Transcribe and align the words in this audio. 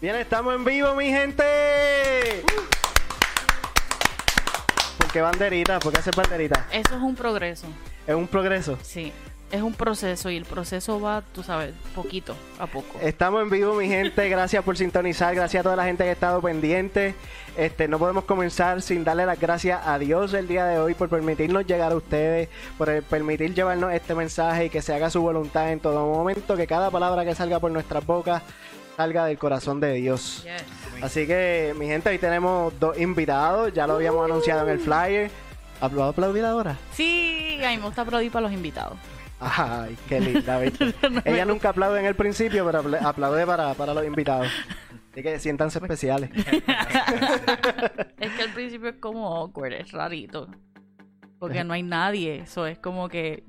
Bien, 0.00 0.16
estamos 0.16 0.54
en 0.54 0.64
vivo, 0.64 0.94
mi 0.94 1.10
gente. 1.10 1.44
¿Por 4.96 5.12
qué 5.12 5.20
banderita? 5.20 5.78
¿Por 5.78 5.92
qué 5.92 5.98
hacer 5.98 6.16
banderita? 6.16 6.66
Eso 6.72 6.96
es 6.96 7.02
un 7.02 7.14
progreso. 7.14 7.66
Es 8.06 8.14
un 8.14 8.26
progreso. 8.26 8.78
Sí. 8.80 9.12
Es 9.52 9.60
un 9.60 9.74
proceso 9.74 10.30
y 10.30 10.38
el 10.38 10.46
proceso 10.46 11.02
va, 11.02 11.22
tú 11.34 11.42
sabes, 11.42 11.74
poquito 11.94 12.34
a 12.58 12.66
poco. 12.66 12.98
Estamos 13.02 13.42
en 13.42 13.50
vivo, 13.50 13.74
mi 13.74 13.88
gente. 13.88 14.26
Gracias 14.30 14.64
por 14.64 14.78
sintonizar. 14.78 15.34
Gracias 15.34 15.60
a 15.60 15.64
toda 15.64 15.76
la 15.76 15.84
gente 15.84 16.04
que 16.04 16.10
ha 16.10 16.14
estado 16.14 16.40
pendiente. 16.40 17.14
Este, 17.58 17.86
no 17.86 17.98
podemos 17.98 18.24
comenzar 18.24 18.80
sin 18.80 19.04
darle 19.04 19.26
las 19.26 19.38
gracias 19.38 19.86
a 19.86 19.98
Dios 19.98 20.32
el 20.32 20.48
día 20.48 20.64
de 20.64 20.78
hoy 20.78 20.94
por 20.94 21.10
permitirnos 21.10 21.66
llegar 21.66 21.92
a 21.92 21.96
ustedes, 21.96 22.48
por 22.78 23.02
permitir 23.02 23.54
llevarnos 23.54 23.92
este 23.92 24.14
mensaje 24.14 24.66
y 24.66 24.70
que 24.70 24.80
se 24.80 24.94
haga 24.94 25.10
su 25.10 25.20
voluntad 25.20 25.70
en 25.70 25.80
todo 25.80 26.06
momento, 26.06 26.56
que 26.56 26.66
cada 26.66 26.90
palabra 26.90 27.26
que 27.26 27.34
salga 27.34 27.58
por 27.58 27.70
nuestras 27.70 28.06
bocas 28.06 28.42
salga 28.96 29.26
del 29.26 29.38
corazón 29.38 29.80
de 29.80 29.94
Dios. 29.94 30.44
Yes. 30.44 31.02
Así 31.02 31.26
que, 31.26 31.74
mi 31.78 31.86
gente, 31.86 32.10
hoy 32.10 32.18
tenemos 32.18 32.78
dos 32.78 32.98
invitados. 32.98 33.72
Ya 33.72 33.86
lo 33.86 33.94
habíamos 33.94 34.24
anunciado 34.24 34.62
en 34.66 34.70
el 34.74 34.78
flyer. 34.80 35.30
¿Puedo 35.80 36.04
aplaudir 36.04 36.44
ahora? 36.44 36.76
Sí, 36.92 37.58
a 37.64 37.70
mí 37.70 37.78
me 37.78 37.84
gusta 37.84 38.02
aplaudir 38.02 38.30
para 38.30 38.42
los 38.44 38.52
invitados. 38.52 38.98
Ay, 39.40 39.96
qué 40.08 40.20
linda, 40.20 40.58
¿viste? 40.60 40.94
Ella 41.24 41.46
nunca 41.46 41.70
aplaude 41.70 42.00
en 42.00 42.04
el 42.06 42.14
principio, 42.14 42.66
pero 42.66 42.82
apl- 42.84 43.00
aplaude 43.02 43.46
para, 43.46 43.72
para 43.72 43.94
los 43.94 44.04
invitados. 44.04 44.48
Así 45.12 45.22
que 45.22 45.38
siéntanse 45.38 45.78
especiales. 45.78 46.30
Es 48.20 48.30
que 48.32 48.42
al 48.42 48.50
principio 48.52 48.90
es 48.90 48.96
como 49.00 49.34
awkward, 49.34 49.72
es 49.72 49.90
rarito. 49.92 50.48
Porque 51.38 51.64
no 51.64 51.72
hay 51.72 51.82
nadie. 51.82 52.40
Eso 52.40 52.66
es 52.66 52.78
como 52.78 53.08
que 53.08 53.44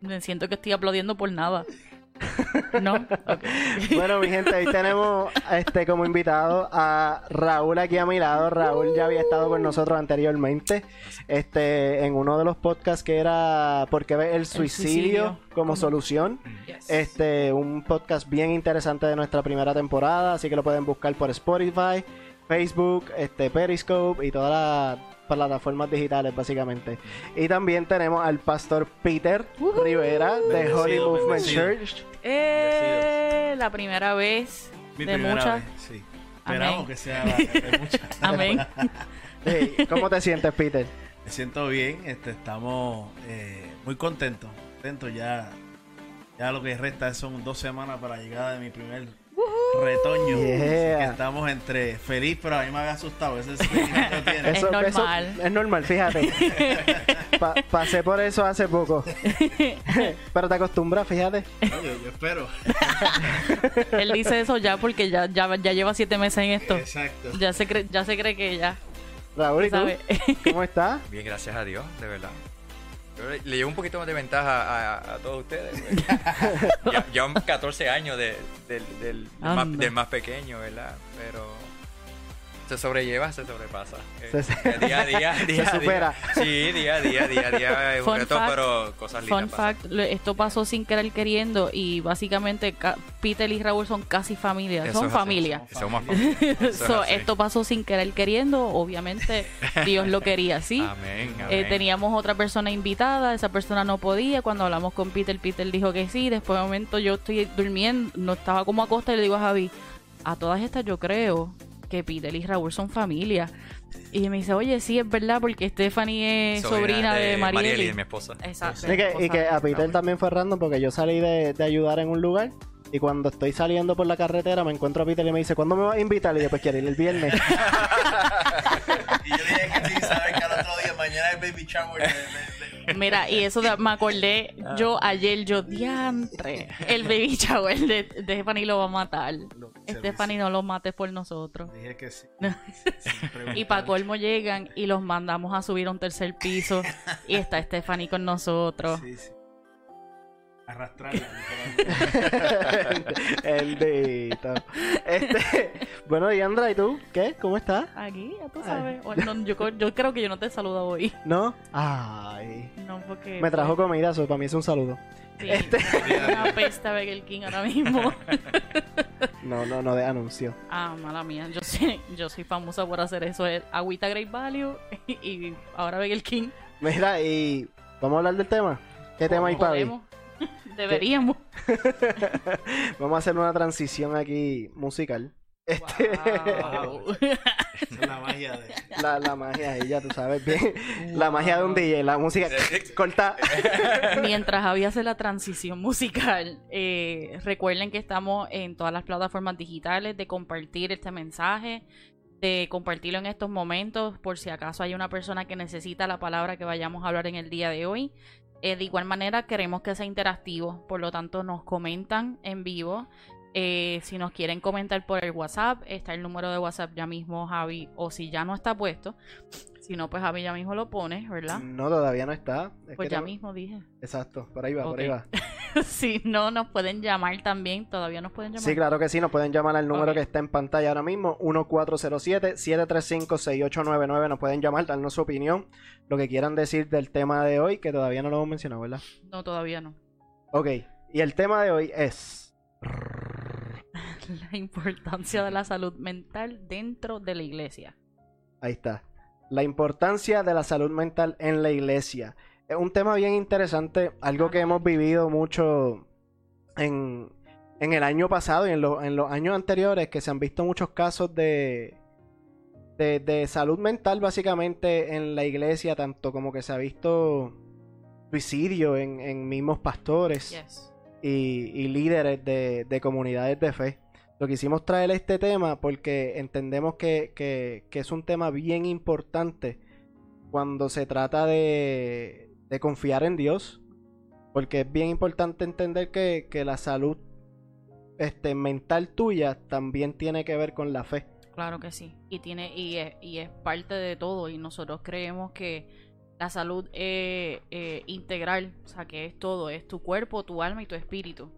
me 0.00 0.20
siento 0.20 0.48
que 0.48 0.54
estoy 0.56 0.72
aplaudiendo 0.72 1.16
por 1.16 1.30
nada. 1.30 1.64
¿No? 2.82 2.94
Bueno, 3.94 4.18
mi 4.20 4.28
gente, 4.28 4.54
hoy 4.54 4.66
tenemos 4.66 5.32
este 5.50 5.86
como 5.86 6.04
invitado 6.04 6.68
a 6.72 7.22
Raúl 7.30 7.78
aquí 7.78 7.98
a 7.98 8.06
mi 8.06 8.18
lado. 8.18 8.50
Raúl 8.50 8.94
ya 8.94 9.06
había 9.06 9.20
estado 9.20 9.48
con 9.48 9.62
nosotros 9.62 9.98
anteriormente 9.98 10.84
este 11.26 12.04
en 12.04 12.14
uno 12.14 12.38
de 12.38 12.44
los 12.44 12.56
podcasts 12.56 13.02
que 13.02 13.18
era 13.18 13.86
¿Por 13.90 14.04
qué 14.06 14.16
ve 14.16 14.36
el 14.36 14.46
suicidio, 14.46 14.92
suicidio 14.92 15.38
como 15.50 15.68
como- 15.68 15.76
solución? 15.76 16.40
Yes. 16.66 16.90
Este, 16.90 17.52
un 17.52 17.82
podcast 17.84 18.28
bien 18.28 18.50
interesante 18.50 19.06
de 19.06 19.16
nuestra 19.16 19.42
primera 19.42 19.74
temporada, 19.74 20.34
así 20.34 20.48
que 20.48 20.56
lo 20.56 20.62
pueden 20.62 20.84
buscar 20.84 21.14
por 21.14 21.30
Spotify, 21.30 22.04
Facebook, 22.48 23.12
este, 23.16 23.50
Periscope 23.50 24.26
y 24.26 24.30
todas 24.30 24.96
las 24.98 25.06
plataformas 25.28 25.90
digitales 25.90 26.34
básicamente. 26.34 26.98
Y 27.36 27.46
también 27.46 27.84
tenemos 27.86 28.26
al 28.26 28.38
pastor 28.38 28.86
Peter. 29.02 29.44
Rivera 29.84 30.36
de 30.36 30.48
Bendecido, 30.48 30.80
Holy 30.82 30.98
Movement. 30.98 31.44
Church. 31.44 32.04
Eh, 32.22 33.54
la 33.58 33.70
primera 33.70 34.14
vez 34.14 34.70
Mi 34.96 35.04
de 35.04 35.12
primera 35.14 35.34
muchas. 35.34 35.54
vez, 35.64 35.64
sí. 35.76 36.02
Esperamos 36.38 36.74
Amén. 36.76 36.86
que 36.86 36.96
sea 36.96 37.24
la- 37.26 37.36
de 37.36 37.78
muchas. 37.78 38.00
Amén. 38.22 38.66
Hey, 39.44 39.76
¿Cómo 39.88 40.08
te 40.08 40.20
sientes, 40.20 40.52
Peter? 40.54 40.86
Me 41.24 41.30
siento 41.30 41.68
bien, 41.68 42.00
este, 42.06 42.30
estamos 42.30 43.10
eh, 43.28 43.66
muy 43.84 43.96
contentos. 43.96 44.48
Contentos 44.74 45.12
ya. 45.12 45.50
Ya 46.38 46.52
lo 46.52 46.62
que 46.62 46.76
resta 46.76 47.12
son 47.14 47.42
dos 47.44 47.58
semanas 47.58 47.98
para 48.00 48.16
la 48.16 48.22
llegada 48.22 48.52
de 48.54 48.60
mi 48.60 48.70
primer 48.70 49.08
retoño. 49.82 50.36
Así 50.36 50.46
Yeah. 50.46 50.98
que 50.98 51.04
estamos 51.04 51.50
entre 51.50 51.96
feliz, 51.98 52.38
pero 52.42 52.56
a 52.58 52.64
mí 52.64 52.70
me 52.72 52.78
había 52.78 52.92
asustado. 52.92 53.38
Ese 53.38 53.56
que 53.56 53.66
tiene. 53.66 54.50
Es 54.50 54.62
normal. 54.62 55.34
es 55.42 55.52
normal, 55.52 55.84
fíjate. 55.84 56.32
Pa- 57.38 57.54
pasé 57.70 58.02
por 58.02 58.20
eso 58.20 58.44
hace 58.44 58.66
poco. 58.66 59.04
Pero 60.32 60.48
te 60.48 60.54
acostumbras, 60.54 61.06
fíjate. 61.06 61.44
No, 61.62 61.68
yo, 61.82 61.92
yo 62.02 62.08
espero. 62.08 62.48
Él 63.92 64.12
dice 64.12 64.40
eso 64.40 64.56
ya 64.56 64.76
porque 64.76 65.08
ya, 65.10 65.26
ya, 65.26 65.54
ya 65.56 65.72
lleva 65.72 65.94
siete 65.94 66.18
meses 66.18 66.38
en 66.38 66.50
esto. 66.50 66.76
Exacto. 66.76 67.30
Ya 67.38 67.52
se 67.52 67.66
cree, 67.66 67.86
ya 67.90 68.04
se 68.04 68.18
cree 68.18 68.34
que 68.34 68.56
ya. 68.58 68.76
Raúl, 69.36 69.66
¿y 69.66 69.70
tú? 69.70 69.76
¿Sabe? 69.76 69.98
¿Cómo 70.44 70.62
estás? 70.64 71.00
Bien, 71.10 71.24
gracias 71.24 71.54
a 71.54 71.64
Dios, 71.64 71.84
de 72.00 72.08
verdad. 72.08 72.30
Le, 73.18 73.40
le 73.44 73.56
llevo 73.56 73.68
un 73.70 73.74
poquito 73.74 73.98
más 73.98 74.06
de 74.06 74.14
ventaja 74.14 74.62
a, 74.62 74.94
a- 74.98 75.14
a 75.14 75.18
todos 75.18 75.40
ustedes. 75.42 75.80
pues. 75.80 76.92
ya, 76.92 77.06
llevan 77.12 77.34
14 77.34 77.88
años 77.88 78.16
de- 78.16 78.36
del, 78.68 78.84
del- 79.00 79.24
del 79.24 79.28
más, 79.40 79.78
del 79.78 79.90
más 79.90 80.06
pequeño, 80.08 80.60
¿verdad? 80.60 80.94
Pero 81.18 81.46
se 82.68 82.78
sobrelleva, 82.78 83.32
se 83.32 83.44
sobrepasa. 83.46 83.96
Eh, 84.22 84.42
Se- 84.42 84.78
día 84.86 85.00
a 85.00 85.04
día, 85.06 85.32
día 85.46 85.62
a 85.62 85.70
supera. 85.70 86.14
día. 86.34 86.44
Sí, 86.44 86.72
día 86.72 86.94
a 86.96 87.00
día, 87.00 87.26
día 87.28 87.48
a 87.48 87.50
día 87.50 87.96
es 87.96 88.06
un 88.06 88.16
reto, 88.16 88.36
fact- 88.38 88.48
pero 88.50 88.92
cosas 88.98 89.24
lindas 89.24 89.40
Fun 89.40 89.48
pasan. 89.50 89.76
fact, 89.76 89.92
esto 90.10 90.34
pasó 90.34 90.64
sin 90.64 90.84
querer 90.84 91.10
queriendo 91.12 91.70
y 91.72 92.00
básicamente 92.00 92.72
ca- 92.74 92.96
Peter 93.20 93.50
y 93.50 93.62
Raúl 93.62 93.86
son 93.86 94.02
casi 94.02 94.36
familia, 94.36 94.84
Eso 94.84 94.92
son 94.92 95.06
es 95.06 95.12
así. 95.12 95.18
familia. 95.18 95.62
Somos 95.72 96.04
familia. 96.04 96.36
Es 96.60 96.76
So, 96.76 97.04
esto 97.04 97.36
pasó 97.36 97.64
sin 97.64 97.84
querer 97.84 98.12
queriendo, 98.12 98.66
obviamente 98.68 99.46
Dios 99.84 100.06
lo 100.08 100.20
quería 100.20 100.56
así. 100.58 100.80
Amén, 100.88 101.34
Eh, 101.38 101.44
amén. 101.44 101.68
teníamos 101.68 102.18
otra 102.18 102.34
persona 102.34 102.70
invitada, 102.70 103.34
esa 103.34 103.48
persona 103.48 103.84
no 103.84 103.98
podía. 103.98 104.42
Cuando 104.42 104.64
hablamos 104.64 104.92
con 104.92 105.10
Peter, 105.10 105.38
Peter 105.38 105.70
dijo 105.70 105.92
que 105.92 106.08
sí. 106.08 106.28
Después 106.30 106.56
de 106.58 106.62
un 106.62 106.68
momento 106.68 106.98
yo 106.98 107.14
estoy 107.14 107.44
durmiendo, 107.56 108.12
no 108.16 108.34
estaba 108.34 108.64
como 108.64 108.82
acosta 108.82 109.12
y 109.12 109.16
le 109.16 109.22
digo 109.22 109.36
a 109.36 109.40
Javi, 109.40 109.70
a 110.24 110.36
todas 110.36 110.60
estas 110.60 110.84
yo 110.84 110.98
creo 110.98 111.52
que 111.88 112.04
Peter 112.04 112.34
y 112.34 112.42
Raúl 112.46 112.72
son 112.72 112.88
familia. 112.90 113.48
Y 114.12 114.28
me 114.28 114.36
dice, 114.38 114.52
oye, 114.54 114.80
sí, 114.80 114.98
es 114.98 115.08
verdad, 115.08 115.40
porque 115.40 115.68
Stephanie 115.68 116.56
es 116.56 116.62
sobrina, 116.62 117.14
de, 117.14 117.36
Marieli. 117.36 117.86
de 117.86 117.94
mi 117.94 118.02
esposa. 118.02 118.34
Exacto. 118.42 118.92
Y 118.92 118.96
que, 118.96 119.14
y 119.20 119.28
que 119.30 119.46
a 119.48 119.60
Peter 119.60 119.78
Raúl. 119.78 119.92
también 119.92 120.18
fue 120.18 120.30
random 120.30 120.58
porque 120.58 120.80
yo 120.80 120.90
salí 120.90 121.20
de, 121.20 121.52
de 121.54 121.64
ayudar 121.64 121.98
en 121.98 122.08
un 122.08 122.20
lugar 122.20 122.50
y 122.92 122.98
cuando 122.98 123.28
estoy 123.28 123.52
saliendo 123.52 123.96
por 123.96 124.06
la 124.06 124.16
carretera 124.16 124.64
me 124.64 124.72
encuentro 124.72 125.02
a 125.02 125.06
Peter 125.06 125.26
y 125.26 125.32
me 125.32 125.38
dice, 125.40 125.54
¿cuándo 125.54 125.76
me 125.76 125.82
vas 125.84 125.96
a 125.96 126.00
invitar? 126.00 126.36
Y 126.36 126.42
yo, 126.42 126.48
pues 126.50 126.62
quiero 126.62 126.78
ir 126.78 126.86
el 126.86 126.94
viernes. 126.94 127.34
Y 129.24 129.30
yo 129.30 129.36
dije 129.36 129.70
que 129.82 129.88
sí, 129.90 129.94
sabes 130.00 130.36
que 130.38 130.44
al 130.44 130.52
otro 130.60 130.72
día, 130.82 130.94
mañana 130.96 131.30
es 131.32 131.40
baby 131.40 131.64
shower. 131.66 132.00
de- 132.02 132.08
de- 132.08 132.12
de- 132.14 132.57
Mira, 132.96 133.28
y 133.30 133.44
eso 133.44 133.60
de- 133.60 133.76
me 133.76 133.90
acordé, 133.90 134.54
yo 134.76 134.98
ayer, 135.02 135.44
yo, 135.44 135.62
diantre, 135.62 136.68
el 136.88 137.02
baby 137.04 137.36
shower 137.40 137.78
de, 137.78 138.02
de 138.04 138.22
Stephanie 138.22 138.66
lo 138.66 138.78
va 138.78 138.84
a 138.84 138.88
matar. 138.88 139.34
Lo- 139.56 139.72
Stephanie, 139.88 140.38
no 140.38 140.50
lo 140.50 140.62
mates 140.62 140.92
por 140.94 141.10
nosotros. 141.12 141.72
Dije 141.72 141.96
que 141.96 142.10
sí. 142.10 142.26
Y 143.54 143.64
para 143.64 143.84
colmo 143.84 144.16
llegan 144.16 144.70
y 144.74 144.86
los 144.86 145.00
mandamos 145.02 145.54
a 145.54 145.62
subir 145.62 145.86
a 145.88 145.90
un 145.90 145.98
tercer 145.98 146.36
piso 146.38 146.82
y 147.26 147.36
está 147.36 147.62
Stephanie 147.62 148.08
con 148.08 148.24
nosotros. 148.24 149.00
Sí, 149.00 149.16
sí. 149.16 149.30
Arrastrarla. 150.68 151.20
literalmente. 151.78 153.14
el 153.44 153.78
dito. 153.78 154.54
Este, 155.06 155.70
bueno, 156.08 156.28
Diandra, 156.28 156.70
¿y 156.70 156.74
tú? 156.74 157.00
¿Qué? 157.12 157.34
¿Cómo 157.40 157.56
estás? 157.56 157.88
Aquí, 157.96 158.34
ya 158.38 158.48
tú 158.50 158.62
sabes. 158.62 159.00
O- 159.04 159.14
no, 159.14 159.34
yo, 159.44 159.56
co- 159.56 159.70
yo 159.70 159.94
creo 159.94 160.12
que 160.12 160.20
yo 160.22 160.28
no 160.28 160.38
te 160.38 160.46
he 160.46 160.50
saludado 160.50 160.86
hoy. 160.88 161.10
¿No? 161.24 161.54
Ay. 161.72 162.70
No, 162.86 163.00
porque... 163.08 163.40
Me 163.40 163.50
trajo 163.50 163.76
comida, 163.76 164.10
eso 164.10 164.26
para 164.26 164.36
mí 164.38 164.44
es 164.44 164.52
un 164.54 164.62
saludo. 164.62 164.98
Sí, 165.40 165.48
Este- 165.50 165.78
Una 166.28 166.52
pesta 166.54 166.92
Burger 166.92 167.22
King 167.22 167.42
ahora 167.44 167.62
mismo. 167.62 168.12
No, 169.42 169.64
no, 169.64 169.82
no 169.82 169.94
de 169.94 170.04
anuncio. 170.04 170.54
Ah, 170.68 170.94
mala 171.00 171.24
mía. 171.24 171.48
Yo 171.48 171.60
soy, 171.62 171.98
yo 172.16 172.28
soy 172.28 172.44
famosa 172.44 172.84
por 172.86 173.00
hacer 173.00 173.24
eso. 173.24 173.46
Es 173.46 173.62
agüita 173.72 174.08
Great 174.08 174.30
Value 174.30 174.76
y 175.06 175.54
ahora 175.76 175.96
Burger 175.98 176.22
King. 176.22 176.48
Mira, 176.80 177.20
y 177.22 177.66
vamos 178.02 178.16
a 178.16 178.18
hablar 178.18 178.34
del 178.34 178.46
tema. 178.46 178.78
¿Qué 179.18 179.28
tema 179.28 179.48
hay 179.48 179.56
para 179.56 179.72
hoy? 179.72 179.78
Podemos. 179.84 180.07
Deberíamos. 180.78 181.36
Vamos 183.00 183.16
a 183.16 183.18
hacer 183.18 183.36
una 183.36 183.52
transición 183.52 184.14
aquí 184.14 184.70
musical. 184.76 185.34
Este, 185.66 186.08
Wow. 186.62 187.16
Esa 187.20 187.94
es 188.00 188.08
la 188.08 188.20
magia 188.20 188.52
de. 188.52 188.74
la, 189.02 189.18
la 189.18 189.36
magia 189.36 189.72
ahí, 189.72 189.88
ya 189.88 190.00
tú 190.00 190.08
sabes 190.14 190.44
bien. 190.44 190.72
La 191.18 191.32
magia 191.32 191.58
de 191.58 191.64
un 191.64 191.74
DJ, 191.74 192.04
la 192.04 192.16
música 192.16 192.48
corta. 192.94 193.36
Mientras 194.22 194.64
había 194.64 194.88
hace 194.88 195.02
la 195.02 195.16
transición 195.16 195.80
musical, 195.80 196.60
eh, 196.70 197.38
recuerden 197.42 197.90
que 197.90 197.98
estamos 197.98 198.48
en 198.52 198.76
todas 198.76 198.92
las 198.92 199.02
plataformas 199.02 199.58
digitales 199.58 200.16
de 200.16 200.26
compartir 200.28 200.92
este 200.92 201.10
mensaje, 201.10 201.82
de 202.40 202.68
compartirlo 202.70 203.18
en 203.18 203.26
estos 203.26 203.50
momentos, 203.50 204.16
por 204.20 204.38
si 204.38 204.50
acaso 204.50 204.84
hay 204.84 204.94
una 204.94 205.08
persona 205.08 205.46
que 205.46 205.56
necesita 205.56 206.06
la 206.06 206.18
palabra 206.18 206.56
que 206.56 206.64
vayamos 206.64 207.04
a 207.04 207.08
hablar 207.08 207.26
en 207.26 207.34
el 207.34 207.50
día 207.50 207.68
de 207.68 207.84
hoy. 207.84 208.12
Eh, 208.62 208.76
de 208.76 208.84
igual 208.84 209.04
manera, 209.04 209.44
queremos 209.44 209.82
que 209.82 209.94
sea 209.94 210.06
interactivo, 210.06 210.84
por 210.88 211.00
lo 211.00 211.10
tanto, 211.10 211.42
nos 211.42 211.62
comentan 211.64 212.38
en 212.42 212.64
vivo. 212.64 213.06
Eh, 213.54 214.00
si 214.02 214.18
nos 214.18 214.32
quieren 214.32 214.60
comentar 214.60 215.06
por 215.06 215.24
el 215.24 215.30
WhatsApp, 215.30 215.82
está 215.86 216.14
el 216.14 216.22
número 216.22 216.50
de 216.50 216.58
WhatsApp 216.58 216.92
ya 216.94 217.06
mismo, 217.06 217.46
Javi, 217.46 217.88
o 217.96 218.10
si 218.10 218.30
ya 218.30 218.44
no 218.44 218.54
está 218.54 218.76
puesto, 218.76 219.14
si 219.88 219.96
no, 219.96 220.08
pues 220.10 220.22
Javi 220.22 220.42
ya 220.42 220.52
mismo 220.52 220.74
lo 220.74 220.90
pone, 220.90 221.26
¿verdad? 221.30 221.60
No, 221.60 221.88
todavía 221.88 222.26
no 222.26 222.32
está. 222.32 222.72
Es 222.86 222.96
Pues 222.96 223.08
ya 223.08 223.22
mismo 223.22 223.54
dije. 223.54 223.82
Exacto, 224.02 224.46
por 224.52 224.66
ahí 224.66 224.74
va, 224.74 224.84
por 224.84 225.00
ahí 225.00 225.08
va. 225.08 225.26
si 225.82 226.20
no, 226.26 226.50
nos 226.50 226.68
pueden 226.68 227.00
llamar 227.00 227.42
también. 227.42 227.88
Todavía 227.88 228.20
nos 228.20 228.32
pueden 228.32 228.52
llamar. 228.52 228.64
Sí, 228.64 228.74
claro 228.74 228.98
que 228.98 229.08
sí, 229.08 229.18
nos 229.18 229.30
pueden 229.30 229.50
llamar 229.50 229.76
al 229.76 229.88
número 229.88 230.12
que 230.12 230.20
está 230.20 230.40
en 230.40 230.48
pantalla 230.48 230.90
ahora 230.90 231.02
mismo, 231.02 231.38
1407-735-6899. 231.38 234.28
Nos 234.28 234.38
pueden 234.38 234.60
llamar, 234.60 234.84
darnos 234.84 235.14
su 235.14 235.22
opinión, 235.22 235.68
lo 236.10 236.18
que 236.18 236.28
quieran 236.28 236.54
decir 236.54 236.90
del 236.90 237.10
tema 237.10 237.42
de 237.46 237.58
hoy, 237.58 237.78
que 237.78 237.90
todavía 237.90 238.22
no 238.22 238.28
lo 238.28 238.36
hemos 238.36 238.48
mencionado, 238.48 238.82
¿verdad? 238.82 239.00
No, 239.32 239.42
todavía 239.42 239.80
no. 239.80 239.94
Ok, 240.52 240.68
y 241.14 241.22
el 241.22 241.32
tema 241.32 241.62
de 241.62 241.70
hoy 241.70 241.90
es... 241.96 242.54
la 244.52 244.58
importancia 244.58 245.42
de 245.42 245.50
la 245.50 245.64
salud 245.64 245.94
mental 245.94 246.68
dentro 246.68 247.20
de 247.20 247.34
la 247.34 247.42
iglesia. 247.42 247.96
Ahí 248.60 248.72
está. 248.72 249.07
La 249.50 249.62
importancia 249.62 250.42
de 250.42 250.54
la 250.54 250.62
salud 250.62 250.90
mental 250.90 251.36
en 251.38 251.62
la 251.62 251.70
iglesia. 251.70 252.36
Es 252.68 252.76
un 252.76 252.90
tema 252.92 253.14
bien 253.14 253.32
interesante, 253.34 254.12
algo 254.20 254.50
que 254.50 254.60
hemos 254.60 254.82
vivido 254.82 255.30
mucho 255.30 256.06
en, 256.76 257.30
en 257.80 257.92
el 257.94 258.02
año 258.02 258.28
pasado 258.28 258.68
y 258.68 258.72
en, 258.72 258.80
lo- 258.82 259.02
en 259.02 259.16
los 259.16 259.30
años 259.32 259.54
anteriores, 259.54 260.08
que 260.08 260.20
se 260.20 260.30
han 260.30 260.38
visto 260.38 260.64
muchos 260.64 260.90
casos 260.90 261.34
de, 261.34 261.96
de, 262.98 263.20
de 263.20 263.46
salud 263.46 263.78
mental 263.78 264.20
básicamente 264.20 265.14
en 265.16 265.34
la 265.34 265.44
iglesia, 265.46 265.96
tanto 265.96 266.30
como 266.30 266.52
que 266.52 266.60
se 266.60 266.72
ha 266.74 266.76
visto 266.76 267.54
suicidio 268.30 268.98
en, 268.98 269.20
en 269.20 269.48
mismos 269.48 269.78
pastores 269.78 270.52
y, 271.22 271.70
y 271.74 271.88
líderes 271.88 272.44
de, 272.44 272.84
de 272.84 273.00
comunidades 273.00 273.58
de 273.58 273.72
fe. 273.72 273.98
Lo 274.38 274.46
quisimos 274.46 274.84
traer 274.84 275.10
este 275.10 275.38
tema 275.38 275.80
porque 275.80 276.38
entendemos 276.38 276.94
que, 276.94 277.32
que- 277.34 277.84
es 277.98 278.12
un 278.12 278.22
tema 278.22 278.50
bien 278.50 278.86
importante 278.86 279.80
cuando 280.50 280.88
se 280.88 281.06
trata 281.06 281.44
de, 281.46 282.50
de 282.68 282.80
confiar 282.80 283.24
en 283.24 283.36
Dios. 283.36 283.80
Porque 284.54 284.80
es 284.80 284.92
bien 284.92 285.08
importante 285.08 285.64
entender 285.64 286.10
que, 286.10 286.48
que 286.50 286.64
la 286.64 286.76
salud 286.76 287.16
este, 288.18 288.54
mental 288.54 289.08
tuya 289.08 289.58
también 289.68 290.12
tiene 290.14 290.44
que 290.44 290.56
ver 290.56 290.72
con 290.74 290.92
la 290.92 291.04
fe. 291.04 291.26
Claro 291.54 291.78
que 291.80 291.90
sí. 291.92 292.14
Y 292.30 292.38
tiene 292.38 292.74
y 292.76 292.96
es, 292.96 293.14
y 293.20 293.38
es 293.38 293.48
parte 293.50 293.94
de 293.94 294.16
todo. 294.16 294.48
Y 294.48 294.58
nosotros 294.58 295.00
creemos 295.02 295.52
que 295.52 295.88
la 296.38 296.48
salud 296.50 296.86
es 296.92 297.60
eh, 297.70 298.02
integral, 298.06 298.72
o 298.84 298.88
sea, 298.88 299.06
que 299.06 299.26
es 299.26 299.38
todo, 299.38 299.68
es 299.70 299.86
tu 299.88 300.00
cuerpo, 300.00 300.44
tu 300.44 300.62
alma 300.62 300.82
y 300.82 300.86
tu 300.86 300.94
espíritu. 300.94 301.50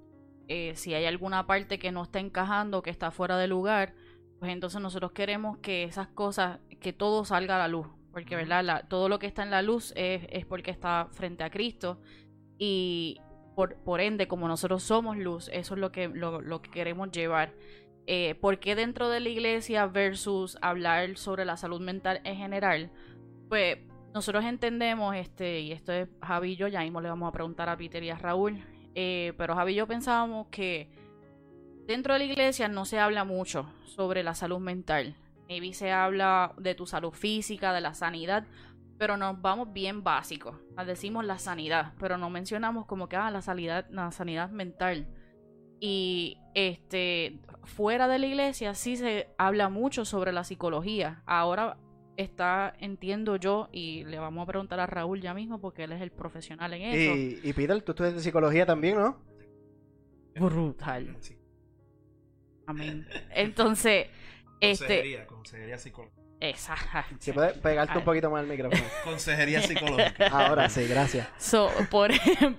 Eh, 0.52 0.75
si 0.75 0.94
hay 0.94 1.05
alguna 1.05 1.47
parte 1.47 1.79
que 1.79 1.93
no 1.93 2.02
está 2.02 2.19
encajando, 2.19 2.82
que 2.82 2.91
está 2.91 3.12
fuera 3.12 3.38
de 3.38 3.47
lugar, 3.47 3.94
pues 4.41 4.50
entonces 4.50 4.81
nosotros 4.81 5.12
queremos 5.12 5.58
que 5.58 5.85
esas 5.85 6.08
cosas, 6.08 6.58
que 6.81 6.93
todo 6.93 7.25
salga 7.25 7.55
a 7.55 7.58
la 7.61 7.69
luz. 7.69 7.87
Porque, 8.11 8.35
¿verdad? 8.35 8.64
La- 8.64 8.82
todo 8.88 9.08
lo 9.08 9.20
que 9.20 9.29
está 9.29 9.44
en 9.44 9.52
la 9.52 9.62
luz 9.62 9.93
es, 9.94 10.26
es 10.31 10.44
porque 10.47 10.73
está 10.73 11.06
frente 11.12 11.44
a 11.44 11.50
Cristo. 11.50 12.00
Y 12.58 13.20
por, 13.55 13.76
por 13.76 14.00
ende, 14.00 14.26
como 14.26 14.49
nosotros 14.49 14.82
somos 14.82 15.17
luz, 15.17 15.49
eso 15.52 15.75
es 15.75 15.81
lo 15.81 15.93
que, 15.93 16.08
lo, 16.08 16.41
lo 16.41 16.61
que 16.62 16.70
queremos 16.73 17.12
llevar. 17.12 17.55
Eh, 18.08 18.35
¿Por 18.41 18.58
qué 18.58 18.75
dentro 18.75 19.08
de 19.08 19.20
la 19.20 19.29
iglesia 19.29 19.87
versus 19.87 20.58
hablar 20.62 21.17
sobre 21.17 21.44
la 21.44 21.56
salud 21.56 21.81
mental 21.81 22.20
en 22.25 22.37
general? 22.37 22.91
Pues 23.49 23.79
nosotros 24.12 24.44
entendemos, 24.44 25.14
este, 25.14 25.61
y 25.61 25.70
esto 25.70 25.93
es 25.93 26.08
Javi 26.20 26.52
y 26.52 26.56
yo, 26.56 26.67
ya 26.67 26.81
mismo 26.81 27.00
le 27.00 27.08
vamos 27.08 27.29
a 27.29 27.32
preguntar 27.32 27.69
a 27.69 27.76
Peter 27.76 28.02
y 28.02 28.11
a 28.11 28.17
Raúl, 28.19 28.64
eh, 28.94 29.32
pero 29.37 29.54
Javi 29.54 29.72
y 29.72 29.76
yo 29.76 29.87
pensábamos 29.87 30.48
que 30.48 30.90
dentro 31.87 32.14
de 32.14 32.20
la 32.20 32.25
iglesia 32.25 32.69
no 32.69 32.84
se 32.84 32.98
habla 32.98 33.25
mucho 33.25 33.72
sobre 33.84 34.22
la 34.22 34.34
salud 34.34 34.58
mental. 34.58 35.16
Maybe 35.48 35.72
se 35.72 35.90
habla 35.90 36.54
de 36.58 36.75
tu 36.75 36.87
salud 36.87 37.12
física, 37.12 37.72
de 37.72 37.81
la 37.81 37.94
sanidad, 37.94 38.46
pero 38.98 39.16
nos 39.16 39.40
vamos 39.40 39.72
bien 39.72 40.04
básicos. 40.04 40.56
Decimos 40.87 41.25
la 41.25 41.38
sanidad, 41.38 41.94
pero 41.98 42.19
no 42.19 42.31
mencionamos 42.31 42.87
como 42.87 43.08
que 43.08 43.16
ah, 43.16 43.31
la 43.31 43.42
sanidad, 43.42 43.87
la 43.90 44.12
sanidad 44.12 44.50
mental. 44.50 45.08
Y 45.81 46.37
este 46.54 47.40
fuera 47.64 48.08
de 48.08 48.19
la 48.19 48.26
iglesia 48.26 48.75
sí 48.75 48.96
se 48.96 49.28
habla 49.38 49.69
mucho 49.69 50.04
sobre 50.04 50.32
la 50.32 50.44
psicología. 50.44 51.22
Ahora 51.26 51.78
está, 52.20 52.75
entiendo 52.78 53.37
yo, 53.37 53.69
y 53.72 54.05
le 54.05 54.19
vamos 54.19 54.43
a 54.43 54.46
preguntar 54.46 54.81
a 54.81 54.87
Raúl 54.87 55.20
ya 55.20 55.34
mismo 55.34 55.61
porque 55.61 55.84
él 55.84 55.93
es 55.93 56.00
el 56.00 56.11
profesional 56.11 56.72
en 56.75 56.82
eso. 56.82 57.17
Y, 57.17 57.40
y 57.43 57.52
Peter, 57.52 57.81
tú 57.82 57.93
estudias 57.93 58.22
psicología 58.22 58.67
también, 58.67 58.96
¿no? 58.96 59.19
Brutal. 60.34 61.17
Sí. 61.20 61.37
Amén. 62.67 63.06
Entonces, 63.34 64.06
este, 64.61 64.87
Consejería, 64.87 65.26
consejería 65.26 65.78
psicológica. 65.78 66.22
exacto. 66.40 67.17
Si 67.19 67.32
puedes 67.32 67.58
pegarte 67.58 67.99
un 67.99 68.05
poquito 68.05 68.31
más 68.31 68.40
al 68.40 68.46
micrófono. 68.46 68.82
Consejería 69.05 69.62
psicológica. 69.62 70.28
Ahora 70.31 70.69
sí, 70.69 70.87
gracias. 70.87 71.28
So, 71.38 71.70
por, 71.90 72.11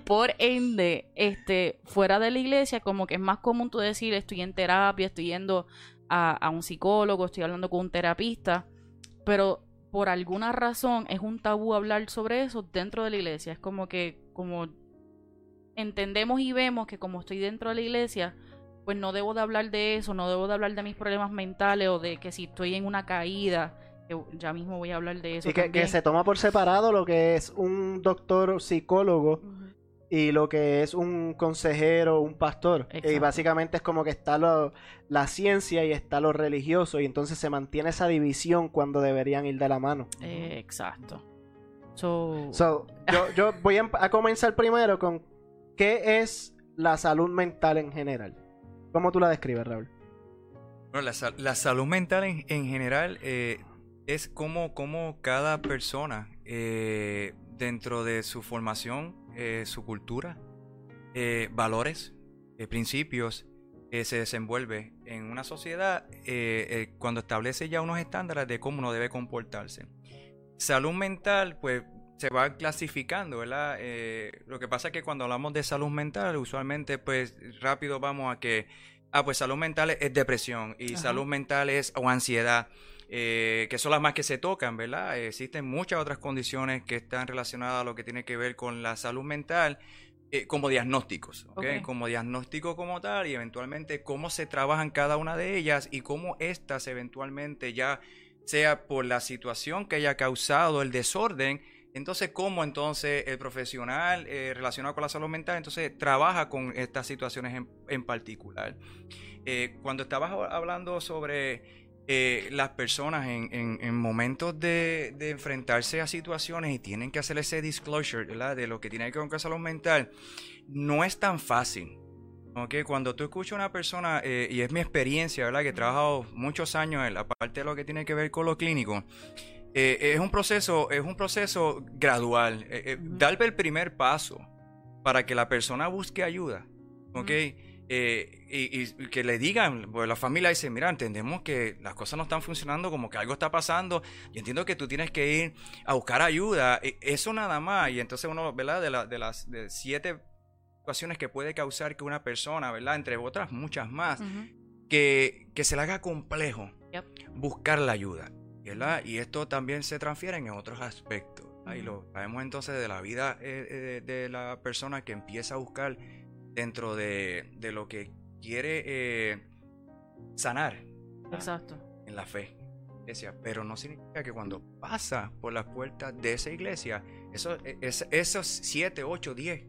por 0.04 0.34
ende, 0.38 1.10
este, 1.14 1.80
fuera 1.84 2.18
de 2.18 2.30
la 2.30 2.38
iglesia, 2.38 2.80
como 2.80 3.06
que 3.06 3.14
es 3.14 3.20
más 3.20 3.38
común 3.38 3.70
tú 3.70 3.78
decir, 3.78 4.12
estoy 4.14 4.42
en 4.42 4.52
terapia, 4.52 5.06
estoy 5.06 5.26
yendo 5.26 5.66
a, 6.08 6.32
a 6.32 6.50
un 6.50 6.62
psicólogo, 6.62 7.24
estoy 7.24 7.44
hablando 7.44 7.70
con 7.70 7.80
un 7.80 7.90
terapista, 7.90 8.66
pero 9.24 9.60
por 9.90 10.08
alguna 10.08 10.52
razón 10.52 11.06
es 11.08 11.20
un 11.20 11.38
tabú 11.38 11.74
hablar 11.74 12.08
sobre 12.08 12.42
eso 12.42 12.62
dentro 12.62 13.04
de 13.04 13.10
la 13.10 13.16
iglesia. 13.16 13.52
Es 13.52 13.58
como 13.58 13.88
que, 13.88 14.18
como 14.32 14.68
entendemos 15.76 16.40
y 16.40 16.52
vemos 16.52 16.86
que 16.86 16.98
como 16.98 17.20
estoy 17.20 17.38
dentro 17.38 17.68
de 17.68 17.74
la 17.76 17.80
iglesia, 17.82 18.34
pues 18.84 18.96
no 18.96 19.12
debo 19.12 19.34
de 19.34 19.40
hablar 19.40 19.70
de 19.70 19.96
eso, 19.96 20.14
no 20.14 20.28
debo 20.28 20.48
de 20.48 20.54
hablar 20.54 20.74
de 20.74 20.82
mis 20.82 20.96
problemas 20.96 21.30
mentales 21.30 21.88
o 21.88 21.98
de 21.98 22.16
que 22.16 22.32
si 22.32 22.44
estoy 22.44 22.74
en 22.74 22.86
una 22.86 23.06
caída, 23.06 23.78
que 24.08 24.18
ya 24.38 24.52
mismo 24.52 24.78
voy 24.78 24.90
a 24.90 24.96
hablar 24.96 25.20
de 25.20 25.36
eso. 25.36 25.50
Y 25.50 25.52
que, 25.52 25.86
se 25.86 26.02
toma 26.02 26.24
por 26.24 26.38
separado 26.38 26.90
lo 26.90 27.04
que 27.04 27.36
es 27.36 27.50
un 27.50 28.02
doctor 28.02 28.60
psicólogo. 28.60 29.40
Y 30.14 30.30
lo 30.30 30.46
que 30.50 30.82
es 30.82 30.92
un 30.92 31.32
consejero, 31.32 32.20
un 32.20 32.34
pastor. 32.34 32.86
Y 33.02 33.18
básicamente 33.18 33.78
es 33.78 33.82
como 33.82 34.04
que 34.04 34.10
está 34.10 34.36
lo- 34.36 34.74
la 35.08 35.26
ciencia 35.26 35.86
y 35.86 35.92
está 35.92 36.20
lo 36.20 36.34
religioso 36.34 37.00
y 37.00 37.06
entonces 37.06 37.38
se 37.38 37.48
mantiene 37.48 37.88
esa 37.88 38.08
división 38.08 38.68
cuando 38.68 39.00
deberían 39.00 39.46
ir 39.46 39.58
de 39.58 39.68
la 39.70 39.78
mano. 39.78 40.08
Eh, 40.20 40.58
exacto. 40.58 41.22
So, 41.94 42.48
So, 42.52 42.86
yo, 43.10 43.26
yo 43.34 43.52
voy 43.62 43.76
a, 43.76 43.80
em- 43.80 43.90
a 43.94 44.10
comenzar 44.10 44.54
primero 44.54 44.98
con 44.98 45.22
qué 45.78 46.20
es 46.20 46.54
la 46.76 46.98
salud 46.98 47.30
mental 47.30 47.78
en 47.78 47.90
general. 47.90 48.36
¿Cómo 48.92 49.12
tú 49.12 49.18
la 49.18 49.30
describes, 49.30 49.66
Raúl? 49.66 49.88
Bueno, 50.90 51.10
la, 51.10 51.32
la 51.38 51.54
salud 51.54 51.86
mental 51.86 52.24
en, 52.24 52.44
en 52.48 52.66
general 52.66 53.18
eh, 53.22 53.60
es 54.06 54.28
como, 54.28 54.74
como 54.74 55.22
cada 55.22 55.62
persona 55.62 56.28
eh, 56.44 57.32
dentro 57.56 58.04
de 58.04 58.22
su 58.22 58.42
formación, 58.42 59.14
eh, 59.36 59.64
su 59.66 59.84
cultura, 59.84 60.38
eh, 61.14 61.48
valores, 61.52 62.14
eh, 62.58 62.66
principios, 62.66 63.46
se 63.90 64.16
desenvuelve 64.16 64.94
en 65.04 65.24
una 65.24 65.44
sociedad 65.44 66.06
cuando 66.96 67.20
establece 67.20 67.68
ya 67.68 67.82
unos 67.82 67.98
estándares 67.98 68.48
de 68.48 68.58
cómo 68.58 68.78
uno 68.78 68.90
debe 68.90 69.10
comportarse. 69.10 69.86
Salud 70.56 70.92
mental, 70.92 71.58
pues 71.60 71.82
se 72.16 72.30
va 72.30 72.56
clasificando, 72.56 73.36
¿verdad? 73.36 73.78
Lo 74.46 74.58
que 74.58 74.66
pasa 74.66 74.88
es 74.88 74.92
que 74.92 75.02
cuando 75.02 75.24
hablamos 75.24 75.52
de 75.52 75.62
salud 75.62 75.90
mental, 75.90 76.38
usualmente 76.38 76.96
pues 76.96 77.34
rápido 77.60 78.00
vamos 78.00 78.34
a 78.34 78.40
que, 78.40 78.66
ah, 79.10 79.26
pues 79.26 79.36
salud 79.36 79.56
mental 79.56 79.90
es, 79.90 79.98
es 80.00 80.14
depresión 80.14 80.74
y 80.78 80.94
Ajá. 80.94 81.02
salud 81.02 81.26
mental 81.26 81.68
es 81.68 81.92
o 81.94 82.08
ansiedad, 82.08 82.68
eh, 83.08 83.66
que 83.70 83.78
son 83.78 83.90
las 83.92 84.00
más 84.00 84.14
que 84.14 84.22
se 84.22 84.38
tocan, 84.38 84.76
¿verdad? 84.76 85.18
Existen 85.18 85.64
muchas 85.66 86.00
otras 86.00 86.18
condiciones 86.18 86.82
que 86.84 86.96
están 86.96 87.26
relacionadas 87.26 87.82
a 87.82 87.84
lo 87.84 87.94
que 87.94 88.04
tiene 88.04 88.24
que 88.24 88.36
ver 88.36 88.56
con 88.56 88.82
la 88.82 88.96
salud 88.96 89.22
mental. 89.24 89.78
eh, 90.30 90.46
como 90.46 90.68
diagnósticos, 90.68 91.46
¿ok? 91.54 91.66
Ok. 91.66 91.82
Como 91.82 92.06
diagnóstico 92.06 92.74
como 92.76 93.00
tal 93.00 93.26
y 93.26 93.34
eventualmente 93.34 94.02
cómo 94.02 94.30
se 94.30 94.46
trabajan 94.46 94.90
cada 94.90 95.16
una 95.18 95.36
de 95.36 95.56
ellas 95.58 95.88
y 95.90 96.00
cómo 96.00 96.36
estas 96.40 96.86
eventualmente 96.86 97.74
ya 97.74 98.00
sea 98.44 98.86
por 98.86 99.04
la 99.04 99.20
situación 99.20 99.86
que 99.86 99.96
haya 99.96 100.16
causado 100.16 100.82
el 100.82 100.90
desorden, 100.90 101.62
entonces 101.94 102.30
cómo 102.30 102.64
entonces 102.64 103.24
el 103.26 103.38
profesional 103.38 104.26
eh, 104.26 104.54
relacionado 104.54 104.94
con 104.94 105.02
la 105.02 105.08
salud 105.10 105.28
mental 105.28 105.58
entonces 105.58 105.96
trabaja 105.98 106.48
con 106.48 106.72
estas 106.76 107.06
situaciones 107.06 107.54
en, 107.54 107.68
en 107.88 108.04
particular. 108.04 108.76
Eh, 109.44 109.78
cuando 109.82 110.04
estabas 110.04 110.32
hablando 110.50 111.00
sobre 111.00 111.64
eh, 112.08 112.48
las 112.50 112.70
personas 112.70 113.26
en, 113.28 113.48
en- 113.52 113.78
en 113.80 113.94
momentos 113.94 114.58
de, 114.58 115.14
de 115.16 115.30
enfrentarse 115.30 116.00
a 116.00 116.06
situaciones 116.06 116.74
y 116.74 116.78
tienen 116.78 117.10
que 117.10 117.18
hacer 117.20 117.38
ese 117.38 117.62
disclosure 117.62 118.24
¿verdad? 118.24 118.56
de 118.56 118.66
lo 118.66 118.80
que 118.80 118.90
tiene 118.90 119.10
que 119.12 119.18
ver 119.18 119.28
con 119.28 119.38
salud 119.40 119.58
mental, 119.58 120.10
no 120.68 121.04
es 121.04 121.18
tan 121.18 121.38
fácil. 121.38 121.96
¿ok? 122.54 122.74
Cuando 122.84 123.14
tú 123.14 123.24
escuchas 123.24 123.52
a 123.52 123.54
una 123.56 123.72
persona, 123.72 124.20
eh, 124.24 124.48
y 124.50 124.60
es 124.62 124.72
mi 124.72 124.80
experiencia, 124.80 125.44
¿verdad? 125.44 125.62
que 125.62 125.68
he 125.68 125.72
trabajado 125.72 126.26
muchos 126.34 126.74
años 126.74 127.06
en 127.06 127.14
la 127.14 127.26
parte 127.26 127.60
de 127.60 127.64
lo 127.64 127.74
que 127.76 127.84
tiene 127.84 128.04
que 128.04 128.14
ver 128.14 128.30
con 128.30 128.46
lo 128.46 128.58
clínico, 128.58 129.04
eh, 129.74 130.12
es 130.14 130.20
un 130.20 130.30
proceso, 130.30 130.90
es 130.90 131.00
un 131.00 131.16
proceso 131.16 131.82
gradual. 131.92 132.66
eh, 132.68 132.82
eh, 132.86 132.96
Ujú. 133.00 133.16
Dar 133.16 133.40
el 133.42 133.54
primer 133.54 133.96
paso 133.96 134.38
para 135.02 135.24
que 135.24 135.34
la 135.34 135.48
persona 135.48 135.88
busque 135.88 136.22
ayuda. 136.22 136.66
¿ok? 137.14 137.30
Ujú. 137.30 137.71
Eh, 137.94 138.46
y, 138.48 138.80
y- 138.80 138.94
y 139.04 139.08
que 139.10 139.22
le 139.22 139.38
digan, 139.38 139.90
pues 139.92 140.08
la 140.08 140.16
familia 140.16 140.48
dice, 140.48 140.70
mira, 140.70 140.88
entendemos 140.88 141.42
que 141.42 141.76
las 141.82 141.94
cosas 141.94 142.16
no 142.16 142.22
están 142.22 142.40
funcionando, 142.40 142.90
como 142.90 143.10
que 143.10 143.18
algo 143.18 143.34
está 143.34 143.50
pasando, 143.50 144.02
y 144.32 144.38
entiendo 144.38 144.64
que 144.64 144.76
tú 144.76 144.88
tienes 144.88 145.10
que 145.10 145.30
ir 145.36 145.54
a 145.84 145.92
buscar 145.92 146.22
ayuda, 146.22 146.80
e- 146.82 146.96
eso 147.02 147.32
nada 147.34 147.60
más, 147.60 147.90
y 147.90 148.00
entonces 148.00 148.30
uno, 148.30 148.52
¿verdad? 148.54 148.80
De, 148.80 148.88
la- 148.88 149.04
de 149.06 149.18
las 149.18 149.50
de 149.50 149.68
siete 149.68 150.20
situaciones 150.78 151.18
que 151.18 151.28
puede 151.28 151.52
causar 151.54 151.96
que 151.96 152.04
una 152.04 152.22
persona, 152.24 152.72
¿verdad? 152.72 152.94
Entre 152.96 153.16
otras 153.18 153.52
muchas 153.52 153.90
más, 153.90 154.22
que, 154.88 155.48
que 155.54 155.64
se 155.64 155.76
le 155.76 155.82
haga 155.82 156.00
complejo 156.00 156.70
Yep. 156.92 157.04
buscar 157.34 157.78
la 157.78 157.92
ayuda, 157.92 158.30
¿verdad? 158.64 159.02
Y 159.04 159.18
esto 159.18 159.48
también 159.48 159.82
se 159.82 159.98
transfiere 159.98 160.36
en 160.38 160.50
otros 160.50 160.80
aspectos. 160.80 161.46
¿verdad? 161.64 161.74
Y 161.76 161.78
Ujú. 161.78 161.86
lo 162.04 162.12
sabemos 162.12 162.42
entonces 162.42 162.78
de 162.80 162.88
la 162.88 163.00
vida 163.00 163.38
eh, 163.40 163.66
eh, 163.70 164.02
de 164.04 164.28
la 164.28 164.60
persona 164.62 165.02
que 165.04 165.12
empieza 165.12 165.54
a 165.54 165.58
buscar 165.58 165.96
dentro 166.54 166.94
de, 166.96 167.50
de 167.56 167.72
lo 167.72 167.88
que 167.88 168.12
quiere 168.40 168.82
eh, 168.86 169.38
sanar 170.36 170.84
Exacto. 171.32 171.78
en 172.06 172.16
la 172.16 172.26
fe. 172.26 172.56
iglesia, 173.02 173.34
Pero 173.42 173.64
no 173.64 173.76
significa 173.76 174.22
que 174.22 174.32
cuando 174.32 174.60
pasa 174.80 175.32
por 175.40 175.52
las 175.52 175.64
puertas 175.64 176.16
de 176.20 176.34
esa 176.34 176.50
iglesia, 176.50 177.04
eso, 177.32 177.56
es- 177.80 178.06
esos 178.10 178.46
7, 178.46 179.02
8, 179.04 179.34
10 179.34 179.64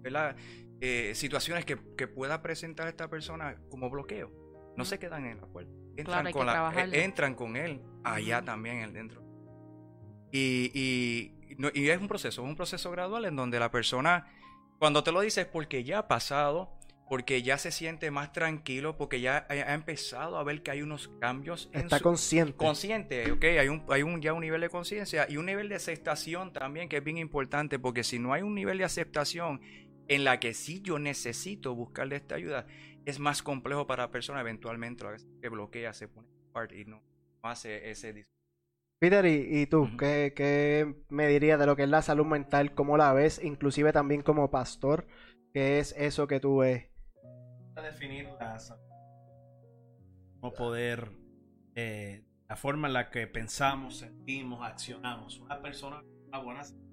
¿verdad? 0.00 0.34
Eh, 0.80 1.12
situaciones 1.14 1.64
que, 1.64 1.78
que 1.96 2.08
pueda 2.08 2.42
presentar 2.42 2.88
esta 2.88 3.08
persona 3.08 3.56
como 3.70 3.88
bloqueo, 3.88 4.32
no 4.76 4.84
se 4.84 4.98
quedan 4.98 5.26
en 5.26 5.40
la 5.40 5.46
puerta. 5.46 5.70
Entran, 5.96 6.22
Claro, 6.24 6.32
con, 6.36 6.46
la- 6.46 6.72
eh, 6.92 7.04
entran 7.04 7.34
con 7.36 7.54
él 7.56 7.80
allá 8.02 8.38
Ujú. 8.38 8.46
también, 8.46 8.78
el 8.78 8.92
dentro. 8.92 9.22
Y, 10.32 10.70
y, 10.74 11.54
no- 11.58 11.70
y 11.72 11.88
es 11.90 12.00
un 12.00 12.08
proceso, 12.08 12.42
es 12.42 12.48
un 12.48 12.56
proceso 12.56 12.90
gradual 12.90 13.26
en 13.26 13.36
donde 13.36 13.60
la 13.60 13.70
persona, 13.70 14.26
cuando 14.82 15.04
te 15.04 15.12
lo 15.12 15.20
dice 15.20 15.42
es 15.42 15.46
porque 15.46 15.84
ya 15.84 15.98
ha 16.00 16.08
pasado, 16.08 16.76
porque 17.08 17.40
ya 17.44 17.56
se 17.56 17.70
siente 17.70 18.10
más 18.10 18.32
tranquilo, 18.32 18.96
porque 18.96 19.20
ya 19.20 19.46
ha, 19.48 19.74
empezado 19.74 20.36
a 20.38 20.42
ver 20.42 20.64
que 20.64 20.72
hay 20.72 20.82
unos 20.82 21.06
cambios 21.20 21.70
en 21.72 21.82
Está 21.82 21.98
su- 21.98 22.02
consciente. 22.02 22.56
consciente, 22.56 23.30
¿ok? 23.30 23.44
Hay 23.60 23.68
un, 23.68 23.84
hay 23.88 24.02
un, 24.02 24.20
ya 24.20 24.32
un 24.32 24.40
nivel 24.40 24.60
de 24.60 24.68
conciencia 24.70 25.28
y 25.30 25.36
un 25.36 25.46
nivel 25.46 25.68
de 25.68 25.76
aceptación 25.76 26.52
también 26.52 26.88
que 26.88 26.96
es 26.96 27.04
bien 27.04 27.16
importante, 27.16 27.78
porque 27.78 28.02
si 28.02 28.18
no 28.18 28.32
hay 28.32 28.42
un 28.42 28.56
nivel 28.56 28.78
de 28.78 28.82
aceptación 28.82 29.60
en 30.08 30.24
la 30.24 30.40
que 30.40 30.52
sí 30.52 30.80
yo 30.82 30.98
necesito 30.98 31.76
buscarle 31.76 32.16
esta 32.16 32.34
ayuda, 32.34 32.66
es 33.04 33.20
más 33.20 33.40
complejo 33.44 33.86
para 33.86 34.02
la 34.06 34.10
persona 34.10 34.40
eventualmente 34.40 35.04
que 35.40 35.48
bloquea, 35.48 35.92
se 35.92 36.08
pone 36.08 36.26
aparte 36.50 36.80
y 36.80 36.86
no, 36.86 37.04
hace 37.42 37.88
ese 37.88 38.12
dis- 38.12 38.26
Peter, 39.02 39.26
¿y, 39.26 39.62
y 39.62 39.66
tú? 39.66 39.88
¿qué, 39.98 40.32
qué 40.36 40.94
me 41.08 41.26
dirías 41.26 41.58
de 41.58 41.66
lo 41.66 41.74
que 41.74 41.82
es 41.82 41.88
la 41.88 42.02
salud 42.02 42.24
mental? 42.24 42.72
¿Cómo 42.72 42.96
la 42.96 43.12
ves? 43.12 43.40
Inclusive 43.42 43.92
también 43.92 44.22
como 44.22 44.48
pastor, 44.48 45.08
¿qué 45.52 45.80
es 45.80 45.92
eso 45.98 46.28
que 46.28 46.38
tú 46.38 46.58
ves? 46.58 46.88
a 47.74 47.82
definir 47.82 48.28
la 48.38 48.60
salud. 48.60 48.80
Cómo 50.38 50.52
poder, 50.52 51.10
eh, 51.74 52.24
la 52.48 52.54
forma 52.54 52.86
en 52.86 52.94
la 52.94 53.10
que 53.10 53.26
pensamos, 53.26 53.96
sentimos, 53.98 54.64
accionamos. 54.64 55.40
Una 55.40 55.60
persona 55.60 55.96
con 55.96 56.28
una 56.28 56.38
buena 56.38 56.62
salud 56.62 56.86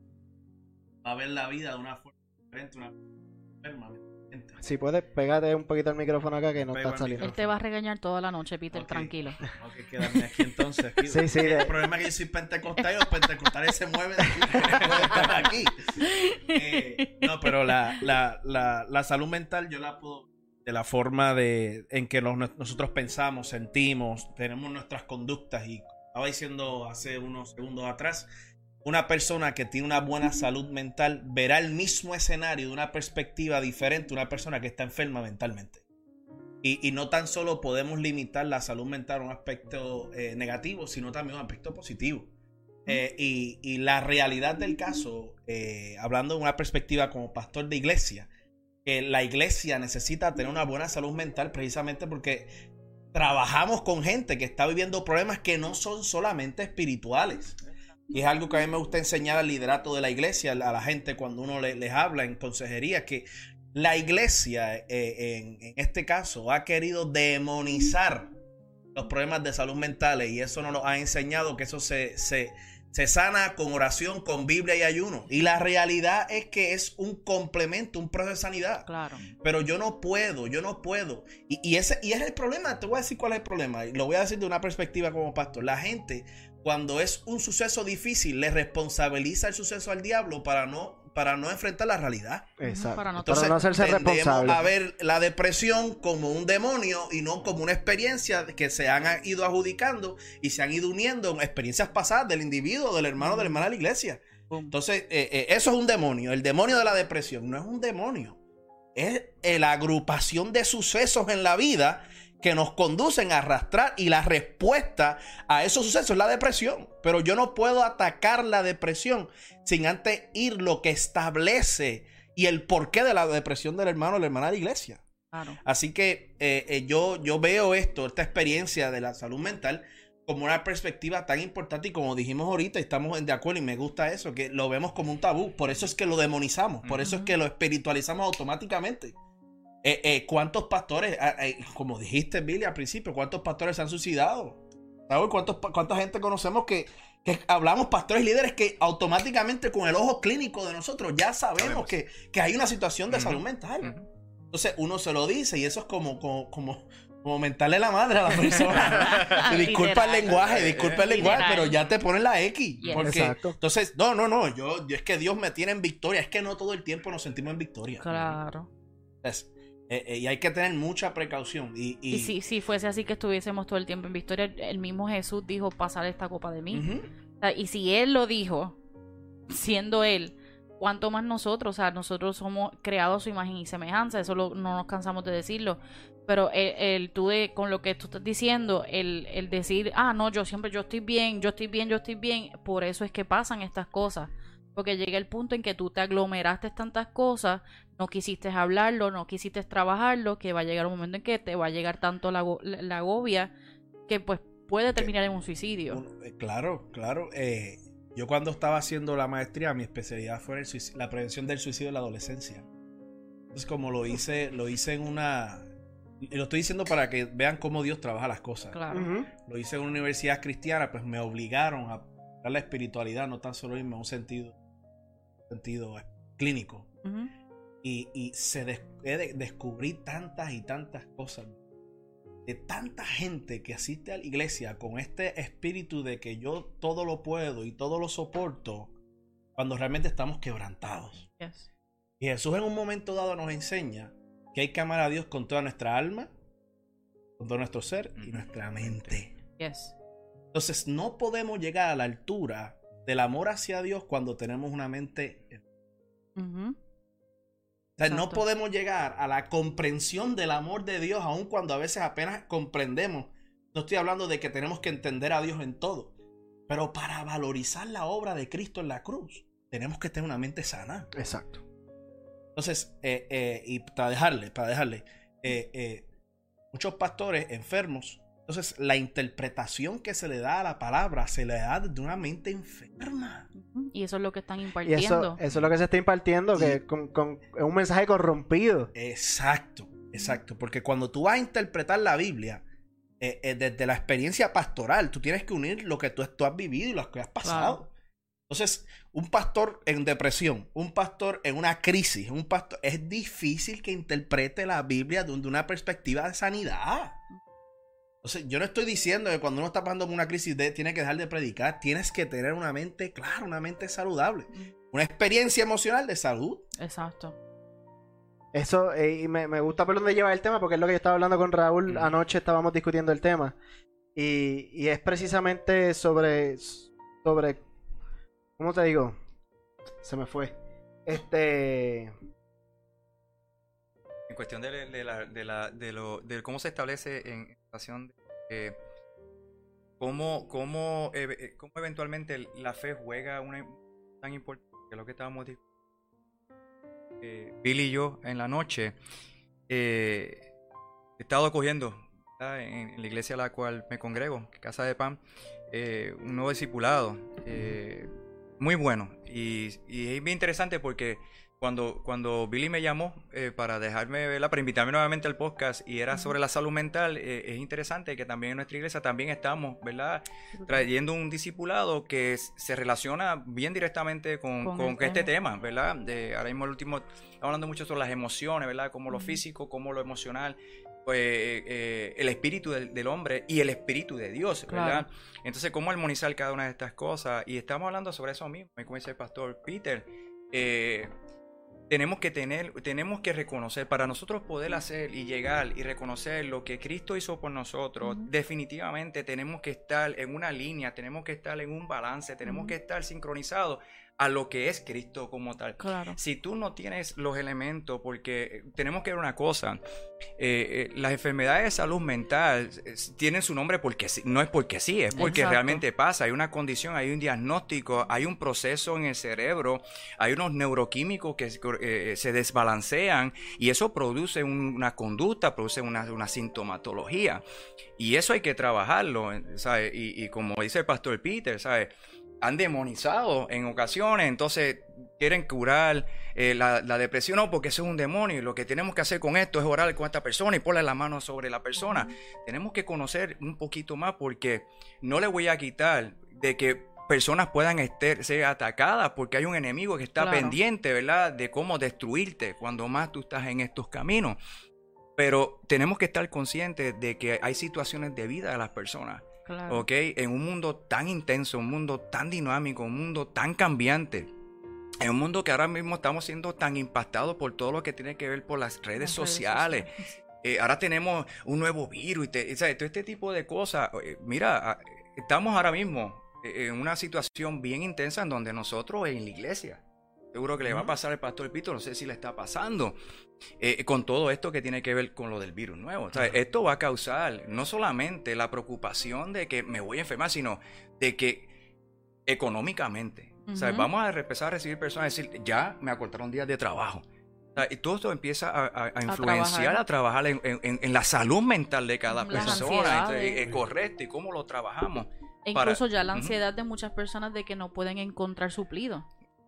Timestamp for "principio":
142.73-143.13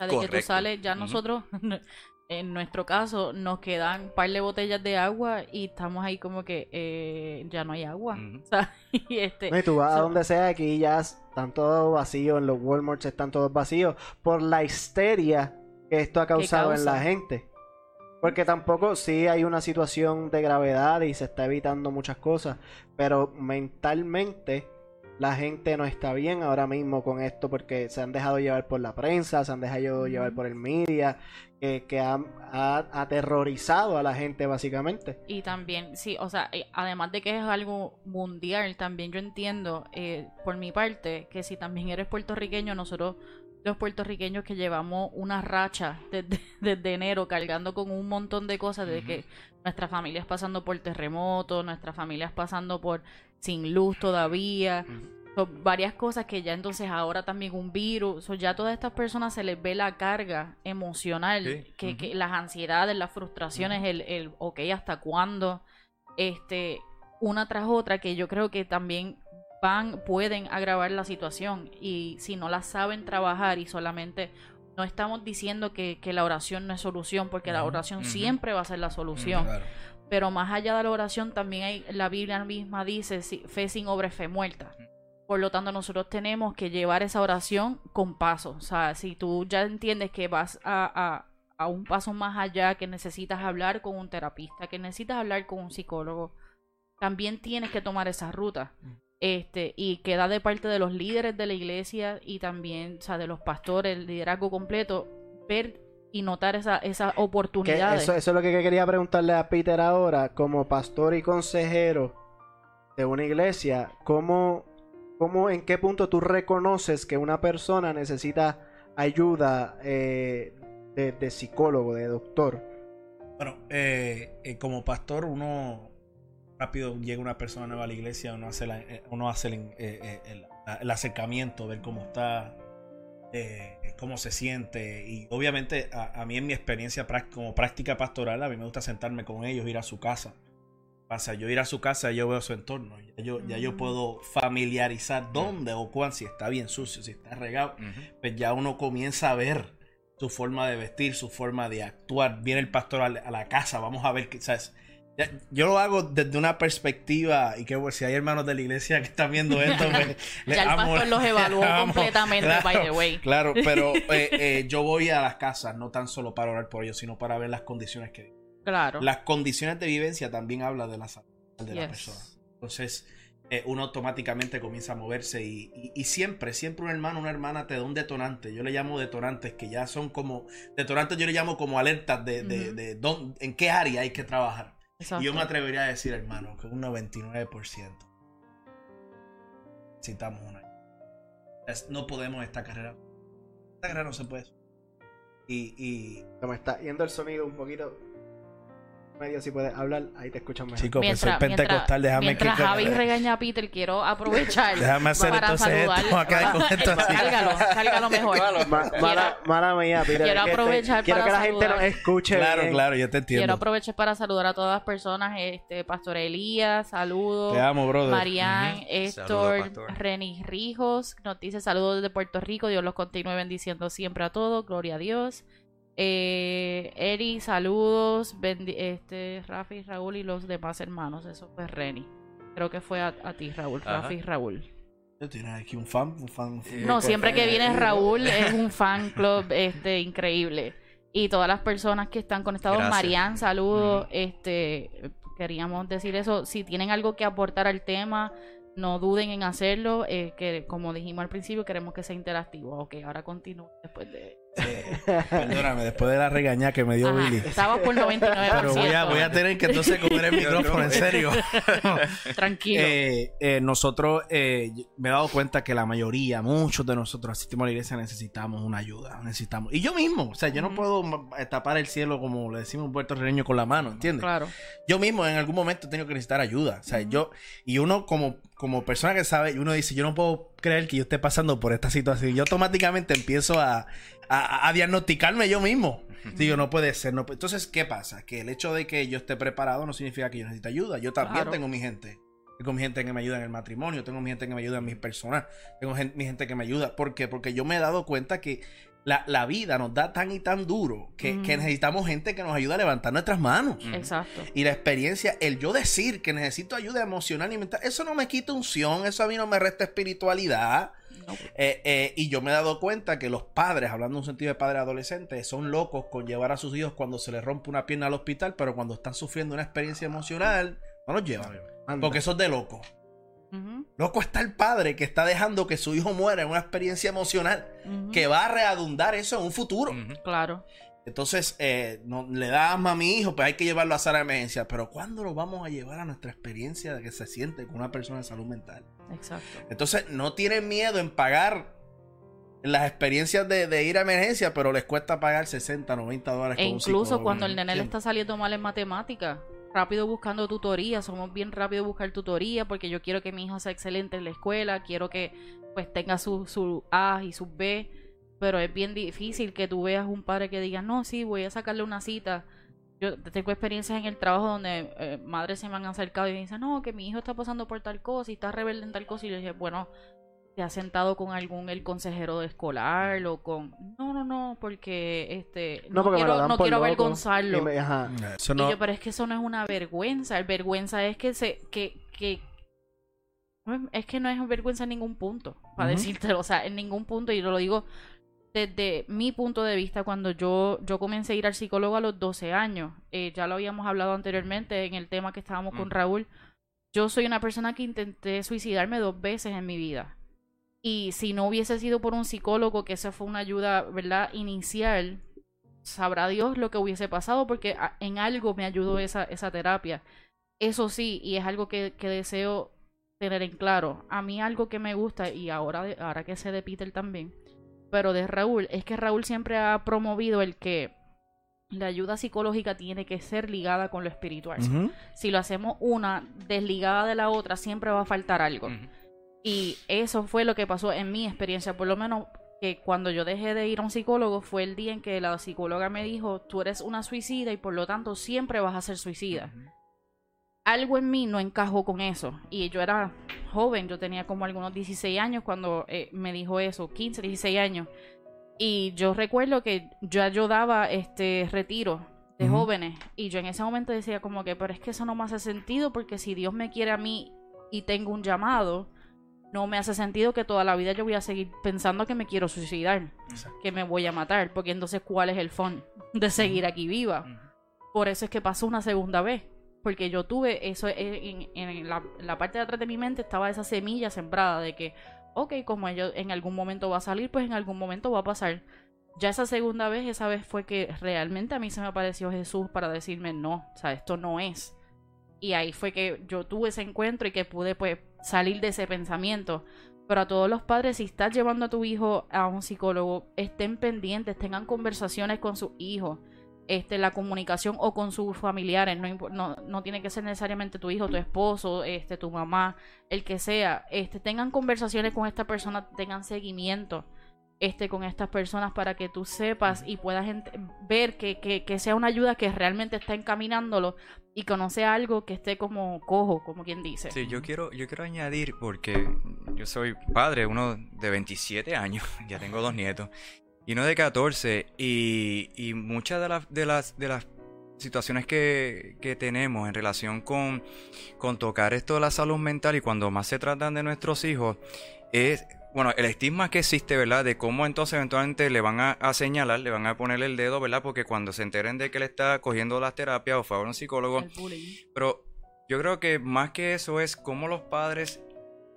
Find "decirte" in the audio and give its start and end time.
385.90-386.34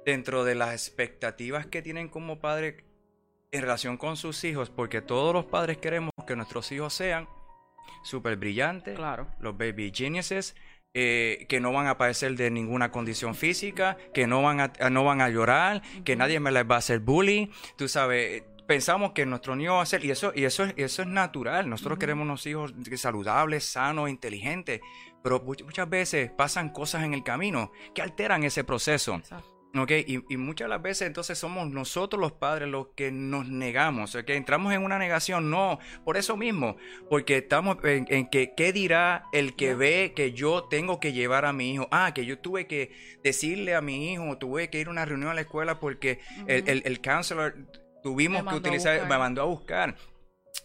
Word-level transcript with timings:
dentro 0.04 0.44
de 0.44 0.54
las 0.54 0.72
expectativas 0.72 1.66
que 1.66 1.82
tienen 1.82 2.08
como 2.08 2.38
padres, 2.38 2.84
en 3.50 3.62
relación 3.62 3.96
con 3.96 4.16
sus 4.16 4.42
hijos, 4.44 4.70
porque 4.70 5.00
todos 5.00 5.32
los 5.32 5.44
padres 5.44 5.78
queremos 5.78 6.10
que 6.26 6.34
nuestros 6.34 6.70
hijos 6.72 6.92
sean 6.92 7.28
súper 8.02 8.36
brillantes, 8.36 8.96
claro. 8.96 9.28
los 9.38 9.56
baby 9.56 9.92
geniuses, 9.94 10.56
eh, 10.94 11.46
que 11.48 11.58
no 11.58 11.72
van 11.72 11.88
a 11.88 11.98
padecer 11.98 12.36
de 12.36 12.52
ninguna 12.52 12.92
condición 12.92 13.34
física, 13.34 13.96
que 14.14 14.28
no 14.28 14.42
van 14.42 14.60
a, 14.60 14.90
no 14.90 15.02
van 15.02 15.20
a 15.20 15.28
llorar, 15.28 15.82
que 16.04 16.14
nadie 16.14 16.38
me 16.38 16.52
les 16.52 16.64
va 16.70 16.76
a 16.76 16.78
hacer 16.78 17.00
bullying, 17.00 17.48
tú 17.76 17.88
sabes. 17.88 18.44
Pensamos 18.68 19.12
que 19.12 19.26
nuestro 19.26 19.56
niño 19.56 19.74
va 19.74 19.82
a 19.82 19.86
ser, 19.86 20.04
y 20.04 20.10
eso, 20.10 20.32
y 20.34 20.44
eso, 20.44 20.64
es, 20.64 20.74
eso 20.76 21.02
es 21.02 21.08
natural. 21.08 21.68
Nosotros 21.68 21.98
queremos 21.98 22.22
unos 22.22 22.46
hijos 22.46 22.72
saludables, 22.96 23.64
sanos, 23.64 24.08
inteligentes, 24.08 24.80
pero 25.22 25.40
muchas 25.40 25.88
veces 25.88 26.30
pasan 26.30 26.70
cosas 26.70 27.02
en 27.02 27.12
el 27.12 27.22
camino 27.22 27.72
que 27.94 28.00
alteran 28.00 28.44
ese 28.44 28.64
proceso. 28.64 29.20
Ok, 29.76 29.90
y, 30.06 30.36
muchas 30.36 30.66
de 30.66 30.68
las 30.68 30.82
veces 30.82 31.08
entonces 31.08 31.36
somos 31.36 31.68
nosotros 31.68 32.20
los 32.20 32.32
padres 32.32 32.68
los 32.68 32.88
que 32.94 33.10
nos 33.10 33.48
negamos, 33.48 34.14
ok, 34.14 34.28
entramos 34.30 34.72
en 34.72 34.84
una 34.84 34.98
negación, 34.98 35.50
no, 35.50 35.80
por 36.04 36.16
eso 36.16 36.36
mismo, 36.36 36.76
porque 37.10 37.38
estamos 37.38 37.78
en, 37.82 38.28
que, 38.28 38.54
¿qué 38.56 38.72
dirá 38.72 39.24
el 39.32 39.56
que 39.56 39.74
ve 39.74 40.12
que 40.14 40.32
yo 40.32 40.64
tengo 40.64 41.00
que 41.00 41.12
llevar 41.12 41.44
a 41.44 41.52
mi 41.52 41.72
hijo? 41.72 41.88
Ah, 41.90 42.14
que 42.14 42.24
yo 42.24 42.38
tuve 42.38 42.68
que 42.68 42.92
decirle 43.24 43.74
a 43.74 43.80
mi 43.80 44.12
hijo, 44.12 44.38
tuve 44.38 44.70
que 44.70 44.78
ir 44.78 44.86
a 44.86 44.90
una 44.90 45.04
reunión 45.04 45.30
a 45.30 45.34
la 45.34 45.40
escuela 45.40 45.80
porque 45.80 46.20
el, 46.46 46.82
el, 46.84 47.00
counselor 47.00 47.56
tuvimos 48.04 48.44
que 48.44 48.54
utilizar, 48.54 49.00
me 49.08 49.18
mandó 49.18 49.42
a 49.42 49.46
buscar. 49.46 49.96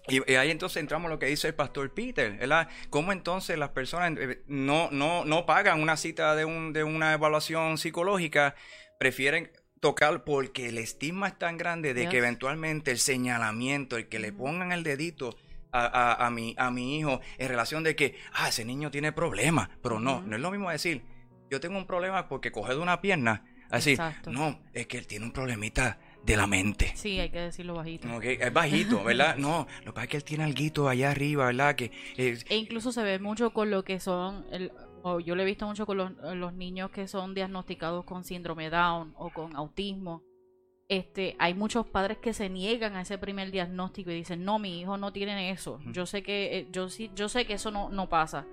Y, 0.07 0.33
ahí 0.33 0.51
entonces 0.51 0.77
entramos 0.77 1.09
lo 1.09 1.19
que 1.19 1.25
dice 1.25 1.47
el 1.47 1.55
pastor 1.55 1.93
Peter, 1.93 2.37
¿verdad? 2.37 2.67
Cómo 2.89 3.11
entonces 3.11 3.57
las 3.57 3.69
personas 3.69 4.11
eh, 4.19 4.43
no, 4.47 4.89
no, 4.91 5.25
no 5.25 5.45
pagan 5.45 5.81
una 5.81 5.97
cita 5.97 6.35
de, 6.35 6.45
un, 6.45 6.73
de 6.73 6.83
una 6.83 7.13
evaluación 7.13 7.77
psicológica 7.77 8.55
prefieren 8.99 9.49
tocar 9.79 10.23
porque 10.25 10.69
el 10.69 10.77
estigma 10.77 11.29
es 11.29 11.39
tan 11.39 11.57
grande 11.57 11.93
de 11.95 12.07
que 12.09 12.17
eventualmente 12.17 12.91
el 12.91 12.99
señalamiento, 12.99 13.97
el 13.97 14.07
que 14.09 14.19
le 14.19 14.31
pongan 14.33 14.71
el 14.71 14.83
dedito 14.83 15.35
a, 15.71 15.85
a- 15.85 16.27
a 16.27 16.29
mi, 16.29 16.53
a 16.57 16.69
mi 16.69 16.99
hijo 16.99 17.21
en 17.37 17.47
relación 17.47 17.83
de 17.83 17.95
que, 17.95 18.15
ah, 18.33 18.49
ese 18.49 18.65
niño 18.65 18.91
tiene 18.91 19.11
problemas, 19.13 19.69
pero 19.81 19.99
no, 19.99 20.21
no 20.21 20.35
es 20.35 20.41
lo 20.41 20.51
mismo 20.51 20.69
decir, 20.69 21.01
yo 21.49 21.59
tengo 21.59 21.77
un 21.77 21.87
problema 21.87 22.27
porque 22.27 22.51
coge 22.51 22.73
de 22.73 22.79
una 22.79 22.99
pierna, 23.01 23.45
así, 23.69 23.91
Exacto. 23.91 24.31
no, 24.31 24.59
es 24.73 24.85
que 24.87 24.97
él 24.97 25.07
tiene 25.07 25.25
un 25.25 25.31
problemita 25.31 25.97
de 26.23 26.35
la 26.35 26.45
mente. 26.45 26.91
Sí, 26.95 27.17
hay 27.19 27.29
que 27.29 27.39
decirlo 27.39 27.75
bajito. 27.75 28.21
Es 28.21 28.51
bajito, 28.51 29.01
¿verdad? 29.05 29.37
No, 29.37 29.65
lo 29.85 29.93
que 29.93 29.93
pasa 29.93 30.03
es 30.03 30.09
que 30.09 30.17
él 30.17 30.23
tiene 30.25 30.43
algo 30.43 30.89
allá 30.89 31.11
arriba, 31.11 31.45
¿verdad? 31.45 31.75
Que 31.75 31.91
eh, 32.17 32.37
E 32.49 32.57
incluso 32.57 32.91
se 32.91 33.01
ve 33.03 33.19
mucho 33.19 33.51
con 33.53 33.71
lo 33.71 33.83
que 33.85 34.01
son, 34.01 34.45
el, 34.51 34.73
o 35.03 35.19
yo 35.19 35.35
lo 35.35 35.41
he 35.41 35.45
visto 35.45 35.65
mucho 35.65 35.85
con 35.85 35.97
los, 35.97 36.11
los 36.35 36.53
niños 36.53 36.91
que 36.91 37.07
son 37.07 37.33
diagnosticados 37.33 38.05
con 38.05 38.23
síndrome 38.23 38.69
Down 38.69 39.13
o 39.17 39.29
con 39.29 39.55
autismo. 39.55 40.23
Este, 40.87 41.35
hay 41.37 41.53
muchos 41.53 41.85
padres 41.85 42.17
que 42.17 42.33
se 42.33 42.49
niegan 42.49 42.95
a 42.95 43.01
ese 43.01 43.19
primer 43.19 43.51
diagnóstico 43.51 44.09
y 44.09 44.15
dicen, 44.15 44.43
no, 44.43 44.57
mi 44.57 44.79
hijo 44.79 44.97
no 44.97 45.13
tiene 45.13 45.51
eso. 45.51 45.79
Yo 45.91 46.05
sé 46.05 46.23
que, 46.23 46.57
eh, 46.57 46.67
yo 46.71 46.89
sí, 46.89 47.11
yo 47.15 47.29
sé 47.29 47.45
que 47.45 47.53
eso 47.53 47.69
no, 47.69 47.89
no 47.89 48.09
pasa. 48.09 48.47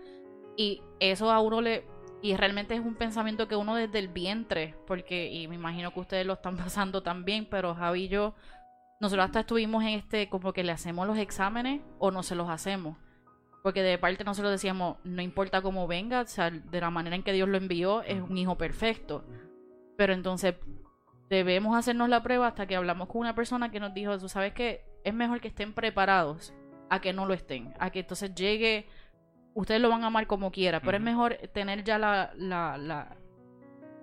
Y 0.56 0.82
eso 1.00 1.30
a 1.30 1.40
uno 1.40 1.62
le, 1.62 1.84
y 2.22 2.36
realmente 2.36 2.74
es 2.74 2.80
un 2.80 2.94
pensamiento 2.94 3.48
que 3.48 3.56
uno 3.56 3.74
desde 3.74 3.98
el 3.98 4.08
vientre, 4.08 4.74
porque, 4.86 5.30
y 5.30 5.48
me 5.48 5.54
imagino 5.54 5.92
que 5.92 6.00
ustedes 6.00 6.26
lo 6.26 6.34
están 6.34 6.56
pasando 6.58 7.02
también, 7.02 7.46
pero 7.50 7.74
Javi 7.74 8.04
y 8.04 8.08
yo, 8.08 8.34
nosotros 9.00 9.26
hasta 9.26 9.40
estuvimos 9.40 9.82
en 9.84 9.90
este, 9.90 10.28
como 10.28 10.52
que 10.52 10.64
le 10.64 10.72
hacemos 10.72 11.06
los 11.06 11.18
exámenes 11.18 11.80
o 11.98 12.10
no 12.10 12.22
se 12.22 12.34
los 12.34 12.48
hacemos. 12.48 12.96
Porque 13.66 13.82
de 13.82 13.98
parte 13.98 14.22
nosotros 14.22 14.52
decíamos, 14.52 14.98
no 15.02 15.22
importa 15.22 15.60
cómo 15.60 15.88
venga, 15.88 16.20
o 16.20 16.26
sea, 16.28 16.52
de 16.52 16.80
la 16.80 16.88
manera 16.88 17.16
en 17.16 17.24
que 17.24 17.32
Dios 17.32 17.48
lo 17.48 17.56
envió, 17.56 18.00
es 18.02 18.22
un 18.22 18.38
hijo 18.38 18.56
perfecto. 18.56 19.24
Pero 19.96 20.12
entonces 20.12 20.54
debemos 21.28 21.76
hacernos 21.76 22.08
la 22.08 22.22
prueba 22.22 22.46
hasta 22.46 22.68
que 22.68 22.76
hablamos 22.76 23.08
con 23.08 23.22
una 23.22 23.34
persona 23.34 23.72
que 23.72 23.80
nos 23.80 23.92
dijo, 23.92 24.16
tú 24.20 24.28
sabes 24.28 24.52
que 24.52 24.84
es 25.02 25.12
mejor 25.12 25.40
que 25.40 25.48
estén 25.48 25.72
preparados 25.72 26.54
a 26.90 27.00
que 27.00 27.12
no 27.12 27.26
lo 27.26 27.34
estén, 27.34 27.74
a 27.80 27.90
que 27.90 27.98
entonces 27.98 28.36
llegue, 28.36 28.86
ustedes 29.54 29.80
lo 29.80 29.90
van 29.90 30.04
a 30.04 30.06
amar 30.06 30.28
como 30.28 30.52
quiera, 30.52 30.78
pero 30.78 30.98
es 30.98 31.02
mejor 31.02 31.34
tener 31.52 31.82
ya 31.82 31.98
la, 31.98 32.30
la, 32.36 32.78
la- 32.78 33.16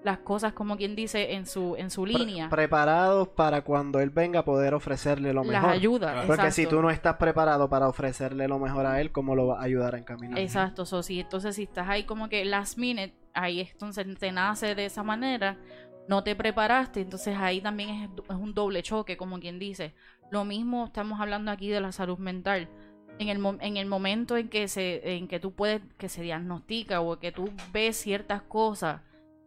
las 0.04 0.20
cosas 0.20 0.54
como 0.54 0.76
quien 0.78 0.96
dice 0.96 1.34
en 1.34 1.46
su, 1.46 1.76
en 1.78 1.90
su 1.90 2.04
Pre- 2.04 2.14
línea, 2.14 2.50
preparados 2.50 3.30
para 3.30 3.64
cuando 3.64 4.00
él 4.00 4.10
venga 4.10 4.44
poder 4.44 4.74
ofrecerle 4.74 5.34
lo 5.34 5.44
las 5.44 5.54
mejor. 5.62 5.70
ayudas. 5.70 6.26
Porque 6.26 6.52
si 6.52 6.66
tú 6.68 6.82
no 6.82 6.90
estás 6.90 7.16
preparado 7.16 7.70
para 7.70 7.88
ofrecerle 7.88 8.48
lo 8.48 8.60
mejor 8.60 8.86
a 8.86 9.00
él, 9.00 9.12
¿cómo 9.12 9.36
lo 9.36 9.48
vas 9.48 9.60
a 9.62 9.64
ayudar 9.64 9.96
a 9.96 9.98
encaminar? 10.00 10.38
Exacto, 10.40 10.86
so, 10.86 11.02
si, 11.04 11.20
entonces 11.22 11.56
si 11.56 11.64
estás 11.64 11.88
ahí 11.88 12.04
como 12.04 12.28
que 12.30 12.44
last 12.46 12.78
minute, 12.78 13.14
ahí 13.34 13.62
entonces 13.62 14.06
te 14.20 14.32
nace 14.32 14.76
de 14.76 14.86
esa 14.86 15.04
manera, 15.04 15.58
no 16.10 16.22
te 16.24 16.36
preparaste, 16.36 17.00
entonces 17.02 17.38
ahí 17.38 17.62
también 17.62 17.90
es, 17.90 18.10
es 18.30 18.36
un 18.36 18.54
doble 18.54 18.84
choque, 18.84 19.16
como 19.16 19.40
quien 19.40 19.58
dice. 19.58 19.94
Lo 20.32 20.44
mismo 20.44 20.86
estamos 20.86 21.22
hablando 21.22 21.50
aquí 21.52 21.70
de 21.70 21.80
la 21.80 21.92
salud 21.94 22.18
mental. 22.18 22.68
En 23.20 23.30
el, 23.30 23.38
mo- 23.40 23.58
en 23.62 23.78
el 23.78 23.86
momento 23.86 24.36
en 24.38 24.50
que 24.50 24.68
se 24.68 25.16
en 25.18 25.28
que 25.28 25.40
tú 25.40 25.54
puedes 25.54 25.82
que 25.98 26.10
se 26.10 26.24
diagnostica 26.24 27.00
o 27.00 27.20
que 27.20 27.32
tú 27.32 27.52
ves 27.72 27.96
ciertas 27.96 28.42
cosas 28.42 29.02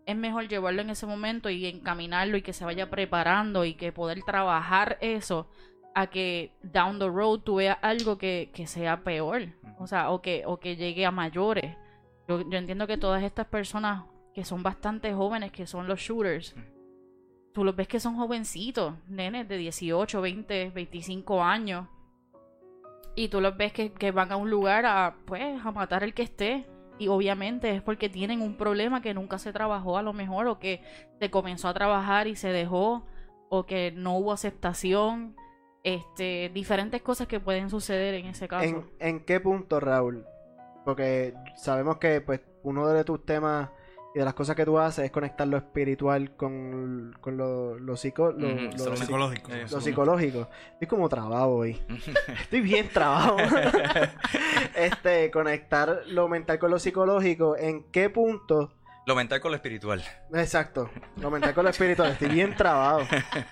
es 0.07 0.17
mejor 0.17 0.49
llevarlo 0.49 0.81
en 0.83 0.91
ese 0.91 1.05
momento 1.05 1.51
y 1.51 1.67
encaminarlo 1.67 2.37
y 2.37 2.43
que 2.43 2.53
se 2.53 2.65
vaya 2.65 2.89
preparando 2.89 3.65
y 3.65 3.75
que 3.75 3.93
poder 3.93 4.23
trabajar 4.23 4.99
eso 5.01 5.49
a 5.95 6.07
que 6.07 6.53
down 6.63 6.99
the 6.99 7.09
road 7.09 7.41
tú 7.41 7.57
veas 7.57 7.79
algo 7.83 8.17
que, 8.17 8.51
que 8.55 8.67
sea 8.67 9.03
peor, 9.03 9.49
o 9.79 9.87
sea, 9.87 10.11
o 10.11 10.23
que, 10.23 10.45
o 10.47 10.59
que 10.61 10.77
llegue 10.77 11.05
a 11.05 11.11
mayores. 11.11 11.77
Yo, 12.29 12.49
yo 12.49 12.59
entiendo 12.59 12.87
que 12.87 12.99
todas 12.99 13.23
estas 13.23 13.47
personas 13.47 14.05
que 14.33 14.45
son 14.45 14.63
bastante 14.63 15.13
jóvenes, 15.13 15.51
que 15.51 15.67
son 15.67 15.89
los 15.89 16.01
shooters, 16.01 16.55
tú 17.53 17.65
los 17.65 17.75
ves 17.75 17.89
que 17.89 17.99
son 17.99 18.17
jovencitos, 18.17 18.95
nenes 19.09 19.49
de 19.49 19.57
18, 19.57 20.21
20, 20.21 20.71
25 20.71 21.43
años, 21.43 21.89
y 23.17 23.29
tú 23.29 23.41
los 23.41 23.57
ves 23.57 23.73
que, 23.73 23.93
que 23.93 24.11
van 24.13 24.31
a 24.31 24.37
un 24.37 24.51
lugar 24.51 24.85
a, 24.85 25.17
pues, 25.25 25.65
a 25.65 25.73
matar 25.73 26.05
el 26.05 26.13
que 26.13 26.23
esté. 26.23 26.67
Y 26.99 27.09
obviamente 27.09 27.75
es 27.75 27.83
porque 27.83 28.09
tienen 28.09 28.41
un 28.41 28.57
problema 28.57 29.03
que 29.03 29.15
nunca 29.15 29.39
se 29.39 29.53
trabajó 29.53 29.99
a 29.99 30.03
lo 30.03 30.13
mejor, 30.13 30.47
o 30.47 30.59
que 30.59 30.83
se 31.21 31.31
comenzó 31.31 31.69
a 31.69 31.75
trabajar 31.75 32.27
y 32.27 32.37
se 32.37 32.49
dejó, 32.49 33.07
o 33.49 33.67
que 33.67 33.93
no 33.93 34.17
hubo 34.17 34.33
aceptación, 34.33 35.37
este, 35.83 36.51
diferentes 36.53 37.01
cosas 37.01 37.29
que 37.29 37.39
pueden 37.39 37.71
suceder 37.71 38.15
en 38.15 38.27
ese 38.27 38.49
caso. 38.49 38.85
¿En, 38.99 39.21
qué 39.21 39.39
punto, 39.39 39.79
Raúl? 39.79 40.25
Porque 40.85 41.35
sabemos 41.55 41.99
que 41.99 42.21
pues 42.21 42.41
uno 42.63 42.89
de 42.89 43.05
tus 43.05 43.25
temas 43.25 43.71
y 44.17 44.19
de 44.19 44.25
las 44.25 44.33
cosas 44.33 44.57
que 44.57 44.65
tú 44.65 44.79
haces 44.79 45.05
es 45.05 45.11
conectar 45.11 45.47
lo 45.47 45.59
espiritual 45.59 46.35
con, 46.37 47.15
con 47.21 47.37
lo, 47.37 47.79
lo, 47.79 47.99
psico- 47.99 48.33
lo- 48.33 48.47
Ujú, 48.49 48.63
lo- 48.65 48.95
psi- 48.95 48.97
psicológico. 48.97 49.53
Eh, 49.53 49.67
lo 49.71 49.81
psicológico. 49.83 50.49
Estoy 50.73 50.89
como 50.89 51.07
trabado 51.11 51.51
hoy. 51.51 51.79
Estoy 52.41 52.63
bien 52.63 52.89
trabado. 52.89 53.37
este, 54.75 55.31
conectar 55.31 56.03
lo 56.07 56.29
mental 56.29 56.59
con 56.59 56.71
lo 56.71 56.79
psicológico. 56.79 57.57
¿En 57.59 57.85
qué 57.93 58.09
punto? 58.11 58.73
lo 59.05 59.15
mental 59.15 59.39
con 59.41 59.53
lo 59.53 59.57
espiritual. 59.57 60.03
Exacto. 60.35 60.91
Lo 61.21 61.31
mental 61.31 61.55
con 61.55 61.63
lo 61.63 61.71
espiritual. 61.71 62.11
Estoy 62.11 62.29
bien 62.29 62.57
trabado. 62.57 63.03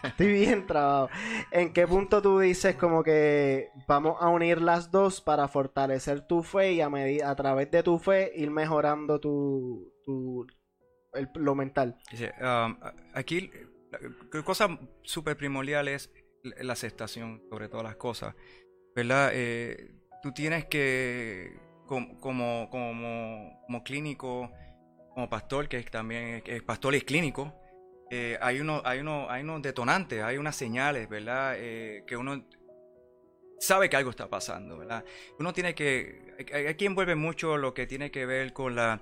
Estoy 0.02 0.26
bien 0.32 0.66
trabado. 0.66 1.10
¿En 1.52 1.72
qué 1.72 1.86
punto 1.86 2.20
tú 2.20 2.40
dices 2.40 2.74
como 2.74 3.04
que 3.04 3.68
vamos 3.86 4.16
a 4.20 4.30
unir 4.30 4.60
las 4.60 4.90
dos 4.90 5.20
para 5.20 5.46
fortalecer 5.46 6.26
tu 6.26 6.42
fe 6.42 6.72
y 6.72 6.80
a, 6.80 6.88
a 7.24 7.36
través 7.36 7.70
de 7.70 7.84
tu 7.84 8.00
fe 8.00 8.32
ir 8.34 8.50
mejorando 8.50 9.20
tu, 9.20 9.93
tu 10.04 10.46
el- 11.12 11.28
lo 11.34 11.54
mental? 11.54 11.96
Dice, 12.10 12.32
um, 12.40 12.76
aquí, 13.14 13.50
la 14.32 14.42
cosa 14.42 14.78
súper 15.02 15.36
primordial 15.36 15.88
es 15.88 16.10
la 16.42 16.72
aceptación 16.72 17.42
sobre 17.50 17.68
todas 17.68 17.84
las 17.84 17.96
cosas, 17.96 18.34
¿verdad? 18.94 19.30
Eh, 19.32 19.94
tú 20.22 20.32
tienes 20.32 20.66
que, 20.66 21.56
com- 21.86 22.18
como, 22.18 22.68
como, 22.70 23.60
como 23.66 23.84
clínico, 23.84 24.50
como 25.14 25.30
pastor, 25.30 25.68
que 25.68 25.82
también 25.84 26.42
es 26.44 26.62
pastor 26.62 26.94
y 26.94 26.98
es 26.98 27.04
clínico, 27.04 27.54
eh, 28.10 28.36
hay, 28.40 28.60
uno, 28.60 28.82
hay, 28.84 28.98
uno, 28.98 29.30
hay 29.30 29.42
unos 29.42 29.62
detonantes, 29.62 30.22
hay 30.22 30.36
unas 30.36 30.56
señales, 30.56 31.08
¿verdad? 31.08 31.54
Eh, 31.56 32.04
que 32.06 32.16
uno 32.16 32.44
sabe 33.58 33.88
que 33.88 33.96
algo 33.96 34.10
está 34.10 34.28
pasando, 34.28 34.76
¿verdad? 34.78 35.04
Uno 35.38 35.52
tiene 35.52 35.74
que, 35.74 36.34
aquí 36.68 36.84
envuelve 36.86 37.14
mucho 37.14 37.56
lo 37.56 37.72
que 37.72 37.86
tiene 37.86 38.10
que 38.10 38.26
ver 38.26 38.52
con 38.52 38.74
la, 38.74 39.00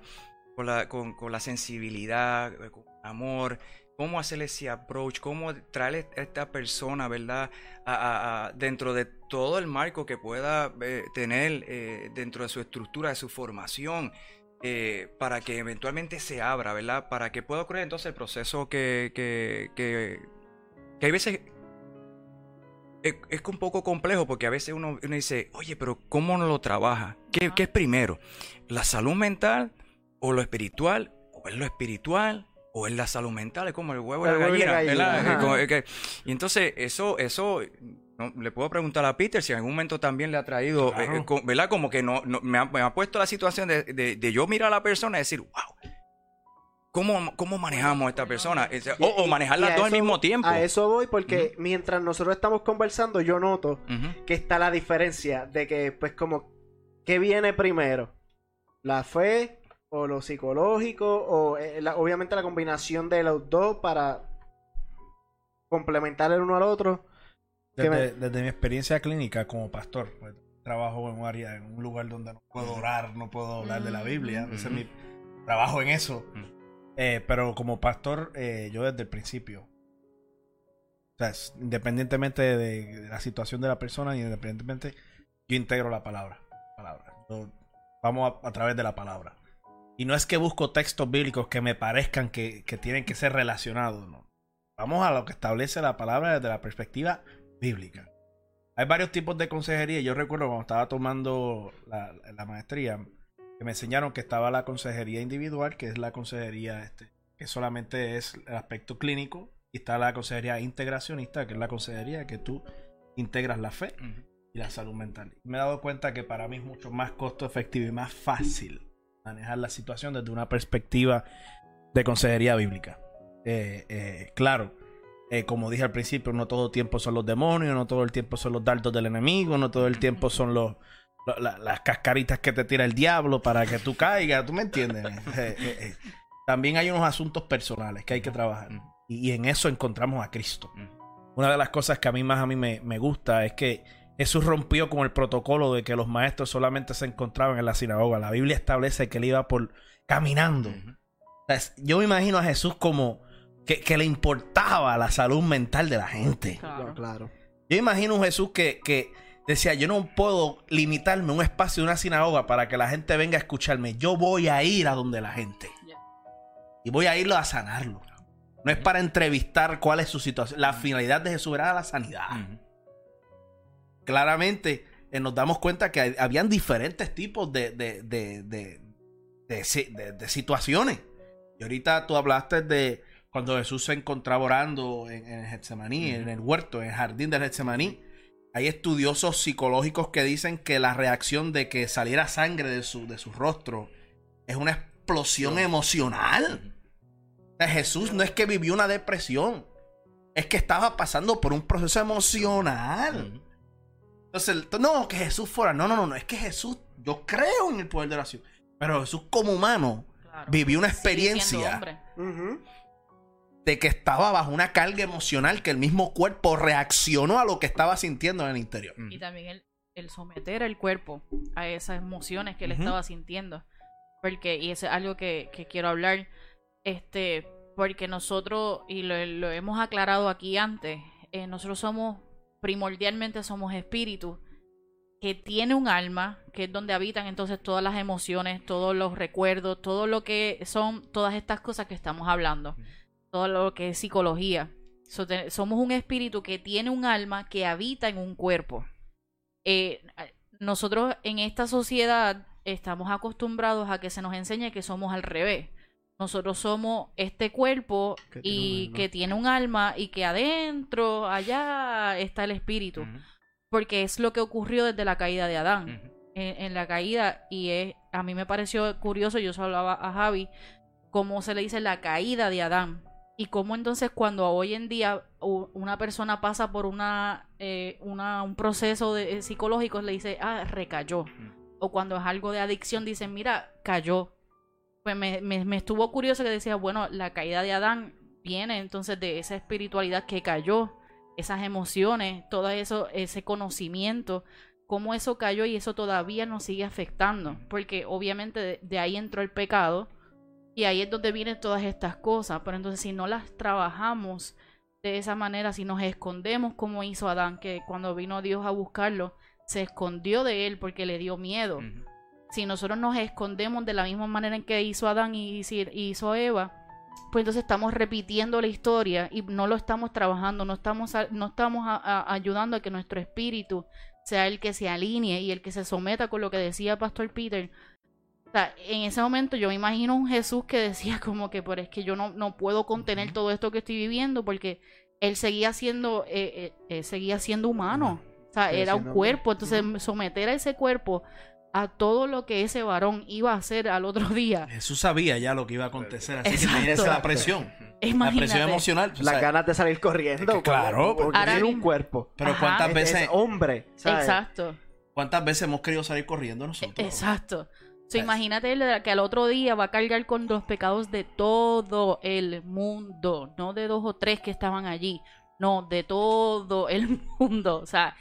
con 0.56 0.66
la, 0.66 0.88
con, 0.88 1.14
con 1.14 1.32
la 1.32 1.40
sensibilidad, 1.40 2.52
eh, 2.62 2.70
con 2.70 2.84
amor, 3.02 3.58
cómo 3.96 4.18
hacerle 4.18 4.46
ese 4.46 4.68
approach, 4.70 5.20
cómo 5.20 5.54
traerle 5.70 6.08
a 6.16 6.22
esta 6.22 6.50
persona, 6.50 7.08
¿verdad? 7.08 7.50
A, 7.86 7.94
a- 7.94 8.46
a- 8.46 8.52
dentro 8.52 8.94
de 8.94 9.04
todo 9.06 9.58
el 9.58 9.66
marco 9.66 10.06
que 10.06 10.18
pueda 10.18 10.72
eh, 10.80 11.04
tener 11.14 11.64
eh, 11.68 12.10
dentro 12.14 12.42
de 12.42 12.48
su 12.48 12.60
estructura, 12.60 13.10
de 13.10 13.14
su 13.16 13.28
formación, 13.28 14.12
eh, 14.62 15.08
para 15.18 15.40
que 15.40 15.58
eventualmente 15.58 16.20
se 16.20 16.40
abra, 16.42 16.72
¿verdad? 16.72 17.08
Para 17.08 17.32
que 17.32 17.42
pueda 17.42 17.62
ocurrir 17.62 17.82
entonces 17.82 18.06
el 18.06 18.14
proceso 18.14 18.68
que, 18.68 19.12
que, 19.14 19.70
que, 19.74 20.20
que 21.00 21.06
hay 21.06 21.12
veces 21.12 21.40
es, 23.02 23.14
es 23.28 23.42
un 23.46 23.58
poco 23.58 23.82
complejo 23.82 24.26
porque 24.26 24.46
a 24.46 24.50
veces 24.50 24.74
uno, 24.74 24.98
uno 25.02 25.14
dice, 25.14 25.50
oye, 25.54 25.76
pero 25.76 25.98
¿cómo 26.08 26.38
no 26.38 26.46
lo 26.46 26.60
trabaja? 26.60 27.16
¿Qué, 27.32 27.50
qué 27.54 27.64
es 27.64 27.68
primero? 27.68 28.18
¿La 28.68 28.84
salud 28.84 29.14
mental 29.14 29.72
o 30.22 30.32
lo 30.32 30.40
espiritual? 30.40 31.12
¿O 31.35 31.46
es 31.48 31.54
lo 31.56 31.64
espiritual? 31.66 32.46
¿O 32.72 32.87
es 32.87 32.94
la 32.94 33.06
salud 33.06 33.30
mental? 33.32 33.68
Es 33.68 33.74
como 33.74 33.92
el 33.92 33.98
huevo 34.00 34.24
y 34.26 34.30
la 34.30 34.38
gallina, 34.38 34.72
gallina, 34.82 35.85
y 36.24 36.32
entonces 36.32 36.72
eso, 36.78 37.18
eso 37.18 37.61
no, 38.18 38.32
le 38.40 38.50
puedo 38.50 38.70
preguntar 38.70 39.04
a 39.04 39.14
Peter 39.16 39.42
si 39.42 39.52
en 39.52 39.56
algún 39.58 39.72
momento 39.72 40.00
también 40.00 40.30
le 40.30 40.38
ha 40.38 40.44
traído, 40.44 40.90
Claro. 40.94 41.16
eh, 41.16 41.24
eh, 41.28 41.40
¿verdad? 41.44 41.68
Como 41.68 41.90
que 41.90 42.02
no, 42.02 42.22
no- 42.24 42.40
me, 42.40 42.56
ha, 42.56 42.64
me 42.64 42.80
ha 42.80 42.94
puesto 42.94 43.18
la 43.18 43.26
situación 43.26 43.68
de, 43.68 43.82
de- 43.82 44.16
de 44.16 44.32
yo 44.32 44.46
mirar 44.46 44.68
a 44.68 44.76
la 44.76 44.82
persona 44.82 45.18
y 45.18 45.20
decir, 45.20 45.40
wow, 45.40 45.50
¿cómo, 46.92 47.35
cómo 47.37 47.58
manejamos 47.58 48.06
a 48.06 48.11
esta 48.11 48.26
persona? 48.26 48.68
O, 49.00 49.06
o 49.06 49.26
manejar 49.26 49.58
las 49.58 49.76
dos 49.76 49.87
al 49.87 49.92
mismo 49.92 50.20
tiempo. 50.20 50.46
A 50.48 50.61
eso 50.61 50.88
voy 50.88 51.06
porque 51.06 51.54
mientras 51.58 52.02
nosotros 52.02 52.35
estamos 52.37 52.62
conversando, 52.62 53.20
yo 53.20 53.38
noto 53.40 53.80
que 54.26 54.35
está 54.35 54.58
la 54.58 54.70
diferencia 54.70 55.46
de 55.46 55.66
que, 55.66 55.92
pues, 55.92 56.12
como, 56.12 56.52
¿qué 57.04 57.18
viene 57.18 57.52
primero? 57.52 58.14
¿La 58.83 59.04
fe 59.04 59.60
o 59.94 60.06
lo 60.06 60.22
psicológico? 60.22 61.06
O 61.06 61.58
eh, 61.58 61.80
la- 61.82 61.96
obviamente 61.96 62.34
la 62.34 62.42
combinación 62.42 63.08
de 63.10 63.22
los 63.22 63.48
dos 63.50 63.76
para 63.76 64.22
complementar 65.68 66.32
el 66.32 66.40
uno 66.40 66.56
al 66.56 66.62
otro. 66.62 67.04
Me- 67.76 67.88
Desde, 67.88 68.14
desde 68.14 68.42
mi 68.42 68.48
experiencia 68.48 69.00
clínica 69.00 69.46
como 69.46 69.70
pastor, 69.70 70.12
pues, 70.18 70.34
trabajo 70.62 71.08
en 71.10 71.18
un 71.18 71.26
área, 71.26 71.56
en 71.56 71.74
un 71.76 71.82
lugar 71.82 72.08
donde 72.08 72.32
no 72.32 72.42
puedo 72.50 72.74
orar, 72.74 73.14
no 73.16 73.30
puedo 73.30 73.54
hablar 73.60 73.82
de 73.82 73.90
la 73.90 74.02
Biblia. 74.02 74.48
Ese 74.52 74.68
es 74.68 74.72
mi 74.72 74.88
trabajo 75.46 75.82
en 75.82 75.88
eso. 75.88 76.24
Eh, 76.96 77.22
pero 77.26 77.54
como 77.54 77.80
pastor, 77.80 78.32
eh, 78.34 78.70
yo 78.72 78.82
desde 78.82 79.02
el 79.02 79.08
principio, 79.08 79.62
o 79.62 81.18
sea, 81.18 81.30
es- 81.30 81.54
independientemente 81.60 82.42
de, 82.42 82.56
de 82.56 83.08
la 83.08 83.20
situación 83.20 83.60
de 83.60 83.68
la 83.68 83.78
persona 83.78 84.16
y 84.16 84.20
independientemente, 84.20 84.94
yo 85.48 85.56
integro 85.56 85.90
la 85.90 86.02
palabra. 86.02 86.38
palabra. 86.76 87.14
Yo- 87.28 87.48
vamos 88.02 88.34
a, 88.42 88.48
a 88.48 88.52
través 88.52 88.76
de 88.76 88.82
la 88.82 88.94
palabra. 88.94 89.34
Y 89.96 90.04
no 90.04 90.14
es 90.14 90.26
que 90.26 90.36
busco 90.36 90.70
textos 90.70 91.10
bíblicos 91.10 91.48
que 91.48 91.60
me 91.60 91.74
parezcan 91.74 92.30
que, 92.30 92.64
que 92.64 92.78
tienen 92.78 93.04
que 93.04 93.14
ser 93.14 93.32
relacionados, 93.32 94.08
no. 94.08 94.30
vamos 94.76 95.06
a 95.06 95.12
lo 95.12 95.24
que 95.24 95.32
establece 95.32 95.82
la 95.82 95.96
palabra 95.96 96.34
desde 96.34 96.48
la 96.48 96.60
perspectiva 96.60 97.22
bíblica. 97.60 98.10
Hay 98.74 98.86
varios 98.86 99.12
tipos 99.12 99.36
de 99.36 99.48
consejería. 99.48 100.00
Yo 100.00 100.14
recuerdo 100.14 100.46
cuando 100.46 100.62
estaba 100.62 100.88
tomando 100.88 101.72
la, 101.86 102.14
la 102.34 102.46
maestría, 102.46 103.04
que 103.58 103.64
me 103.64 103.72
enseñaron 103.72 104.12
que 104.12 104.22
estaba 104.22 104.50
la 104.50 104.64
consejería 104.64 105.20
individual, 105.20 105.76
que 105.76 105.88
es 105.88 105.98
la 105.98 106.10
consejería 106.10 106.82
este, 106.82 107.12
que 107.36 107.46
solamente 107.46 108.16
es 108.16 108.34
el 108.46 108.56
aspecto 108.56 108.98
clínico, 108.98 109.52
y 109.72 109.78
está 109.78 109.98
la 109.98 110.14
consejería 110.14 110.58
integracionista, 110.60 111.46
que 111.46 111.52
es 111.52 111.58
la 111.58 111.68
consejería 111.68 112.26
que 112.26 112.38
tú 112.38 112.64
integras 113.16 113.58
la 113.58 113.70
fe 113.70 113.94
y 114.54 114.58
la 114.58 114.70
salud 114.70 114.94
mental. 114.94 115.36
Me 115.44 115.58
he 115.58 115.60
dado 115.60 115.82
cuenta 115.82 116.14
que 116.14 116.24
para 116.24 116.48
mí 116.48 116.56
es 116.56 116.64
mucho 116.64 116.90
más 116.90 117.12
costo 117.12 117.44
efectivo 117.44 117.86
y 117.86 117.92
más 117.92 118.12
fácil 118.12 118.91
manejar 119.25 119.58
la 119.58 119.68
situación 119.68 120.14
desde 120.14 120.31
una 120.31 120.48
perspectiva 120.48 121.25
de 121.94 122.04
consejería 122.04 122.56
bíblica. 122.56 122.98
Eh, 123.44 123.87
eh, 123.88 124.33
claro, 124.35 124.75
eh, 125.31 125.44
como 125.44 125.70
dije 125.70 125.83
al 125.83 125.92
principio, 125.92 126.33
no 126.33 126.46
todo 126.46 126.66
el 126.66 126.73
tiempo 126.73 126.98
son 126.98 127.14
los 127.14 127.27
demonios, 127.27 127.75
no 127.75 127.87
todo 127.87 128.02
el 128.02 128.12
tiempo 128.12 128.37
son 128.37 128.52
los 128.52 128.64
dardos 128.64 128.92
del 128.92 129.06
enemigo, 129.06 129.58
no 129.58 129.70
todo 129.70 129.87
el 129.87 129.98
tiempo 129.98 130.31
son 130.31 130.54
los, 130.54 130.77
las 131.38 131.81
cascaritas 131.81 132.40
que 132.40 132.52
te 132.52 132.64
tira 132.64 132.85
el 132.85 132.94
diablo 132.94 133.42
para 133.42 133.66
que 133.66 133.79
tú 133.79 133.96
caigas, 133.96 134.44
¿tú 134.44 134.52
me 134.52 134.62
entiendes? 134.62 135.04
También 136.46 136.77
hay 136.77 136.90
unos 136.90 137.04
asuntos 137.04 137.44
personales 137.44 138.04
que 138.04 138.14
hay 138.14 138.20
que 138.20 138.31
trabajar 138.31 138.70
y, 139.08 139.31
en 139.33 139.44
eso 139.44 139.68
encontramos 139.68 140.25
a 140.25 140.31
Cristo. 140.31 140.73
Una 141.37 141.50
de 141.50 141.56
las 141.56 141.70
cosas 141.70 141.98
que 141.98 142.08
a 142.08 142.12
mí 142.12 142.25
más 142.25 142.40
a 142.40 142.46
mí 142.46 142.56
me, 142.56 142.81
me 142.81 142.98
gusta 142.98 143.44
es 143.44 143.52
que 143.52 143.85
Jesús 144.19 144.44
rompió 144.44 144.90
con 144.90 145.00
el 145.00 145.13
protocolo 145.13 145.73
de 145.75 145.85
que 145.85 145.96
los 145.96 146.08
maestros 146.08 146.50
solamente 146.50 146.94
se 146.94 147.06
encontraban 147.06 147.58
en 147.58 147.65
la 147.65 147.75
sinagoga. 147.75 148.19
La 148.19 148.31
Biblia 148.31 148.56
establece 148.56 149.08
que 149.08 149.19
él 149.19 149.25
iba 149.25 149.48
por 149.48 149.73
caminando. 150.06 150.71
yo 151.79 151.98
me 151.98 152.04
imagino 152.04 152.38
a 152.38 152.42
Jesús 152.42 152.75
como 152.77 153.23
que, 153.67 153.96
le 153.96 154.04
importaba 154.04 154.96
la 154.98 155.10
salud 155.10 155.42
mental 155.42 155.88
de 155.88 155.96
la 155.96 156.08
gente. 156.08 156.60
Claro. 156.94 157.31
Yo 157.69 157.77
imagino 157.77 158.17
un 158.17 158.23
Jesús 158.23 158.50
que, 158.52 158.81
que, 158.85 159.13
decía, 159.46 159.75
yo 159.75 159.88
no 159.88 160.10
puedo 160.15 160.65
limitarme 160.69 161.33
a 161.33 161.37
un 161.37 161.42
espacio 161.42 161.83
de 161.83 161.88
una 161.88 161.96
sinagoga 161.96 162.46
para 162.46 162.69
que 162.69 162.77
la 162.77 162.88
gente 162.88 163.17
venga 163.17 163.37
a 163.37 163.40
escucharme. 163.40 163.96
Yo 163.96 164.17
voy 164.17 164.48
a 164.48 164.63
ir 164.63 164.88
a 164.88 164.94
donde 164.94 165.21
la 165.21 165.33
gente. 165.33 165.71
Y 166.85 166.90
voy 166.90 167.06
a 167.06 167.17
irlo 167.17 167.37
a 167.37 167.44
sanarlo. 167.44 168.00
No 168.65 168.71
es 168.71 168.79
para 168.79 169.00
entrevistar 169.00 169.81
cuál 169.81 170.00
es 170.00 170.08
su 170.08 170.21
situación. 170.21 170.60
La 170.60 170.73
finalidad 170.73 171.21
de 171.21 171.31
Jesús 171.31 171.54
era 171.54 171.73
la 171.73 171.85
sanidad. 171.85 172.29
Claramente 174.05 174.87
eh, 175.11 175.21
nos 175.21 175.35
damos 175.35 175.59
cuenta 175.59 175.92
que 175.92 176.17
habían 176.19 176.48
diferentes 176.48 177.15
tipos 177.15 177.53
de, 177.53 177.71
de, 177.71 178.03
de, 178.03 178.42
de, 179.48 180.29
situaciones. 180.29 181.00
Y 181.59 181.63
ahorita 181.63 182.07
tú 182.07 182.17
hablaste 182.17 182.63
de 182.63 183.05
cuando 183.31 183.57
Jesús 183.59 183.85
se 183.85 183.92
encontraba 183.92 184.44
orando 184.44 185.09
en, 185.11 185.27
en 185.27 185.46
Getsemaní, 185.46 186.11
en 186.11 186.29
el 186.29 186.40
huerto, 186.40 186.83
en 186.83 186.88
el 186.88 186.94
jardín 186.94 187.31
de 187.31 187.38
Getsemaní. 187.38 188.03
Hay 188.55 188.67
estudiosos 188.67 189.40
psicológicos 189.42 190.09
que 190.09 190.25
dicen 190.25 190.59
que 190.59 190.79
la 190.79 190.94
reacción 190.94 191.53
de 191.53 191.69
que 191.69 191.88
saliera 191.88 192.29
sangre 192.29 192.69
de 192.69 192.83
su, 192.83 193.07
de 193.07 193.19
su 193.19 193.33
rostro 193.33 193.90
es 194.46 194.57
una 194.57 194.73
explosión 194.73 195.59
emocional. 195.59 196.73
Jesús 197.69 198.13
no 198.13 198.23
es 198.23 198.31
que 198.31 198.46
vivió 198.46 198.75
una 198.75 198.88
depresión, 198.88 199.67
es 200.35 200.46
que 200.46 200.57
estaba 200.57 200.96
pasando 200.96 201.40
por 201.40 201.53
un 201.53 201.63
proceso 201.63 202.00
emocional. 202.00 203.42
Entonces, 204.33 204.66
no, 204.80 205.06
que 205.08 205.16
Jesús 205.16 205.48
fuera. 205.48 205.74
No, 205.74 205.87
no, 205.87 205.94
no, 205.94 206.06
no. 206.06 206.14
Es 206.14 206.24
que 206.24 206.37
Jesús, 206.37 206.78
yo 206.96 207.26
creo 207.26 207.70
en 207.70 207.80
el 207.80 207.88
poder 207.88 208.08
de 208.08 208.16
la 208.16 208.22
oración. 208.22 208.42
Pero 208.78 209.00
Jesús, 209.00 209.24
como 209.28 209.52
humano, 209.52 210.06
vivió 210.48 210.78
una 210.78 210.88
experiencia 210.88 212.00
de 213.64 213.78
que 213.78 213.87
estaba 213.88 214.33
bajo 214.33 214.50
una 214.50 214.72
carga 214.72 215.04
emocional 215.04 215.62
que 215.62 215.70
el 215.70 215.76
mismo 215.76 216.14
cuerpo 216.14 216.56
reaccionó 216.56 217.38
a 217.38 217.44
lo 217.44 217.58
que 217.58 217.66
estaba 217.66 217.96
sintiendo 217.98 218.44
en 218.44 218.52
el 218.52 218.56
interior. 218.56 218.94
Y 219.10 219.18
también 219.18 219.62
el, 219.94 220.08
someter 220.08 220.62
al 220.62 220.78
cuerpo 220.78 221.22
a 221.54 221.68
esas 221.68 221.98
emociones 221.98 222.56
que 222.56 222.64
él 222.64 222.72
estaba 222.72 223.02
sintiendo. 223.02 223.62
Porque, 224.22 224.56
y 224.56 224.70
eso 224.70 224.87
es 224.87 224.92
algo 224.92 225.16
que, 225.16 225.50
quiero 225.68 225.88
hablar, 225.88 226.26
este, 226.85 227.46
porque 227.76 228.08
nosotros, 228.08 228.80
y 228.88 229.02
lo, 229.02 229.14
hemos 229.50 229.78
aclarado 229.78 230.30
aquí 230.30 230.56
antes, 230.56 231.00
eh, 231.33 231.46
nosotros 231.46 231.78
somos 231.78 232.18
primordialmente 232.63 233.42
somos 233.42 233.75
espíritus 233.75 234.38
que 235.21 235.35
tiene 235.35 235.75
un 235.75 235.88
alma, 235.88 236.38
que 236.52 236.65
es 236.65 236.73
donde 236.73 236.92
habitan 236.94 237.27
entonces 237.27 237.60
todas 237.60 237.83
las 237.83 237.96
emociones, 237.96 238.65
todos 238.65 238.94
los 238.94 239.19
recuerdos, 239.19 239.83
todo 239.83 240.06
lo 240.06 240.23
que 240.25 240.60
son 240.65 241.02
todas 241.13 241.35
estas 241.35 241.60
cosas 241.60 241.87
que 241.87 241.94
estamos 241.94 242.29
hablando, 242.29 242.77
todo 243.31 243.48
lo 243.48 243.75
que 243.75 243.90
es 243.90 243.98
psicología. 243.98 244.71
somos 245.48 245.79
un 245.79 245.90
espíritu 245.90 246.42
que 246.42 246.58
tiene 246.58 246.90
un 246.90 247.04
alma 247.04 247.48
que 247.48 247.67
habita 247.67 248.08
en 248.08 248.19
un 248.19 248.37
cuerpo. 248.37 248.87
Eh, 249.65 250.04
nosotros 250.60 251.17
en 251.25 251.40
esta 251.40 251.67
sociedad 251.67 252.46
estamos 252.65 253.10
acostumbrados 253.10 253.90
a 253.90 253.98
que 253.98 254.10
se 254.10 254.23
nos 254.23 254.35
enseñe 254.35 254.71
que 254.71 254.83
somos 254.83 255.13
al 255.13 255.25
revés. 255.25 255.69
Nosotros 256.19 256.58
somos 256.58 257.08
este 257.17 257.50
cuerpo 257.50 258.17
y 258.42 258.92
que 258.94 259.08
tiene 259.08 259.35
un 259.35 259.46
alma 259.46 259.94
y 259.96 260.08
que 260.08 260.25
adentro, 260.25 261.29
allá 261.29 262.19
está 262.19 262.44
el 262.44 262.52
espíritu. 262.52 263.04
Porque 263.71 264.02
es 264.02 264.21
lo 264.21 264.33
que 264.33 264.40
ocurrió 264.40 264.85
desde 264.85 265.04
la 265.04 265.17
caída 265.17 265.48
de 265.48 265.56
Adán. 265.56 266.13
en, 266.35 266.75
la 266.75 266.87
caída, 266.87 267.46
y 267.50 267.71
es, 267.71 267.94
a 268.13 268.23
mí 268.23 268.35
me 268.35 268.46
pareció 268.46 268.98
curioso, 269.00 269.38
yo 269.38 269.52
se 269.52 269.60
hablaba 269.60 269.92
a 269.94 270.13
Javi, 270.13 270.48
cómo 271.10 271.42
se 271.42 271.54
le 271.54 271.60
dice 271.60 271.81
la 271.81 272.00
caída 272.00 272.50
de 272.50 272.63
Adán. 272.63 273.02
Y 273.37 273.46
cómo 273.46 273.75
entonces 273.75 274.10
cuando 274.10 274.48
hoy 274.50 274.75
en 274.75 274.88
día 274.88 275.25
una 275.40 275.98
persona 275.98 276.40
pasa 276.40 276.71
por 276.71 276.87
una, 276.87 277.48
eh, 277.58 277.98
una 278.00 278.42
un 278.42 278.54
proceso 278.54 279.15
de, 279.15 279.38
eh, 279.38 279.42
psicológico, 279.42 280.00
le 280.02 280.13
dice, 280.13 280.38
ah, 280.40 280.65
recayó. 280.65 281.25
O 281.81 281.90
cuando 281.90 282.17
es 282.17 282.23
algo 282.25 282.52
de 282.52 282.60
adicción, 282.60 283.04
dicen, 283.04 283.35
mira, 283.35 283.73
cayó 283.83 284.37
pues 285.03 285.17
me, 285.17 285.40
me, 285.40 285.77
estuvo 285.77 286.11
curioso 286.13 286.44
que 286.44 286.50
decía, 286.50 286.77
bueno, 286.77 287.09
la 287.11 287.33
caída 287.33 287.63
de 287.63 287.73
Adán 287.73 288.15
viene 288.44 288.79
entonces 288.79 289.19
de 289.19 289.38
esa 289.38 289.57
espiritualidad 289.57 290.27
que 290.27 290.42
cayó, 290.42 290.96
esas 291.37 291.63
emociones, 291.63 292.44
todo 292.50 292.69
eso, 292.69 293.09
ese 293.13 293.42
conocimiento, 293.42 294.44
cómo 294.87 295.15
eso 295.15 295.38
cayó 295.38 295.65
y 295.65 295.77
eso 295.77 295.94
todavía 295.94 296.46
nos 296.46 296.65
sigue 296.65 296.85
afectando, 296.85 297.59
porque 297.69 298.05
obviamente 298.07 298.79
de, 298.83 298.98
ahí 298.98 299.17
entró 299.17 299.42
el 299.42 299.50
pecado 299.50 300.09
y 300.75 300.85
ahí 300.85 301.03
es 301.03 301.11
donde 301.11 301.33
vienen 301.33 301.61
todas 301.61 301.83
estas 301.83 302.17
cosas, 302.17 302.61
pero 302.65 302.77
entonces 302.77 303.00
si 303.00 303.13
no 303.13 303.27
las 303.27 303.57
trabajamos 303.57 304.57
de 305.03 305.19
esa 305.19 305.35
manera, 305.35 305.73
si 305.73 305.85
nos 305.85 306.00
escondemos 306.00 306.75
como 306.75 307.03
hizo 307.03 307.29
Adán, 307.29 307.59
que 307.59 307.83
cuando 307.88 308.15
vino 308.15 308.40
Dios 308.40 308.65
a 308.65 308.71
buscarlo, 308.71 309.35
se 309.67 309.83
escondió 309.83 310.44
de 310.44 310.67
él 310.67 310.79
porque 310.79 311.07
le 311.07 311.19
dio 311.19 311.37
miedo 311.37 311.81
si 312.53 312.67
nosotros 312.67 312.98
nos 312.98 313.17
escondemos 313.17 313.85
de 313.85 313.94
la 313.94 314.05
misma 314.05 314.27
manera 314.27 314.55
en 314.55 314.63
que 314.63 314.83
hizo 314.83 315.09
Adán 315.09 315.35
y 315.35 315.63
hizo 315.94 316.35
Eva, 316.35 316.73
pues 317.33 317.42
entonces 317.42 317.63
estamos 317.63 317.94
repitiendo 317.94 318.61
la 318.61 318.67
historia 318.67 319.29
y 319.33 319.40
no 319.40 319.67
lo 319.67 319.75
estamos 319.75 320.13
trabajando, 320.13 320.67
no 320.67 320.75
estamos, 320.75 321.15
no 321.31 321.46
estamos 321.46 322.00
ayudando 322.05 322.77
a 322.77 322.81
que 322.81 322.90
nuestro 322.90 323.21
espíritu 323.21 323.87
sea 324.25 324.46
el 324.46 324.61
que 324.61 324.75
se 324.75 324.90
alinee 324.90 325.40
y 325.40 325.50
el 325.50 325.63
que 325.63 325.73
se 325.73 325.87
someta 325.87 326.29
con 326.29 326.42
lo 326.42 326.50
que 326.50 326.59
decía 326.59 326.98
Pastor 326.98 327.31
Peter. 327.31 327.71
O 328.46 328.50
sea, 328.50 328.75
en 328.87 329.05
ese 329.05 329.23
momento 329.23 329.57
yo 329.57 329.69
me 329.69 329.75
imagino 329.75 330.15
un 330.15 330.29
Jesús 330.29 330.65
que 330.67 330.79
decía 330.79 331.21
como 331.25 331.48
que, 331.48 331.63
pero 331.63 331.81
es 331.81 331.88
que 331.88 332.05
yo 332.05 332.17
no, 332.17 332.31
no 332.31 332.59
puedo 332.59 332.85
contener 332.85 333.33
todo 333.33 333.50
esto 333.50 333.71
que 333.71 333.79
estoy 333.79 333.96
viviendo 333.96 334.44
porque 334.44 334.83
él 335.21 335.37
seguía 335.37 335.73
siendo, 335.73 336.25
eh, 336.29 336.53
eh, 336.55 336.73
eh, 336.90 337.03
seguía 337.03 337.38
siendo 337.38 337.71
humano. 337.71 338.21
O 338.50 338.53
sea, 338.53 338.73
era 338.73 338.94
un 338.94 339.05
cuerpo. 339.05 339.53
Entonces, 339.53 339.83
someter 340.03 340.50
a 340.50 340.53
ese 340.53 340.75
cuerpo 340.75 341.23
a 341.73 341.88
todo 341.88 342.27
lo 342.27 342.44
que 342.44 342.62
ese 342.62 342.83
varón 342.83 343.25
iba 343.27 343.52
a 343.52 343.56
hacer 343.56 343.88
al 343.88 344.04
otro 344.04 344.29
día. 344.29 344.66
Jesús 344.68 345.00
sabía 345.00 345.38
ya 345.38 345.54
lo 345.54 345.66
que 345.66 345.75
iba 345.75 345.85
a 345.85 345.88
acontecer, 345.88 346.38
así 346.38 346.66
que 346.66 346.73
tenía 346.73 346.96
la 346.96 347.23
presión. 347.23 347.73
La 348.00 348.31
presión 348.31 348.68
emocional. 348.68 349.12
Las 349.20 349.40
ganas 349.40 349.66
de 349.66 349.75
salir 349.75 350.00
corriendo. 350.00 350.62
claro, 350.62 351.16
porque 351.16 351.38
tiene 351.44 351.64
un 351.64 351.81
cuerpo. 351.81 352.33
Pero 352.37 352.56
cuántas 352.58 352.92
veces... 352.92 353.29
hombre. 353.31 353.88
Exacto. 353.96 354.77
¿Cuántas 355.14 355.44
veces 355.44 355.62
hemos 355.62 355.81
querido 355.81 356.02
salir 356.02 356.27
corriendo 356.27 356.66
nosotros? 356.66 356.98
Exacto. 356.98 357.68
imagínate 358.14 359.02
que 359.02 359.10
al 359.10 359.18
otro 359.18 359.46
día 359.46 359.75
va 359.75 359.85
a 359.85 359.90
cargar 359.90 360.25
con 360.27 360.46
los 360.46 360.62
pecados 360.64 361.10
de 361.10 361.25
todo 361.25 362.18
el 362.23 362.62
mundo, 362.62 363.54
no 363.58 363.73
de 363.73 363.88
dos 363.88 364.02
o 364.04 364.14
tres 364.14 364.40
que 364.40 364.50
estaban 364.50 364.87
allí, 364.87 365.20
no, 365.58 365.83
de 365.83 366.02
todo 366.02 366.88
el 366.88 367.20
mundo. 367.38 367.81
O 367.81 367.87
sea, 367.87 368.16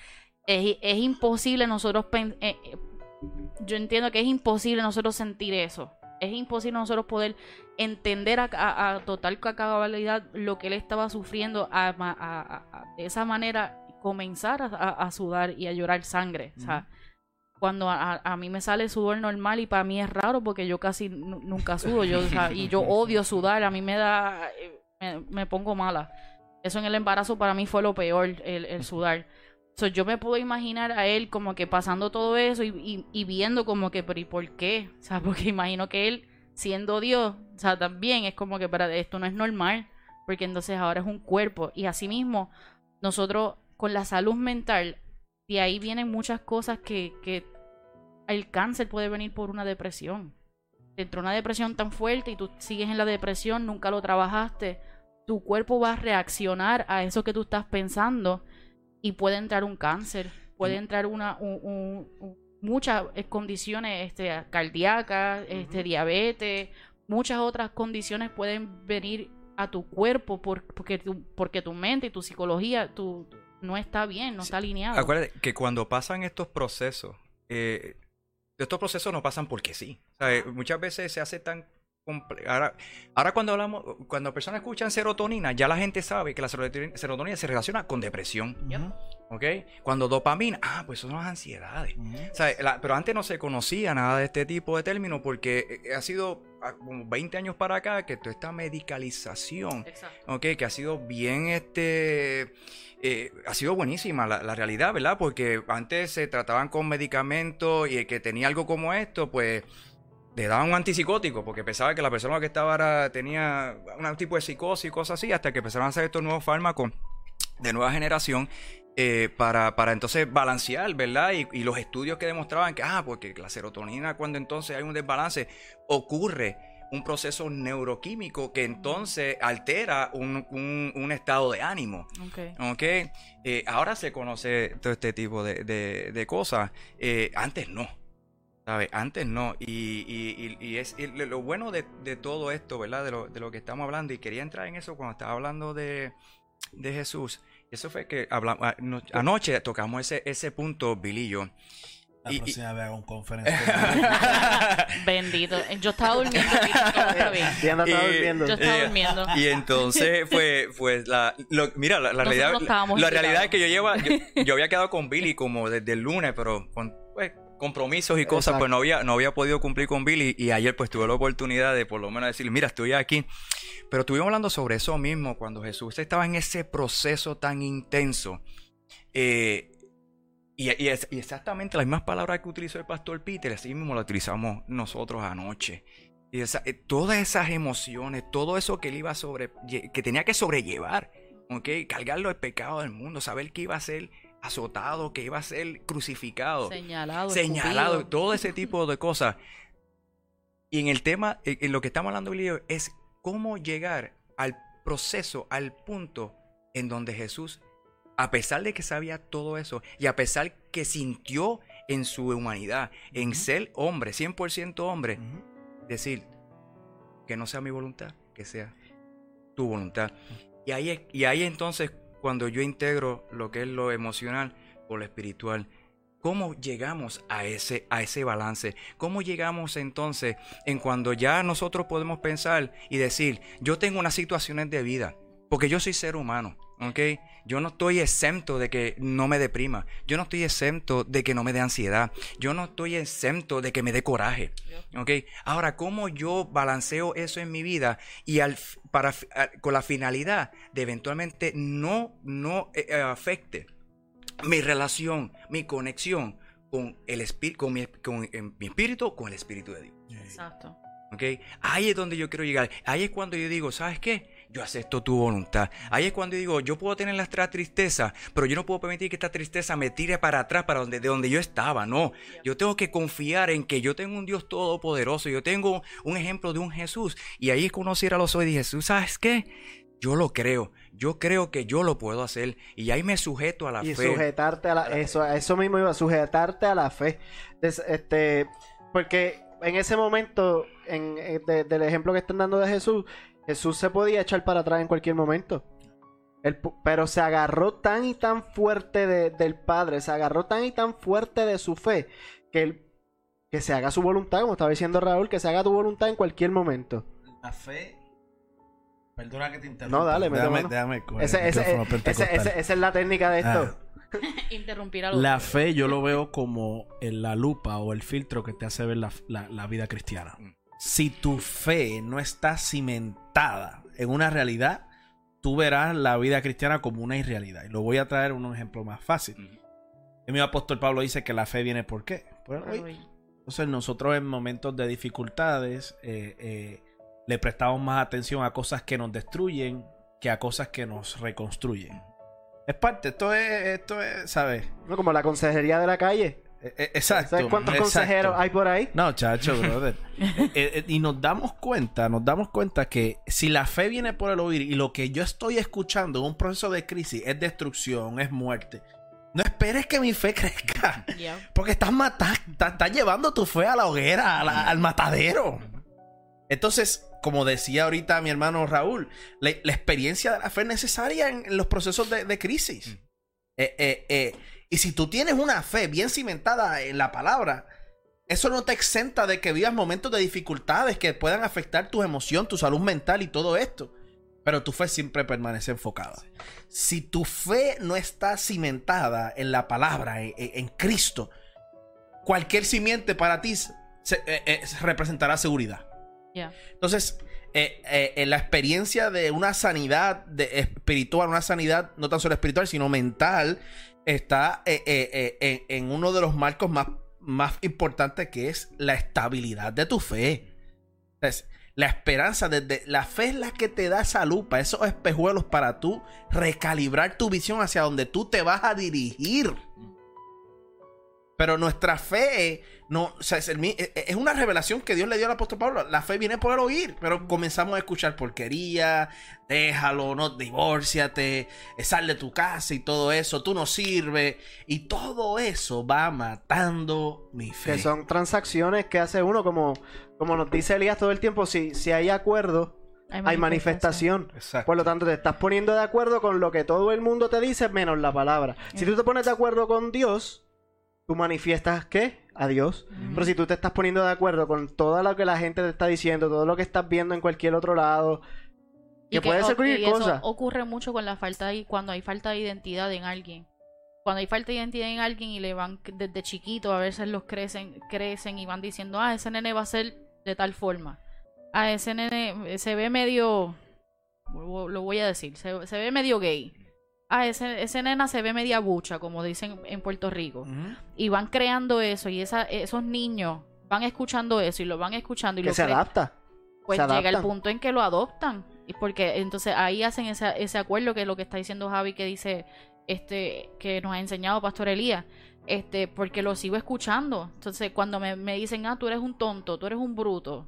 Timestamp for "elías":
440.76-440.98, 494.70-495.04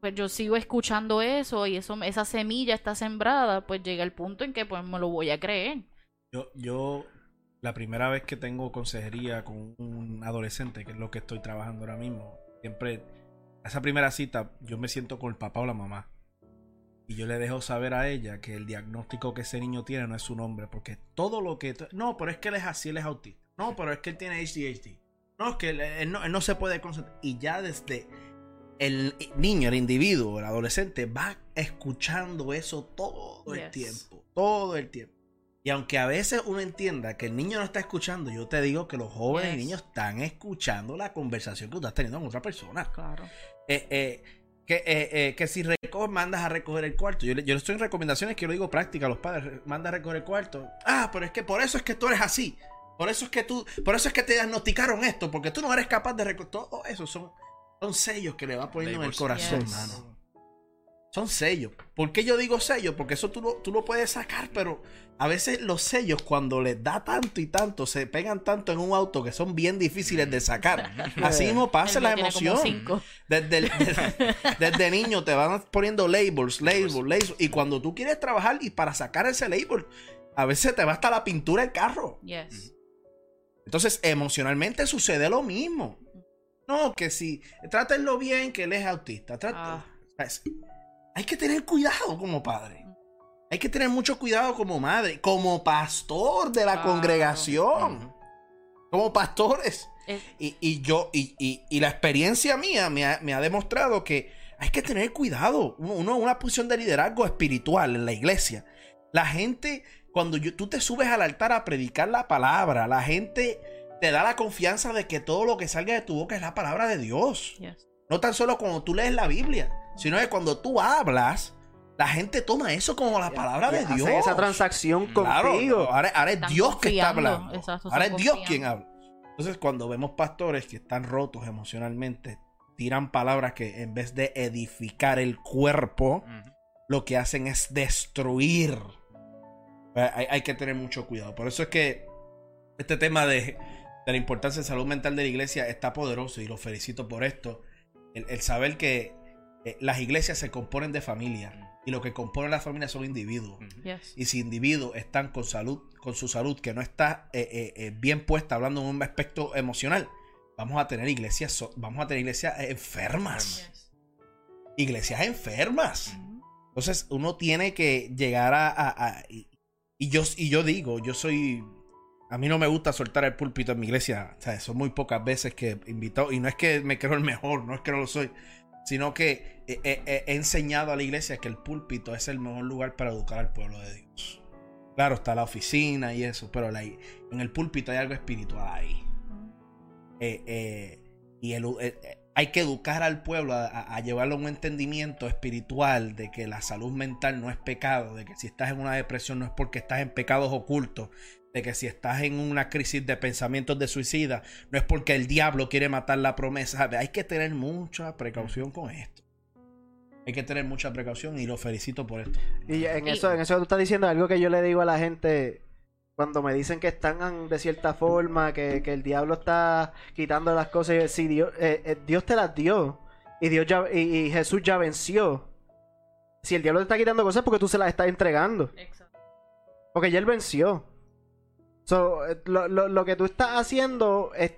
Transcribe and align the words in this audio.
pues 0.00 0.14
yo 0.14 0.28
sigo 0.28 0.56
escuchando 0.56 1.22
eso 1.22 1.66
y 1.66 1.76
eso 1.76 1.96
esa 2.02 2.24
semilla 2.26 2.74
está 2.74 2.94
sembrada 2.94 3.66
pues 3.66 3.82
llega 3.82 4.02
el 4.04 4.12
punto 4.12 4.44
en 4.44 4.52
que 4.52 4.66
pues 4.66 4.82
me 4.84 4.98
lo 4.98 5.08
voy 5.08 5.30
a 5.30 5.38
creer 5.40 5.82
Yo, 6.34 6.50
yo, 6.56 7.06
la 7.60 7.74
primera 7.74 8.08
vez 8.08 8.24
que 8.24 8.36
tengo 8.36 8.72
consejería 8.72 9.44
con 9.44 9.76
un 9.78 10.24
adolescente, 10.24 10.84
que 10.84 10.90
es 10.90 10.98
lo 10.98 11.08
que 11.08 11.18
estoy 11.18 11.38
trabajando 11.38 11.82
ahora 11.82 11.96
mismo, 11.96 12.40
siempre, 12.60 13.04
esa 13.64 13.80
primera 13.80 14.10
cita, 14.10 14.50
yo 14.60 14.76
me 14.76 14.88
siento 14.88 15.20
con 15.20 15.30
el 15.30 15.36
papá 15.36 15.60
o 15.60 15.66
la 15.66 15.74
mamá. 15.74 16.08
Y 17.06 17.14
yo 17.14 17.28
le 17.28 17.38
dejo 17.38 17.60
saber 17.60 17.94
a 17.94 18.08
ella 18.08 18.40
que 18.40 18.56
el 18.56 18.66
diagnóstico 18.66 19.32
que 19.32 19.42
ese 19.42 19.60
niño 19.60 19.84
tiene 19.84 20.08
no 20.08 20.16
es 20.16 20.22
su 20.22 20.34
nombre, 20.34 20.66
porque 20.66 20.98
todo 21.14 21.40
lo 21.40 21.60
que... 21.60 21.76
No, 21.92 22.16
pero 22.16 22.32
es 22.32 22.38
que 22.38 22.48
él 22.48 22.56
es 22.56 22.64
así, 22.64 22.88
él 22.88 22.96
es 22.96 23.04
autista. 23.04 23.40
No, 23.56 23.76
pero 23.76 23.92
es 23.92 24.00
que 24.00 24.10
él 24.10 24.16
tiene 24.16 24.34
ADHD. 24.40 24.98
No, 25.38 25.50
es 25.50 25.54
que 25.54 25.70
él, 25.70 25.80
él 25.82 26.10
no, 26.10 26.24
él 26.24 26.32
no 26.32 26.40
se 26.40 26.56
puede 26.56 26.80
concentrar. 26.80 27.16
Y 27.22 27.38
ya 27.38 27.62
desde 27.62 28.08
el 28.80 29.14
niño, 29.36 29.68
el 29.68 29.76
individuo, 29.76 30.40
el 30.40 30.46
adolescente, 30.46 31.06
va 31.06 31.36
escuchando 31.54 32.52
eso 32.52 32.86
todo 32.86 33.54
el 33.54 33.70
tiempo. 33.70 34.24
Todo 34.34 34.76
el 34.76 34.90
tiempo. 34.90 35.13
Y 35.66 35.70
aunque 35.70 35.98
a 35.98 36.04
veces 36.06 36.42
uno 36.44 36.60
entienda 36.60 37.16
que 37.16 37.24
el 37.24 37.34
niño 37.36 37.58
no 37.58 37.64
está 37.64 37.80
escuchando, 37.80 38.30
yo 38.30 38.46
te 38.46 38.60
digo 38.60 38.86
que 38.86 38.98
los 38.98 39.10
jóvenes 39.10 39.54
y 39.54 39.56
niños 39.56 39.82
están 39.86 40.20
escuchando 40.20 40.94
la 40.94 41.14
conversación 41.14 41.70
que 41.70 41.72
tú 41.72 41.78
estás 41.78 41.94
teniendo 41.94 42.18
con 42.18 42.28
otra 42.28 42.42
persona. 42.42 42.84
claro 42.92 43.24
Eh, 43.66 43.86
eh, 43.88 44.22
que, 44.66 44.74
eh, 44.76 45.08
eh, 45.28 45.34
que 45.34 45.46
si 45.46 45.62
recoges, 45.62 46.10
mandas 46.10 46.42
a 46.42 46.50
recoger 46.50 46.84
el 46.84 46.96
cuarto. 46.96 47.24
Yo, 47.24 47.34
le- 47.34 47.44
yo 47.44 47.56
estoy 47.56 47.76
en 47.76 47.78
recomendaciones 47.80 48.36
que 48.36 48.42
yo 48.42 48.48
le 48.48 48.54
digo 48.54 48.68
práctica 48.68 49.06
a 49.06 49.08
los 49.08 49.18
padres. 49.18 49.60
Manda 49.64 49.88
a 49.88 49.92
recoger 49.92 50.18
el 50.18 50.24
cuarto. 50.24 50.68
Ah, 50.84 51.08
pero 51.10 51.24
es 51.24 51.30
que 51.30 51.42
por 51.42 51.62
eso 51.62 51.78
es 51.78 51.82
que 51.82 51.94
tú 51.94 52.08
eres 52.08 52.20
así. 52.20 52.58
Por 52.98 53.08
eso 53.08 53.24
es 53.24 53.30
que 53.30 53.42
tú, 53.44 53.64
por 53.86 53.94
eso 53.94 54.08
es 54.08 54.14
que 54.14 54.22
te 54.22 54.34
diagnosticaron 54.34 55.02
esto, 55.02 55.30
porque 55.30 55.50
tú 55.50 55.62
no 55.62 55.72
eres 55.72 55.86
capaz 55.86 56.12
de 56.12 56.24
recoger. 56.24 56.50
Todo 56.50 56.84
eso 56.84 57.06
son, 57.06 57.32
son 57.80 57.94
sellos 57.94 58.34
que 58.34 58.46
le 58.46 58.56
va 58.56 58.70
poniendo 58.70 59.02
en 59.02 59.08
el 59.10 59.16
corazón, 59.16 59.60
Yes. 59.60 59.70
mano. 59.70 60.13
Son 61.14 61.28
sellos. 61.28 61.70
¿Por 61.94 62.10
qué 62.10 62.24
yo 62.24 62.36
digo 62.36 62.58
sellos? 62.58 62.96
Porque 62.96 63.14
eso 63.14 63.30
tú 63.30 63.40
lo, 63.40 63.52
tú 63.62 63.70
lo 63.70 63.84
puedes 63.84 64.10
sacar, 64.10 64.50
pero 64.52 64.82
a 65.16 65.28
veces 65.28 65.60
los 65.60 65.80
sellos, 65.80 66.20
cuando 66.22 66.60
les 66.60 66.82
da 66.82 67.04
tanto 67.04 67.40
y 67.40 67.46
tanto, 67.46 67.86
se 67.86 68.08
pegan 68.08 68.42
tanto 68.42 68.72
en 68.72 68.80
un 68.80 68.92
auto 68.92 69.22
que 69.22 69.30
son 69.30 69.54
bien 69.54 69.78
difíciles 69.78 70.28
de 70.28 70.40
sacar. 70.40 70.90
Así 71.22 71.44
mismo 71.44 71.70
pasa 71.70 72.00
la 72.00 72.14
emoción. 72.20 72.56
Desde, 73.28 73.58
el- 73.58 73.70
desde, 73.78 74.34
desde 74.58 74.90
niño 74.90 75.22
te 75.22 75.32
van 75.34 75.62
poniendo 75.70 76.08
labels, 76.08 76.60
labels, 76.60 76.94
labels. 76.94 77.34
Y 77.38 77.48
cuando 77.48 77.80
tú 77.80 77.94
quieres 77.94 78.18
trabajar 78.18 78.58
y 78.60 78.70
para 78.70 78.92
sacar 78.92 79.26
ese 79.28 79.48
label, 79.48 79.86
a 80.34 80.46
veces 80.46 80.74
te 80.74 80.84
va 80.84 80.94
hasta 80.94 81.10
la 81.10 81.22
pintura 81.22 81.62
del 81.62 81.70
carro. 81.70 82.18
yes 82.24 82.74
Entonces, 83.66 84.00
emocionalmente 84.02 84.84
sucede 84.88 85.28
lo 85.30 85.44
mismo. 85.44 85.96
No, 86.66 86.92
que 86.92 87.08
si 87.10 87.40
trátenlo 87.70 88.18
bien, 88.18 88.52
que 88.52 88.64
él 88.64 88.72
es 88.72 88.84
autista. 88.84 89.38
trate- 89.38 89.54
Ah. 89.56 89.86
Hay 91.14 91.24
que 91.24 91.36
tener 91.36 91.64
cuidado 91.64 92.18
como 92.18 92.42
padre. 92.42 92.84
Hay 93.50 93.58
que 93.58 93.68
tener 93.68 93.88
mucho 93.88 94.18
cuidado 94.18 94.54
como 94.54 94.80
madre, 94.80 95.20
como 95.20 95.62
pastor 95.62 96.50
de 96.50 96.64
la 96.66 96.82
congregación, 96.82 98.12
como 98.90 99.12
pastores. 99.12 99.88
Es- 100.06 100.22
Y, 100.38 100.56
y 100.60 100.82
yo, 100.82 101.10
y, 101.12 101.34
y- 101.38 101.62
y 101.70 101.80
la 101.80 101.88
experiencia 101.88 102.56
mía 102.56 102.90
me 102.90 103.04
ha, 103.06 103.20
me 103.22 103.32
ha 103.32 103.40
demostrado 103.40 104.02
que 104.04 104.32
hay 104.58 104.68
que 104.70 104.82
tener 104.82 105.12
cuidado. 105.12 105.76
Uno, 105.78 106.16
una 106.16 106.38
posición 106.38 106.68
de 106.68 106.76
liderazgo 106.78 107.24
espiritual 107.24 107.94
en 107.96 108.04
la 108.04 108.12
iglesia. 108.12 108.64
La 109.12 109.24
gente, 109.24 109.84
cuando 110.12 110.36
yo- 110.36 110.54
tú 110.56 110.66
te 110.68 110.80
subes 110.80 111.08
al 111.08 111.22
altar 111.22 111.52
a 111.52 111.64
predicar 111.64 112.08
la 112.08 112.26
palabra, 112.28 112.86
la 112.88 113.02
gente 113.02 113.60
te 114.00 114.10
da 114.10 114.22
la 114.24 114.36
confianza 114.36 114.92
de 114.92 115.06
que 115.06 115.20
todo 115.20 115.44
lo 115.44 115.56
que 115.56 115.68
salga 115.68 115.94
de 115.94 116.00
tu 116.02 116.16
boca 116.16 116.34
es 116.36 116.42
la 116.42 116.54
palabra 116.54 116.86
de 116.88 116.98
Dios. 116.98 117.54
yes 117.58 117.86
No 118.10 118.20
tan 118.20 118.34
solo 118.34 118.58
cuando 118.58 118.82
tú 118.82 118.94
lees 118.94 119.14
la 119.14 119.26
Biblia, 119.26 119.70
sino 119.96 120.18
que 120.18 120.28
cuando 120.28 120.58
tú 120.58 120.80
hablas, 120.80 121.54
la 121.96 122.08
gente 122.08 122.42
toma 122.42 122.72
eso 122.72 122.96
como 122.96 123.18
la 123.20 123.30
palabra 123.30 123.70
de 123.70 123.86
Dios. 123.86 124.08
esa 124.08 124.34
transacción 124.34 125.06
Claro, 125.06 125.52
contigo. 125.52 125.88
ahora, 125.90 126.08
ahora 126.14 126.30
es 126.32 126.36
Están 126.36 126.52
Dios 126.52 126.76
que 126.76 126.88
está 126.90 127.08
hablando. 127.10 127.54
exacto, 127.54 127.88
ahora 127.90 128.06
es 128.06 128.16
Dios 128.16 128.38
quien 128.46 128.64
habla. 128.64 128.88
Entonces, 129.30 129.58
cuando 129.58 129.88
vemos 129.88 130.12
pastores 130.12 130.66
que 130.66 130.76
están 130.76 131.04
rotos 131.04 131.46
emocionalmente, 131.46 132.38
tiran 132.76 133.10
palabras 133.12 133.52
que 133.54 133.82
en 133.82 133.94
vez 133.94 134.14
de 134.14 134.32
edificar 134.36 135.18
el 135.18 135.38
cuerpo, 135.38 136.24
lo 136.88 137.04
que 137.04 137.16
hacen 137.16 137.46
es 137.46 137.72
destruir. 137.74 138.78
Eh, 139.96 140.10
Hay, 140.14 140.26
hay 140.30 140.42
que 140.42 140.54
tener 140.54 140.74
mucho 140.74 141.06
cuidado. 141.06 141.34
Por 141.34 141.46
eso 141.48 141.62
es 141.62 141.68
que 141.68 142.06
este 142.78 142.96
tema 142.96 143.26
de, 143.26 143.56
de 144.06 144.12
la 144.12 144.16
importancia 144.16 144.60
de 144.62 144.66
salud 144.68 144.86
mental 144.86 145.14
de 145.16 145.22
la 145.22 145.28
iglesia 145.28 145.68
está 145.68 145.92
poderoso 145.92 146.40
y 146.40 146.46
lo 146.48 146.56
felicito 146.56 147.06
por 147.08 147.22
esto. 147.24 147.62
El, 148.14 148.26
el 148.28 148.40
saber 148.40 148.76
que 148.76 149.14
eh, 149.64 149.76
las 149.80 150.00
iglesias 150.00 150.38
se 150.38 150.50
componen 150.50 150.92
de 150.92 151.00
familias 151.00 151.54
y 151.86 151.90
lo 151.90 152.00
que 152.00 152.12
compone 152.12 152.48
la 152.48 152.60
familia 152.60 152.88
son 152.88 153.04
individuos. 153.04 153.58
Yes. 153.82 154.14
Y 154.16 154.24
si 154.26 154.40
individuos 154.40 154.96
están 154.96 155.28
con 155.32 155.44
salud, 155.44 155.82
con 155.98 156.14
su 156.14 156.28
salud 156.28 156.58
que 156.60 156.72
no 156.74 156.80
está 156.80 157.28
eh, 157.32 157.72
eh, 157.76 157.92
bien 157.94 158.24
puesta, 158.24 158.54
hablando 158.54 158.80
en 158.80 158.86
un 158.88 159.02
aspecto 159.02 159.54
emocional, 159.56 160.08
vamos 160.56 160.80
a 160.80 160.86
tener 160.86 161.08
iglesias, 161.08 161.52
so- 161.52 161.72
vamos 161.76 162.04
a 162.04 162.06
tener 162.06 162.20
iglesias 162.20 162.54
enfermas. 162.60 163.68
Yes. 163.68 163.92
Iglesias 164.76 165.20
enfermas. 165.22 166.16
Entonces 166.68 167.06
uno 167.10 167.36
tiene 167.36 167.74
que 167.74 168.12
llegar 168.16 168.54
a... 168.54 168.68
a- 168.68 169.06
a- 169.08 169.24
y, 169.28 169.48
y 169.98 170.08
yo, 170.08 170.22
y 170.36 170.48
yo 170.48 170.62
digo, 170.62 170.98
yo 171.00 171.14
soy... 171.14 171.64
A 172.30 172.38
mí 172.38 172.48
no 172.48 172.58
me 172.58 172.66
gusta 172.66 172.92
soltar 172.92 173.24
el 173.24 173.36
púlpito 173.36 173.72
en 173.72 173.80
mi 173.80 173.86
iglesia. 173.86 174.34
O 174.38 174.40
sea, 174.40 174.58
son 174.58 174.76
muy 174.76 174.90
pocas 174.90 175.22
veces 175.22 175.54
que 175.54 175.78
invito. 175.86 176.32
Y 176.32 176.40
no 176.40 176.48
es 176.48 176.56
que 176.56 176.80
me 176.80 176.98
creo 176.98 177.14
el 177.14 177.20
mejor, 177.20 177.64
no 177.64 177.74
es 177.74 177.82
que 177.82 177.92
no 177.92 177.98
lo 177.98 178.06
soy. 178.08 178.30
Sino 178.84 179.14
que 179.14 179.62
he, 179.66 179.80
he- 179.84 180.02
he- 180.06 180.24
he 180.26 180.34
enseñado 180.36 180.92
a 180.92 180.96
la 180.96 181.02
iglesia 181.02 181.38
que 181.38 181.48
el 181.48 181.56
púlpito 181.56 182.14
es 182.14 182.28
el 182.28 182.38
mejor 182.38 182.64
lugar 182.64 182.96
para 182.96 183.10
educar 183.10 183.38
al 183.38 183.52
pueblo 183.52 183.78
de 183.80 183.94
Dios. 183.94 184.42
Claro, 184.94 185.16
está 185.16 185.34
la 185.34 185.42
oficina 185.42 186.14
y 186.14 186.22
eso, 186.24 186.50
pero 186.52 186.70
la- 186.70 186.82
en 186.82 187.40
el 187.40 187.50
púlpito 187.50 187.90
hay 187.92 187.98
algo 187.98 188.14
espiritual 188.14 188.68
ahí. 188.68 189.04
Eh, 190.20 190.42
eh, 190.46 191.00
y 191.40 191.52
el- 191.54 191.64
eh, 191.80 192.18
hay 192.36 192.48
que 192.48 192.60
educar 192.60 193.02
al 193.02 193.22
pueblo 193.22 193.52
a, 193.54 193.66
a- 193.66 193.96
a 193.96 194.00
llevarlo 194.00 194.34
a 194.34 194.38
un 194.38 194.48
entendimiento 194.48 195.26
espiritual 195.28 196.14
de 196.16 196.30
que 196.30 196.46
la 196.46 196.60
salud 196.62 196.92
mental 196.92 197.40
no 197.40 197.50
es 197.50 197.56
pecado, 197.56 198.14
de 198.14 198.24
que 198.24 198.34
si 198.36 198.46
estás 198.46 198.70
en 198.70 198.80
una 198.80 198.92
depresión 198.94 199.38
no 199.40 199.44
es 199.46 199.50
porque 199.56 199.78
estás 199.78 200.00
en 200.00 200.10
pecados 200.10 200.52
ocultos, 200.52 201.10
de 201.54 201.62
que 201.62 201.72
si 201.72 201.86
estás 201.86 202.22
en 202.22 202.40
una 202.40 202.68
crisis 202.68 203.06
de 203.06 203.16
pensamientos 203.16 203.78
de 203.78 203.86
suicida 203.86 204.42
no 204.70 204.78
es 204.78 204.84
porque 204.84 205.14
el 205.14 205.28
diablo 205.28 205.68
quiere 205.68 205.88
matar 205.88 206.18
la 206.18 206.34
promesa. 206.34 206.90
Hay 206.98 207.08
que 207.08 207.22
tener 207.22 207.54
mucha 207.54 208.16
precaución 208.16 208.72
con 208.72 208.90
esto. 208.90 209.22
Hay 210.26 210.32
que 210.32 210.42
tener 210.42 210.64
mucha 210.64 210.92
precaución 210.92 211.38
y 211.38 211.46
lo 211.46 211.56
felicito 211.56 212.06
por 212.06 212.22
esto. 212.22 212.40
Y 212.66 212.86
en 212.86 213.06
eso, 213.06 213.32
en 213.32 213.40
eso 213.40 213.56
tú 213.56 213.62
estás 213.62 213.78
diciendo 213.78 214.08
algo 214.08 214.26
que 214.26 214.40
yo 214.40 214.50
le 214.50 214.62
digo 214.62 214.80
a 214.80 214.84
la 214.84 214.98
gente 214.98 215.62
cuando 216.16 216.42
me 216.42 216.52
dicen 216.54 216.80
que 216.80 216.88
están 216.88 217.48
de 217.48 217.58
cierta 217.60 217.94
forma, 217.94 218.52
que, 218.52 218.82
que 218.82 218.92
el 218.92 219.04
diablo 219.04 219.34
está 219.34 219.92
quitando 220.14 220.52
las 220.54 220.68
cosas. 220.68 221.12
Si 221.12 221.28
Dios, 221.28 221.52
eh, 221.60 221.82
eh, 221.84 221.96
Dios 222.04 222.24
te 222.24 222.34
las 222.34 222.52
dio 222.54 222.98
y 223.40 223.48
Dios 223.48 223.66
ya, 223.66 223.84
y, 223.92 224.00
y 224.00 224.30
Jesús 224.32 224.60
ya 224.62 224.76
venció. 224.76 225.46
Si 226.42 226.56
el 226.56 226.62
diablo 226.62 226.80
te 226.80 226.84
está 226.84 226.98
quitando 226.98 227.22
cosas 227.22 227.42
es 227.42 227.44
porque 227.44 227.60
tú 227.60 227.68
se 227.68 227.78
las 227.78 227.88
estás 227.88 228.08
entregando. 228.08 228.72
Exacto. 228.76 229.20
Porque 229.92 230.10
ya 230.10 230.18
él 230.18 230.24
venció. 230.24 230.93
So, 231.84 232.26
eh, 232.26 232.40
lo, 232.46 232.68
lo- 232.68 232.88
lo 232.88 233.04
que 233.04 233.16
tú 233.16 233.24
estás 233.24 233.50
haciendo 233.58 234.32
es- 234.34 234.52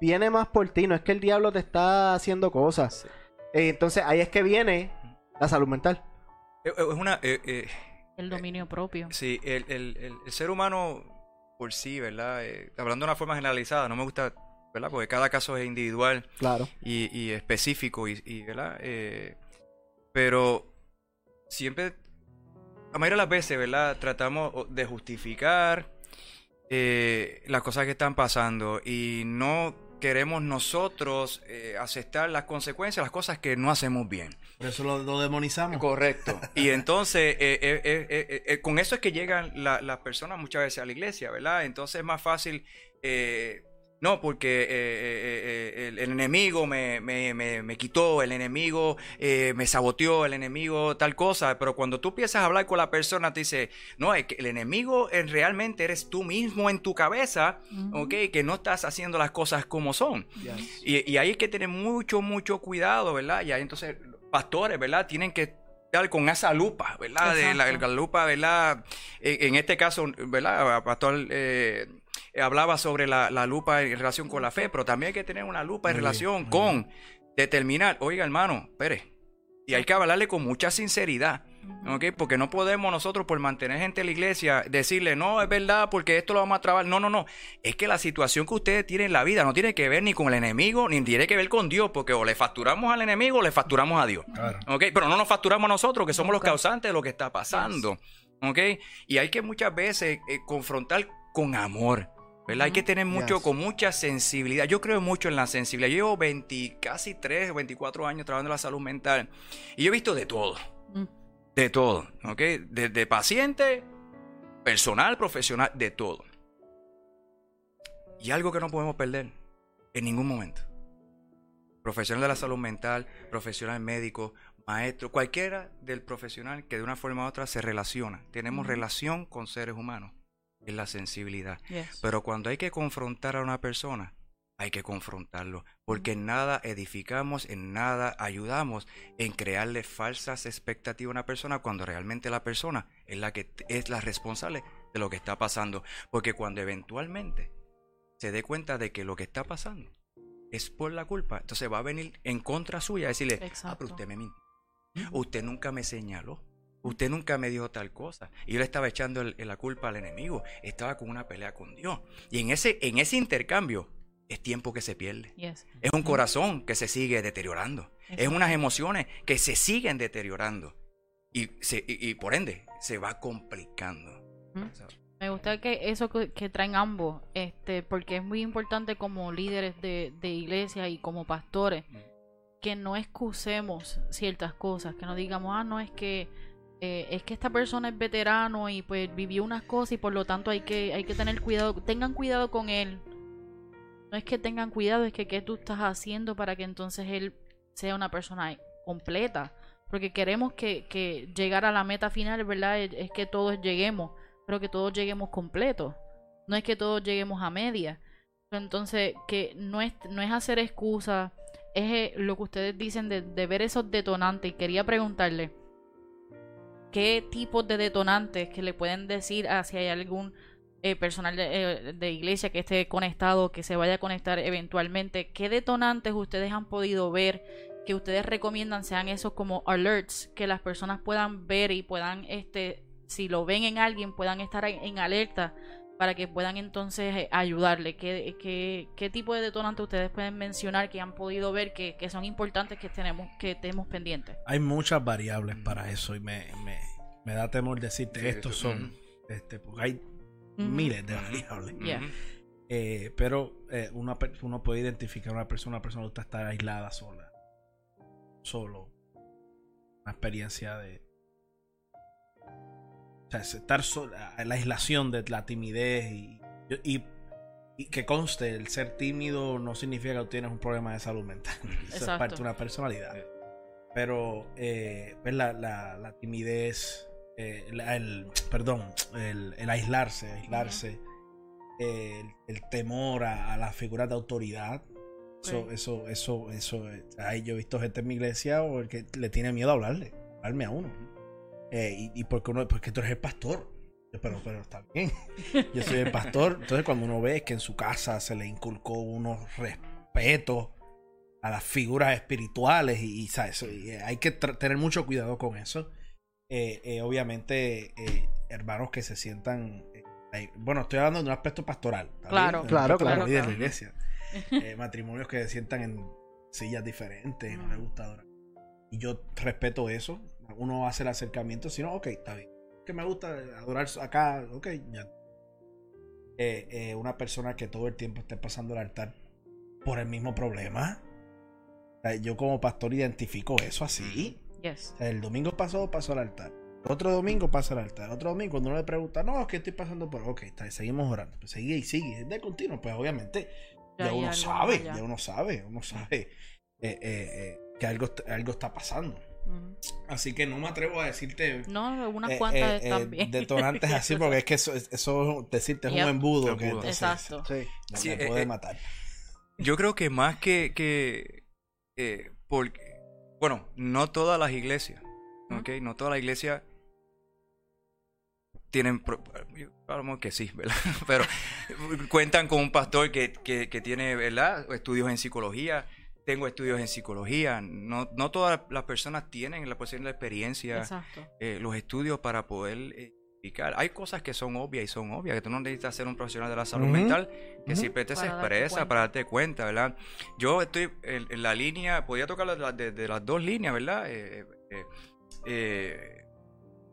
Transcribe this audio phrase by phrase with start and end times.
[0.00, 3.02] viene más por ti, no es que el diablo te está haciendo cosas.
[3.02, 3.08] Sí.
[3.54, 4.90] Eh, entonces ahí es que viene
[5.40, 6.02] la salud mental.
[6.64, 7.18] Eh, Es una...
[7.22, 7.68] eh, eh,
[8.16, 9.08] El dominio propio.
[9.10, 11.04] Sí, el, el- el- el ser humano
[11.58, 12.44] por sí, ¿verdad?
[12.44, 14.34] Eh, hablando de una forma generalizada, no me gusta,
[14.74, 14.90] ¿verdad?
[14.90, 16.68] Porque cada caso es individual Claro.
[16.82, 18.76] y, y específico, y, y, ¿verdad?
[18.80, 19.36] Eh,
[20.12, 20.66] pero
[21.48, 21.94] siempre,
[22.92, 23.96] la mayoría de las veces, ¿verdad?
[24.00, 25.91] Tratamos de justificar
[26.74, 33.10] eh, las cosas que están pasando y no queremos nosotros eh, aceptar las consecuencias, las
[33.12, 34.34] cosas que no hacemos bien.
[34.56, 35.76] Por eso lo, lo demonizamos.
[35.78, 36.40] Correcto.
[36.54, 40.78] Y entonces, eh, eh, eh, con eso es que llegan la- las personas muchas veces
[40.82, 41.64] a la iglesia, ¿verdad?
[41.66, 42.64] Entonces es más fácil,
[43.02, 43.62] eh,
[44.02, 48.96] no, porque eh, eh, eh, el, el enemigo me, me, me, me quitó, el enemigo
[49.20, 52.90] eh, me saboteó, el enemigo tal cosa, pero cuando tú empiezas a hablar con la
[52.90, 56.96] persona, te dice, no, es que el enemigo eh, realmente eres tú mismo en tu
[56.96, 58.02] cabeza, Ujú.
[58.02, 58.14] ¿ok?
[58.32, 60.26] Que no estás haciendo las cosas como son.
[60.84, 63.42] Y, y ahí hay que tener mucho, mucho cuidado, ¿verdad?
[63.44, 63.96] Y ahí entonces,
[64.32, 65.06] pastores, ¿verdad?
[65.06, 67.36] Tienen que estar con esa lupa, ¿verdad?
[67.36, 68.84] De la lupa, ¿verdad?
[69.20, 70.82] En, en este caso, ¿verdad?
[70.82, 71.86] Pastor eh,
[72.40, 75.44] hablaba sobre la, la lupa en relación con la fe, pero también hay que tener
[75.44, 76.88] una lupa en Muy relación con
[77.36, 79.12] determinar, oiga, hermano, espere.
[79.66, 81.44] Y hay que hablarle con mucha sinceridad.
[81.64, 81.94] Ujú.
[81.94, 82.04] ¿ok?
[82.16, 86.18] Porque no podemos nosotros, por mantener gente en la iglesia, decirle, no, es verdad, porque
[86.18, 86.84] esto lo vamos a trabar.
[86.86, 87.26] No, no, no.
[87.62, 90.14] Es que la situación que ustedes tienen en la vida no tiene que ver ni
[90.14, 93.38] con el enemigo, ni tiene que ver con Dios, porque o le facturamos al enemigo
[93.38, 94.24] o le facturamos a Dios.
[94.34, 94.58] Claro.
[94.66, 94.84] ¿ok?
[94.92, 97.98] Pero no nos facturamos a nosotros, que somos los causantes de lo que está pasando.
[98.42, 98.58] ¿ok?
[99.06, 102.08] Y hay que muchas veces eh, confrontar con amor.
[102.46, 102.64] ¿Verdad?
[102.66, 103.42] Hay que tener mucho, Yes.
[103.44, 104.64] con mucha sensibilidad.
[104.64, 105.88] Yo creo mucho en la sensibilidad.
[105.90, 109.28] Yo llevo 20, casi 3 o 24 años trabajando en la salud mental.
[109.76, 110.56] Y yo he visto de todo.
[110.94, 111.04] Mm.
[111.54, 112.40] De todo, ¿ok?
[112.68, 113.84] Desde paciente,
[114.64, 116.24] personal, profesional, de todo.
[118.20, 119.32] Y algo que no podemos perder
[119.94, 120.62] en ningún momento.
[121.82, 124.34] Profesional de la salud mental, profesional médico,
[124.66, 128.22] maestro, cualquiera del profesional que de una forma u otra se relaciona.
[128.30, 130.12] Tenemos relación con seres humanos.
[130.66, 131.60] Es la sensibilidad.
[131.68, 131.98] Yes.
[132.00, 134.14] Pero cuando hay que confrontar a una persona,
[134.62, 138.86] hay que confrontarlo, porque en nada edificamos, en nada ayudamos
[139.18, 143.88] en crearle falsas expectativas a una persona cuando realmente la persona es la que es
[143.88, 144.62] la responsable
[144.94, 147.50] de lo que está pasando, porque cuando eventualmente
[148.18, 149.90] se dé cuenta de que lo que está pasando
[150.52, 153.78] es por la culpa, entonces va a venir en contra suya a decirle, ah, Exacto.
[153.78, 154.38] pero usted me mintió,
[155.10, 156.40] usted nunca me señaló.
[156.82, 158.30] Usted nunca me dijo tal cosa.
[158.46, 160.42] Y yo le estaba echando el- la culpa al enemigo.
[160.62, 162.00] Estaba con una pelea con Dios.
[162.30, 163.88] Y en ese, en ese intercambio
[164.28, 165.32] es tiempo que se pierde.
[165.36, 165.66] Yes.
[165.80, 167.90] Es un corazón que se sigue deteriorando.
[168.08, 170.74] Es unas emociones que se siguen deteriorando.
[171.32, 174.10] Y, se- y- y por ende se va complicando.
[175.20, 179.80] Me gusta que eso que, que traen ambos, este, porque es muy importante como líderes
[179.80, 181.96] de, de iglesia y como pastores, Mm.
[182.60, 186.28] que no excusemos ciertas cosas, que no digamos, ah, no es que
[186.84, 190.24] eh, es que esta persona es veterano y pues vivió unas cosas y por lo
[190.24, 192.98] tanto hay que, hay que tener cuidado, tengan cuidado con él.
[194.10, 197.34] No es que tengan cuidado, es que qué tú estás haciendo para que entonces él
[197.74, 199.52] sea una persona completa.
[199.90, 202.80] Porque queremos que, que llegar a la meta final, ¿verdad?
[202.80, 204.10] Es, es que todos lleguemos,
[204.44, 205.94] pero que todos lleguemos completos.
[206.48, 208.00] No es que todos lleguemos a media.
[208.50, 211.30] Entonces, que no es, no es hacer excusas,
[211.76, 214.50] es eh, lo que ustedes dicen de, de ver esos detonantes.
[214.50, 215.61] Y quería preguntarle,
[216.92, 220.32] ¿qué tipos de detonantes que le pueden decir a si hay algún
[220.82, 225.32] eh, personal de, eh, de iglesia que esté conectado, que se vaya a conectar eventualmente?
[225.32, 227.42] ¿Qué detonantes ustedes han podido ver
[227.86, 232.84] que ustedes recomiendan sean esos como alerts que las personas puedan ver y puedan, este,
[233.06, 235.54] si lo ven en alguien, puedan estar en, en alerta
[236.02, 237.94] para que puedan entonces eh, ayudarle.
[237.94, 242.10] ¿Qué, qué, qué tipo de detonantes ustedes pueden mencionar que han podido ver que, que
[242.10, 244.36] son importantes que tenemos que tenemos pendientes?
[244.46, 246.80] Hay muchas variables para eso y me, me,
[247.24, 248.92] me da temor decirte Sí, estos son,
[249.28, 250.00] este, porque hay
[250.56, 251.78] miles de variables.
[251.78, 252.00] Yeah.
[252.68, 256.22] Eh, pero eh, una, per- uno puede identificar a una persona, una persona que gusta
[256.22, 257.30] estar aislada sola,
[258.42, 258.90] solo,
[260.02, 261.00] una experiencia de,
[263.32, 266.40] sea, es estar sola, la aislación de la timidez y,
[266.84, 267.04] y,
[267.76, 271.24] y que conste, el ser tímido no significa que tú tienes un problema de salud
[271.24, 271.54] mental,
[271.88, 273.14] eso es parte de una personalidad.
[273.94, 277.06] Pero eh, pues la, la, la timidez,
[277.36, 278.82] eh, la- el, perdón,
[279.14, 280.98] el, el aislarse, aislarse,
[281.78, 284.82] el, el temor a, a las figuras de autoridad.
[285.44, 285.74] Eso, Sí.
[285.74, 289.04] eso, eso, eso, eh, ahí yo he visto gente en mi iglesia o el que
[289.18, 290.88] le tiene miedo a hablarle, hablarme a uno.
[291.74, 293.66] Eh, y, y porque uno, porque tú eres el pastor.
[294.12, 295.10] Yo, Pero, pero está bien.
[295.74, 296.58] Yo soy el pastor.
[296.60, 300.68] Entonces, cuando uno ve que en su casa se le inculcó unos respetos
[301.42, 303.62] a las figuras espirituales y, y, ¿sabes?
[303.62, 305.90] Y, eh, hay que tener mucho cuidado con eso.
[306.50, 309.82] Eh, eh, obviamente, eh, hermanos que se sientan.
[309.94, 310.02] eh,
[310.34, 312.10] ahí- bueno, estoy hablando de un aspecto pastoral.
[312.16, 312.62] ¿está Claro.
[312.66, 313.50] Claro, aspecto de la claro, vida de claro.
[313.50, 313.94] la iglesia.
[314.50, 316.06] Eh, matrimonios que se sientan en
[316.52, 318.26] sillas diferentes, no les gusta adorar.
[318.90, 320.20] Y yo respeto eso.
[320.56, 322.50] Uno hace el acercamiento, si no, ok, está bien.
[322.84, 323.28] Que me gusta
[323.58, 325.08] adorar acá, ok, ya.
[326.38, 329.14] Eh, eh, una persona que todo el tiempo esté pasando el altar
[329.84, 331.00] por el mismo problema.
[331.98, 334.38] O sea, Yo como pastor identifico eso así.
[334.62, 334.92] Yes.
[334.94, 336.52] O sea, el domingo pasado pasó al altar.
[336.84, 338.10] Otro domingo pasa al altar.
[338.10, 340.22] Otro domingo, cuando uno le pregunta, no, es que estoy pasando por.
[340.22, 341.36] Ok, está, seguimos orando.
[341.38, 342.20] Pues sigue y sigue.
[342.20, 342.80] Es de continuo.
[342.80, 343.48] Pues obviamente,
[343.98, 346.28] Ya uno sabe, ya uno sabe, uno sabe
[346.80, 349.16] eh, eh, eh, que algo, algo está pasando.
[350.08, 353.90] Así que no me atrevo a decirte No, unas eh, cuantas eh, están eh, detonantes
[353.92, 356.04] así, porque es que eso, eso decirte es Yep.
[356.04, 356.48] un embudo.
[356.52, 356.56] Embudo.
[356.58, 357.44] Que entonces Exacto.
[357.46, 357.66] Sí.
[357.92, 358.78] me- Sí, me puede eh, matar.
[359.58, 361.44] Yo creo que más que, que
[361.96, 362.80] eh, porque,
[363.40, 365.02] bueno, no todas las iglesias.
[365.80, 366.62] No todas las iglesias
[368.70, 369.02] tienen,
[370.02, 370.74] mejor que sí, ¿verdad?
[371.06, 371.24] Pero
[372.08, 374.72] cuentan con un pastor que, que, que tiene, ¿verdad?
[374.72, 375.86] Estudios en psicología.
[376.24, 377.60] Tengo estudios en psicología.
[377.60, 380.82] No, no todas las personas tienen la posibilidad de experiencia
[381.40, 383.74] eh, los estudios para poder eh, explicar.
[383.76, 386.48] Hay cosas que son obvias y son obvias, que tú no necesitas ser un profesional
[386.48, 387.28] de la salud mental,
[387.66, 387.80] que Ujú.
[387.80, 388.88] simplemente se Para darte expresa cuenta.
[388.88, 389.96] para darte cuenta, ¿verdad?
[390.38, 393.74] Yo estoy en, en la línea, podía tocar la- la- de, de las dos líneas,
[393.74, 394.04] ¿verdad?
[394.08, 394.84] Eh, eh,
[395.46, 396.21] eh,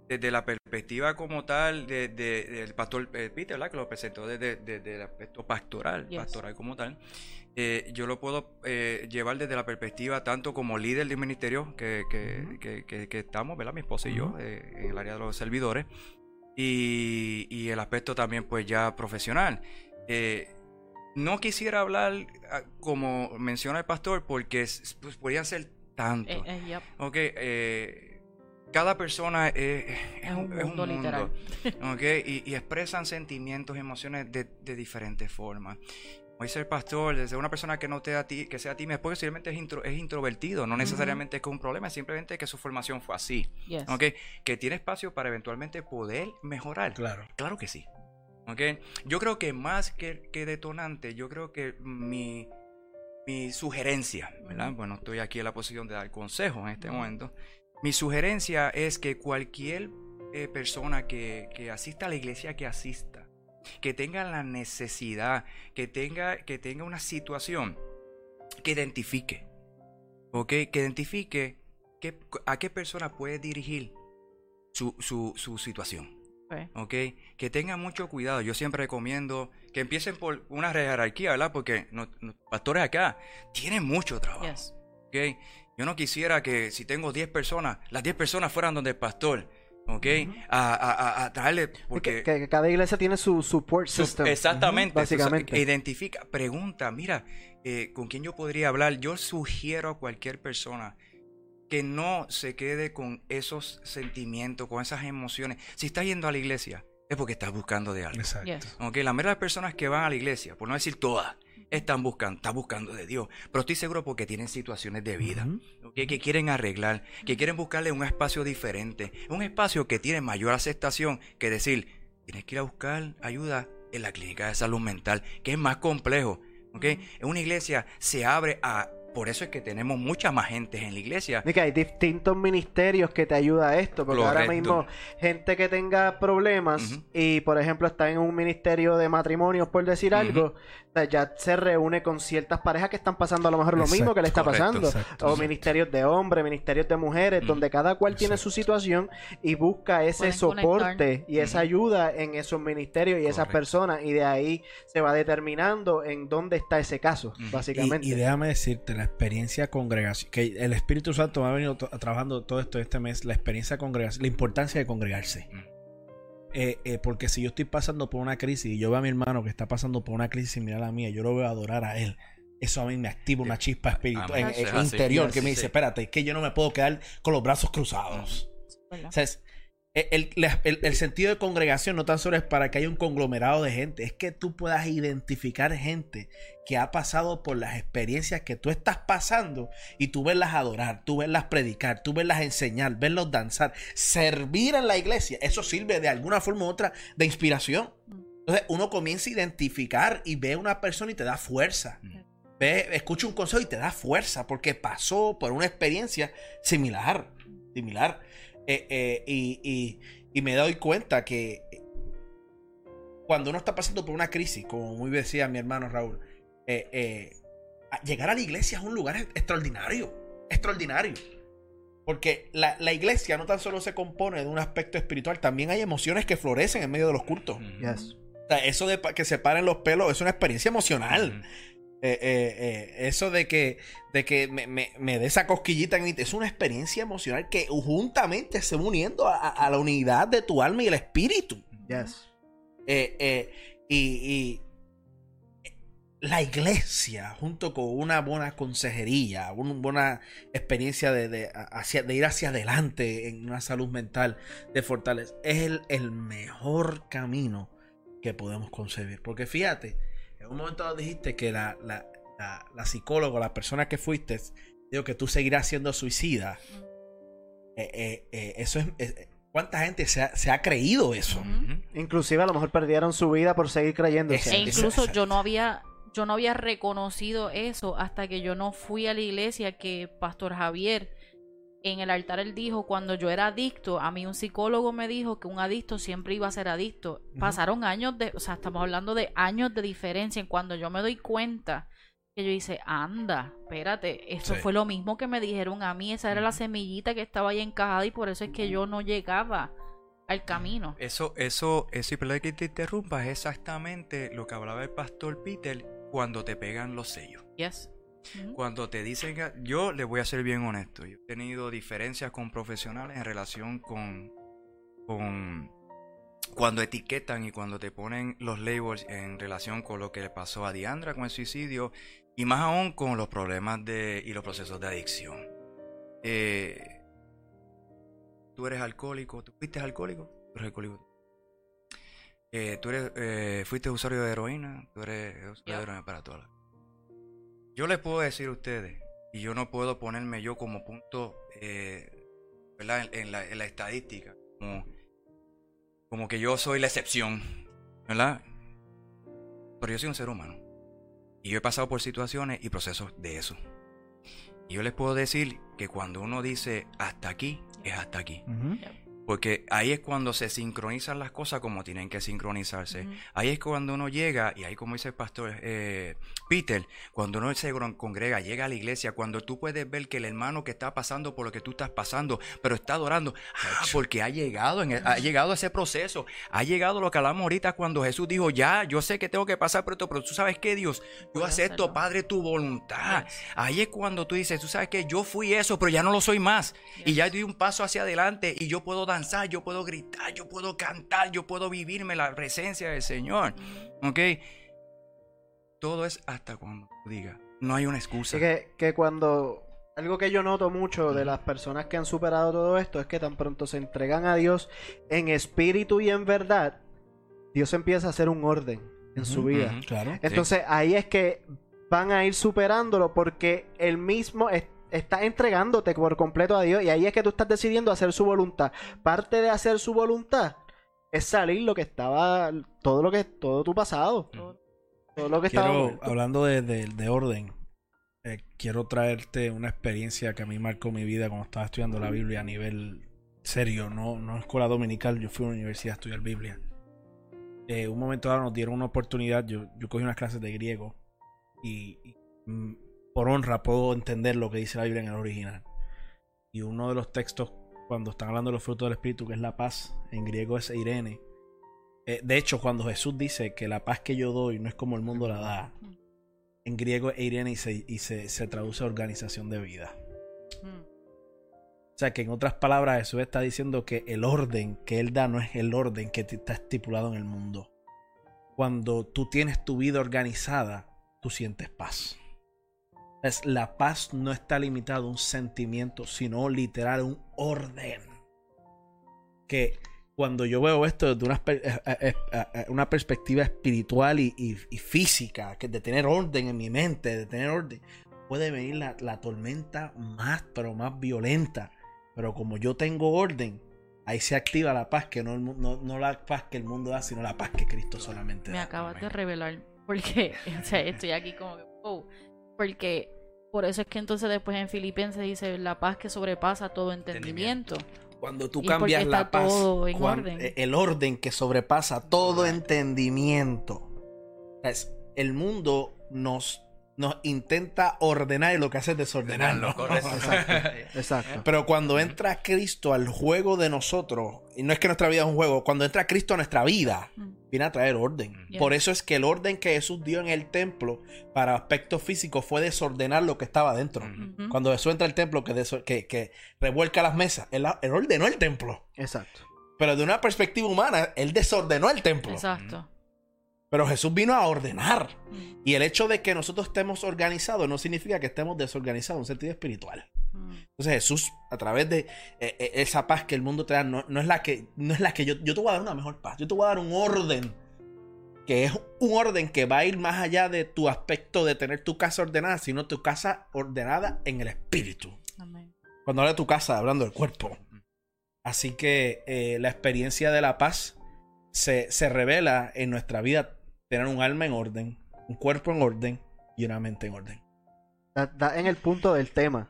[0.10, 3.72] desde la perspectiva como tal de, de- del pastor eh, Peter, ¿verdad?
[3.72, 6.18] Que lo presentó desde, desde el aspecto pastoral, Yes.
[6.20, 6.98] pastoral como tal.
[7.56, 12.04] Eh, yo lo puedo eh, llevar desde la perspectiva tanto como líder del ministerio que,
[12.10, 13.74] que, que- que- que estamos, ¿verdad?
[13.74, 15.86] Mi esposa y yo, en el área de los servidores.
[16.58, 19.62] Y, y el aspecto también, pues ya profesional.
[21.16, 24.66] No quisiera hablar ah, como menciona el pastor porque
[25.02, 26.44] pues, podrían ser tantos.
[26.68, 26.82] Yep.
[26.98, 27.16] Ok,
[28.72, 29.86] cada persona es,
[30.22, 31.32] Es un mundo literal.
[31.94, 35.78] ok, y, y expresan sentimientos y emociones de, de diferentes formas.
[36.38, 39.02] Como dice el pastor, desde una persona que no te a ti, que sea tímida,
[39.02, 42.48] posiblemente es, intro- es introvertido, no necesariamente es que es un problema, es simplemente que
[42.48, 43.46] su formación fue así.
[43.68, 43.84] Yes.
[43.90, 44.04] Ok,
[44.46, 46.94] que tiene espacio para eventualmente poder mejorar.
[46.94, 47.28] Claro.
[47.36, 47.86] Claro que sí.
[48.48, 48.62] ¿Ok?
[49.06, 52.48] Yo creo que más que, que detonante, yo creo que mi,
[53.28, 54.72] mi sugerencia, ¿verdad?
[54.72, 57.34] Bueno, estoy aquí en la posición de dar consejos en este momento.
[57.82, 59.90] Mi sugerencia es que cualquier
[60.34, 63.28] eh, persona que, que asista a la iglesia que asista,
[63.82, 67.78] que tenga la necesidad, que tenga, que tenga una situación,
[68.64, 69.48] que identifique,
[70.34, 70.48] ¿ok?
[70.48, 71.60] Que identifique
[72.02, 73.94] qué- a qué persona puede dirigir
[74.74, 76.18] su, su, su situación.
[76.52, 76.56] Ok.
[76.78, 76.94] ¿ok?
[77.38, 78.42] Que tengan mucho cuidado.
[78.42, 81.52] Yo siempre recomiendo que empiecen por una jerarquía, ¿verdad?
[81.52, 83.20] Porque los, los pastores acá
[83.54, 84.74] tienen mucho trabajo, Yes.
[85.10, 85.38] ¿ok?
[85.80, 89.50] Yo no quisiera que si tengo 10 personas, las 10 personas fueran donde el pastor.
[89.88, 90.06] ¿ok?
[90.50, 92.22] a, a, a, traerle, porque...
[92.22, 94.28] Que, que cada iglesia tiene su support system.
[94.28, 94.94] Exactamente.
[94.94, 95.58] Básicamente.
[95.58, 97.24] identifica, pregunta, mira,
[97.64, 99.00] eh, ¿con quién yo podría hablar?
[99.00, 100.98] Yo sugiero a cualquier persona
[101.70, 105.58] que no se quede con esos sentimientos, con esas emociones.
[105.76, 108.20] Si estás yendo a la iglesia, es porque estás buscando de algo.
[108.20, 108.52] Exacto.
[108.52, 108.76] Yes.
[108.82, 111.38] Ok, la mayoría de las personas que van a la iglesia, por no decir todas,
[111.72, 113.28] están buscando, están buscando de Dios.
[113.52, 115.48] Pero estoy seguro porque tienen situaciones de vida,
[115.96, 121.20] que quieren arreglar, que quieren buscarle un espacio diferente, un espacio que tiene mayor aceptación
[121.38, 121.88] que decir,
[122.26, 125.78] tienes que ir a buscar ayuda en la clínica de salud mental, que es más
[125.78, 126.40] complejo.
[126.74, 126.86] ok.
[126.86, 128.90] En una iglesia se abre a...
[129.14, 131.42] Por eso es que tenemos mucha más gente en la iglesia.
[131.44, 134.86] Y que hay distintos ministerios que te ayuda a esto, porque ahora mismo
[135.20, 140.14] gente que tenga problemas y por ejemplo está en un ministerio de matrimonios por decir
[140.14, 140.54] algo,
[140.90, 143.86] o sea, ya se reúne con ciertas parejas que están pasando a lo mejor lo
[143.86, 145.38] mismo que le está pasando, exacto, o exacto.
[145.38, 149.08] ministerios de hombres, ministerios de mujeres, donde cada cual tiene su situación
[149.44, 151.30] y busca ese Pueden soporte conectar.
[151.30, 156.04] y esa ayuda en esos ministerios y esas personas y de ahí se va determinando
[156.04, 158.08] en dónde está ese caso, básicamente.
[158.08, 162.44] Y, y déjame decirte, la experiencia congregación, que el Espíritu Santo me ha venido trabajando
[162.44, 165.48] todo esto este mes, la experiencia congregación, la importancia de congregarse.
[166.54, 169.10] Eh, eh, porque si yo estoy pasando por una crisis y yo veo a mi
[169.10, 171.84] hermano que está pasando por una crisis similar a la mía, yo lo veo adorar
[171.86, 172.18] a él.
[172.60, 174.48] Eso a mí me activa una chispa espiritual Amén.
[174.48, 174.96] en- en- Es así.
[174.96, 175.56] interior que me Sí.
[175.56, 178.50] dice, espérate, es que yo no me puedo quedar con los brazos cruzados.
[179.08, 179.42] O sea, es-
[180.12, 180.30] el,
[180.64, 183.72] el- el- sentido de congregación no tan solo es para que haya un conglomerado de
[183.72, 186.30] gente, es que tú puedas identificar gente
[186.66, 191.18] que ha pasado por las experiencias que tú estás pasando y tú verlas adorar, tú
[191.18, 195.38] verlas predicar, tú verlas enseñar, verlos danzar, servir en la iglesia.
[195.42, 197.92] Eso sirve de alguna forma u otra de inspiración.
[198.42, 202.00] Entonces uno comienza a identificar y ve a una persona y te da fuerza.
[202.04, 202.20] Mm.
[202.60, 206.32] Ve, escucha un consejo y te da fuerza porque pasó por una experiencia
[206.62, 207.30] similar.
[207.74, 208.20] Similar.
[208.72, 210.00] Eh, eh, y, y-
[210.32, 211.64] y me doy cuenta que
[213.26, 216.20] cuando uno está pasando por una crisis, como muy bien decía mi hermano Raúl,
[216.68, 217.32] eh, eh,
[217.92, 220.14] a- llegar a la iglesia es un lugar extraordinario.
[220.50, 221.14] Extraordinario.
[222.06, 225.82] Porque la, la iglesia no tan solo se compone de un aspecto espiritual, también hay
[225.82, 227.58] emociones que florecen en medio de los cultos.
[227.80, 228.16] Yes.
[228.46, 231.40] O sea, eso de que se paren los pelos es una experiencia emocional.
[231.40, 231.48] Ujú.
[232.02, 232.56] Eh, eh,
[233.02, 233.78] eh, eso de que,
[234.14, 237.68] de que me, me, me dé esa cosquillita en mí, es una experiencia emocional que
[237.68, 241.62] juntamente se va uniendo a, la unidad de tu alma y el espíritu.
[241.90, 242.30] Yes.
[242.88, 244.62] Y, y
[246.22, 250.22] la iglesia, junto con una buena consejería, una buena
[250.54, 254.38] experiencia de, de, hacia- de ir hacia adelante en una salud mental,
[254.74, 257.70] de fortaleza, es el, el mejor camino
[258.22, 259.22] que podemos concebir.
[259.22, 259.98] Porque fíjate,
[260.50, 262.06] en un momento dado dijiste que la, la,
[262.40, 264.40] la, la psicóloga, la persona que fuiste,
[264.92, 266.58] dijo que tú seguirás siendo suicida.
[267.78, 271.40] Eh, eh, eh, eso es, es- ¿Cuánta gente se ha, se ha creído eso?
[271.40, 271.82] Ujú.
[271.96, 274.34] Inclusive a lo mejor perdieron su vida por seguir creyendo.
[274.36, 275.82] E incluso yo no había
[276.14, 280.54] yo no había reconocido eso hasta que yo no fui a la iglesia que Pastor
[280.54, 281.10] Javier
[281.84, 285.40] en el altar él dijo cuando yo era adicto, a mí un psicólogo me dijo
[285.40, 287.22] que un adicto siempre iba a ser adicto.
[287.40, 291.02] Pasaron años de, o sea, estamos hablando de años de diferencia en cuando yo me
[291.02, 291.88] doy cuenta
[292.36, 294.62] que yo hice, anda, espérate, esto Sí.
[294.62, 297.60] fue lo mismo que me dijeron a mí, esa era la semillita que estaba ahí
[297.60, 299.74] encajada y por eso es que yo no llegaba
[300.28, 300.96] al camino.
[301.00, 305.42] Eso, eso, eso, y perdón que te interrumpa, es exactamente lo que hablaba el pastor
[305.44, 307.44] Peter cuando te pegan los sellos.
[307.58, 307.90] Yes.
[308.56, 312.32] Cuando te dicen, que- yo le voy a ser bien honesto, yo he tenido diferencias
[312.32, 314.32] con profesionales en relación con,
[315.08, 315.72] con
[316.56, 320.66] cuando etiquetan y cuando te ponen los labels en relación con lo que le pasó
[320.66, 321.92] a Diandra con el suicidio
[322.36, 325.38] y más aún con los problemas de, y los procesos de adicción.
[326.24, 327.02] Eh,
[328.56, 331.06] tú eres alcohólico, tú fuiste alcohólico, tú eres alcohólico.
[332.52, 335.78] Eh, tú eres, eh, fuiste usuario de heroína, tú eres usuario Yeah.
[335.78, 336.50] de heroína para toda la
[337.80, 339.02] yo les puedo decir a ustedes,
[339.32, 342.12] y yo no puedo ponerme yo como punto, eh,
[342.78, 343.06] ¿verdad?
[343.14, 344.86] En, en la, en la estadística, como,
[346.10, 347.42] como que yo soy la excepción,
[348.06, 348.42] ¿verdad?
[349.80, 350.60] Pero yo soy un ser humano.
[351.42, 353.56] Y yo he pasado por situaciones y procesos de eso.
[354.68, 358.44] Y yo les puedo decir que cuando uno dice hasta aquí, es hasta aquí.
[359.30, 363.06] Porque ahí es cuando se sincronizan las cosas como tienen que sincronizarse.
[363.36, 366.16] Ahí es cuando uno llega, y ahí como dice el pastor eh,
[366.50, 370.26] Peter, cuando uno se congrega, llega a la iglesia, cuando tú puedes ver que el
[370.26, 374.24] hermano que está pasando por lo que tú estás pasando, pero está adorando, ah, porque
[374.24, 378.04] ha llegado, en el- ha llegado ese proceso, ha llegado lo que hablamos ahorita cuando
[378.04, 380.76] Jesús dijo, ya, yo sé que tengo que pasar por esto, pero tú sabes que
[380.76, 381.04] Dios,
[381.36, 381.94] yo acepto, hacerlo.
[381.94, 383.26] Padre, tu voluntad.
[383.26, 383.34] Yes.
[383.54, 386.20] Ahí es cuando tú dices, tú sabes que yo fui eso, pero ya no lo
[386.20, 386.74] soy más.
[387.06, 390.48] Y ya di un paso hacia adelante y yo puedo danzar, yo puedo gritar, yo
[390.48, 393.54] puedo cantar, yo puedo vivirme la presencia del Señor.
[394.02, 394.20] ¿Ok?
[395.80, 397.40] Todo es hasta cuando diga.
[397.62, 398.40] No hay una excusa.
[398.40, 399.64] Que, que cuando.
[399.96, 403.20] Algo que yo noto mucho de las personas que han superado todo esto es que
[403.20, 404.70] tan pronto se entregan a Dios
[405.10, 406.80] en espíritu y en verdad,
[407.54, 408.80] Dios empieza a hacer un orden
[409.18, 409.74] en su vida.
[409.86, 410.18] Claro.
[410.22, 411.42] Entonces ahí es que
[411.90, 416.90] van a ir superándolo porque él mismo es- está entregándote por completo a Dios y
[416.90, 418.72] ahí es que tú estás decidiendo hacer su voluntad.
[419.04, 420.56] Parte de hacer su voluntad
[421.12, 424.30] es salir lo que estaba, todo lo que, todo tu pasado,
[425.16, 425.68] todo lo que estaba.
[425.70, 426.06] Quiero, muerto.
[426.06, 427.52] hablando de, de- de orden,
[428.24, 432.12] eh, quiero traerte una experiencia que a mí marcó mi vida cuando estaba estudiando la
[432.12, 433.06] Biblia a nivel
[433.44, 436.60] serio, no, no escuela dominical, yo fui a una universidad a estudiar Biblia.
[437.68, 440.96] Eh, un momento dado nos dieron una oportunidad, yo, yo cogí unas clases de griego
[441.64, 442.16] y, y,
[442.48, 442.76] mm,
[443.20, 445.62] por honra puedo entender lo que dice la Biblia en el original.
[446.54, 447.52] Y uno de los textos,
[447.90, 450.70] cuando están hablando de los frutos del Espíritu, que es la paz, en griego es
[450.70, 451.20] Irene.
[452.06, 454.96] Eh, de hecho, cuando Jesús dice que la paz que yo doy no es como
[454.96, 455.74] el mundo la da,
[456.64, 459.94] en griego es Irene y, se, y se, se traduce a organización de vida.
[460.64, 465.28] O sea que en otras palabras Jesús está diciendo que el orden que Él da
[465.28, 467.70] no es el orden que está estipulado en el mundo.
[468.56, 470.88] Cuando tú tienes tu vida organizada,
[471.20, 472.19] tú sientes paz.
[473.24, 478.02] Es, la paz no está limitada a un sentimiento, sino literal un orden.
[479.48, 479.80] Que
[480.16, 482.14] cuando yo veo esto desde una, eh, eh,
[482.54, 487.18] eh, una perspectiva espiritual y, y- y física, que de tener orden en mi mente,
[487.18, 487.82] de tener orden,
[488.28, 491.72] puede venir la, la tormenta más, pero más violenta.
[492.16, 493.62] Pero como yo tengo orden,
[494.06, 497.02] ahí se activa la paz, que no, no, no la paz que el mundo da,
[497.02, 498.64] sino la paz que Cristo solamente Me da.
[498.64, 499.64] acabas de revelar.
[499.88, 502.08] Porque, o sea, estoy aquí como que, wow.
[502.60, 503.10] Porque
[503.54, 507.78] por eso es que entonces después en Filipenses dice la paz que sobrepasa todo entendimiento.
[508.20, 510.42] Cuando tú cambias la paz, todo en cuan- orden.
[510.42, 513.82] eh, el orden que sobrepasa todo entendimiento.
[514.62, 516.62] Es, el mundo nos,
[517.00, 519.74] nos intenta ordenar y lo que hace es desordenarnos.
[519.74, 520.10] Correcto.
[520.96, 521.42] Exacto.
[521.46, 525.28] Pero cuando entra Cristo al juego de nosotros, y no es que nuestra vida es
[525.28, 527.10] un juego, cuando entra Cristo a nuestra vida,
[527.50, 528.46] viene a traer orden.
[528.50, 528.60] Yeah.
[528.60, 531.02] Por eso es que el orden que Jesús dio en el templo
[531.34, 534.06] para aspectos físicos fue desordenar lo que estaba dentro.
[534.50, 538.28] Cuando Jesús entra al templo que, deso- que, que revuelca las mesas, él, él ordenó
[538.28, 538.84] el templo.
[538.96, 539.40] Exacto.
[539.78, 542.34] Pero de una perspectiva humana, él desordenó el templo.
[542.34, 542.90] Exacto.
[543.70, 545.10] Pero Jesús vino a ordenar.
[545.32, 545.62] Mm.
[545.64, 549.26] Y el hecho de que nosotros estemos organizados no significa que estemos desorganizados en un
[549.26, 550.10] sentido espiritual.
[550.34, 550.54] Mm.
[550.72, 552.00] Entonces Jesús, a través de
[552.40, 554.94] eh, eh, esa paz que el mundo te da, no, no es la que, no
[554.94, 556.38] es la que yo, yo te voy a dar una mejor paz.
[556.40, 557.54] Yo te voy a dar un orden.
[558.48, 561.84] Que es un orden que va a ir más allá de tu aspecto de tener
[561.84, 565.16] tu casa ordenada, sino tu casa ordenada en el espíritu.
[565.38, 565.76] Amén.
[566.04, 567.56] Cuando habla de tu casa, hablando del cuerpo.
[568.44, 570.98] Así que eh, la experiencia de la paz
[571.52, 573.59] se, se revela en nuestra vida
[573.90, 576.20] tener un alma en orden, un cuerpo en orden
[576.56, 577.42] y una mente en orden.
[578.16, 579.70] Da, da en el punto del tema.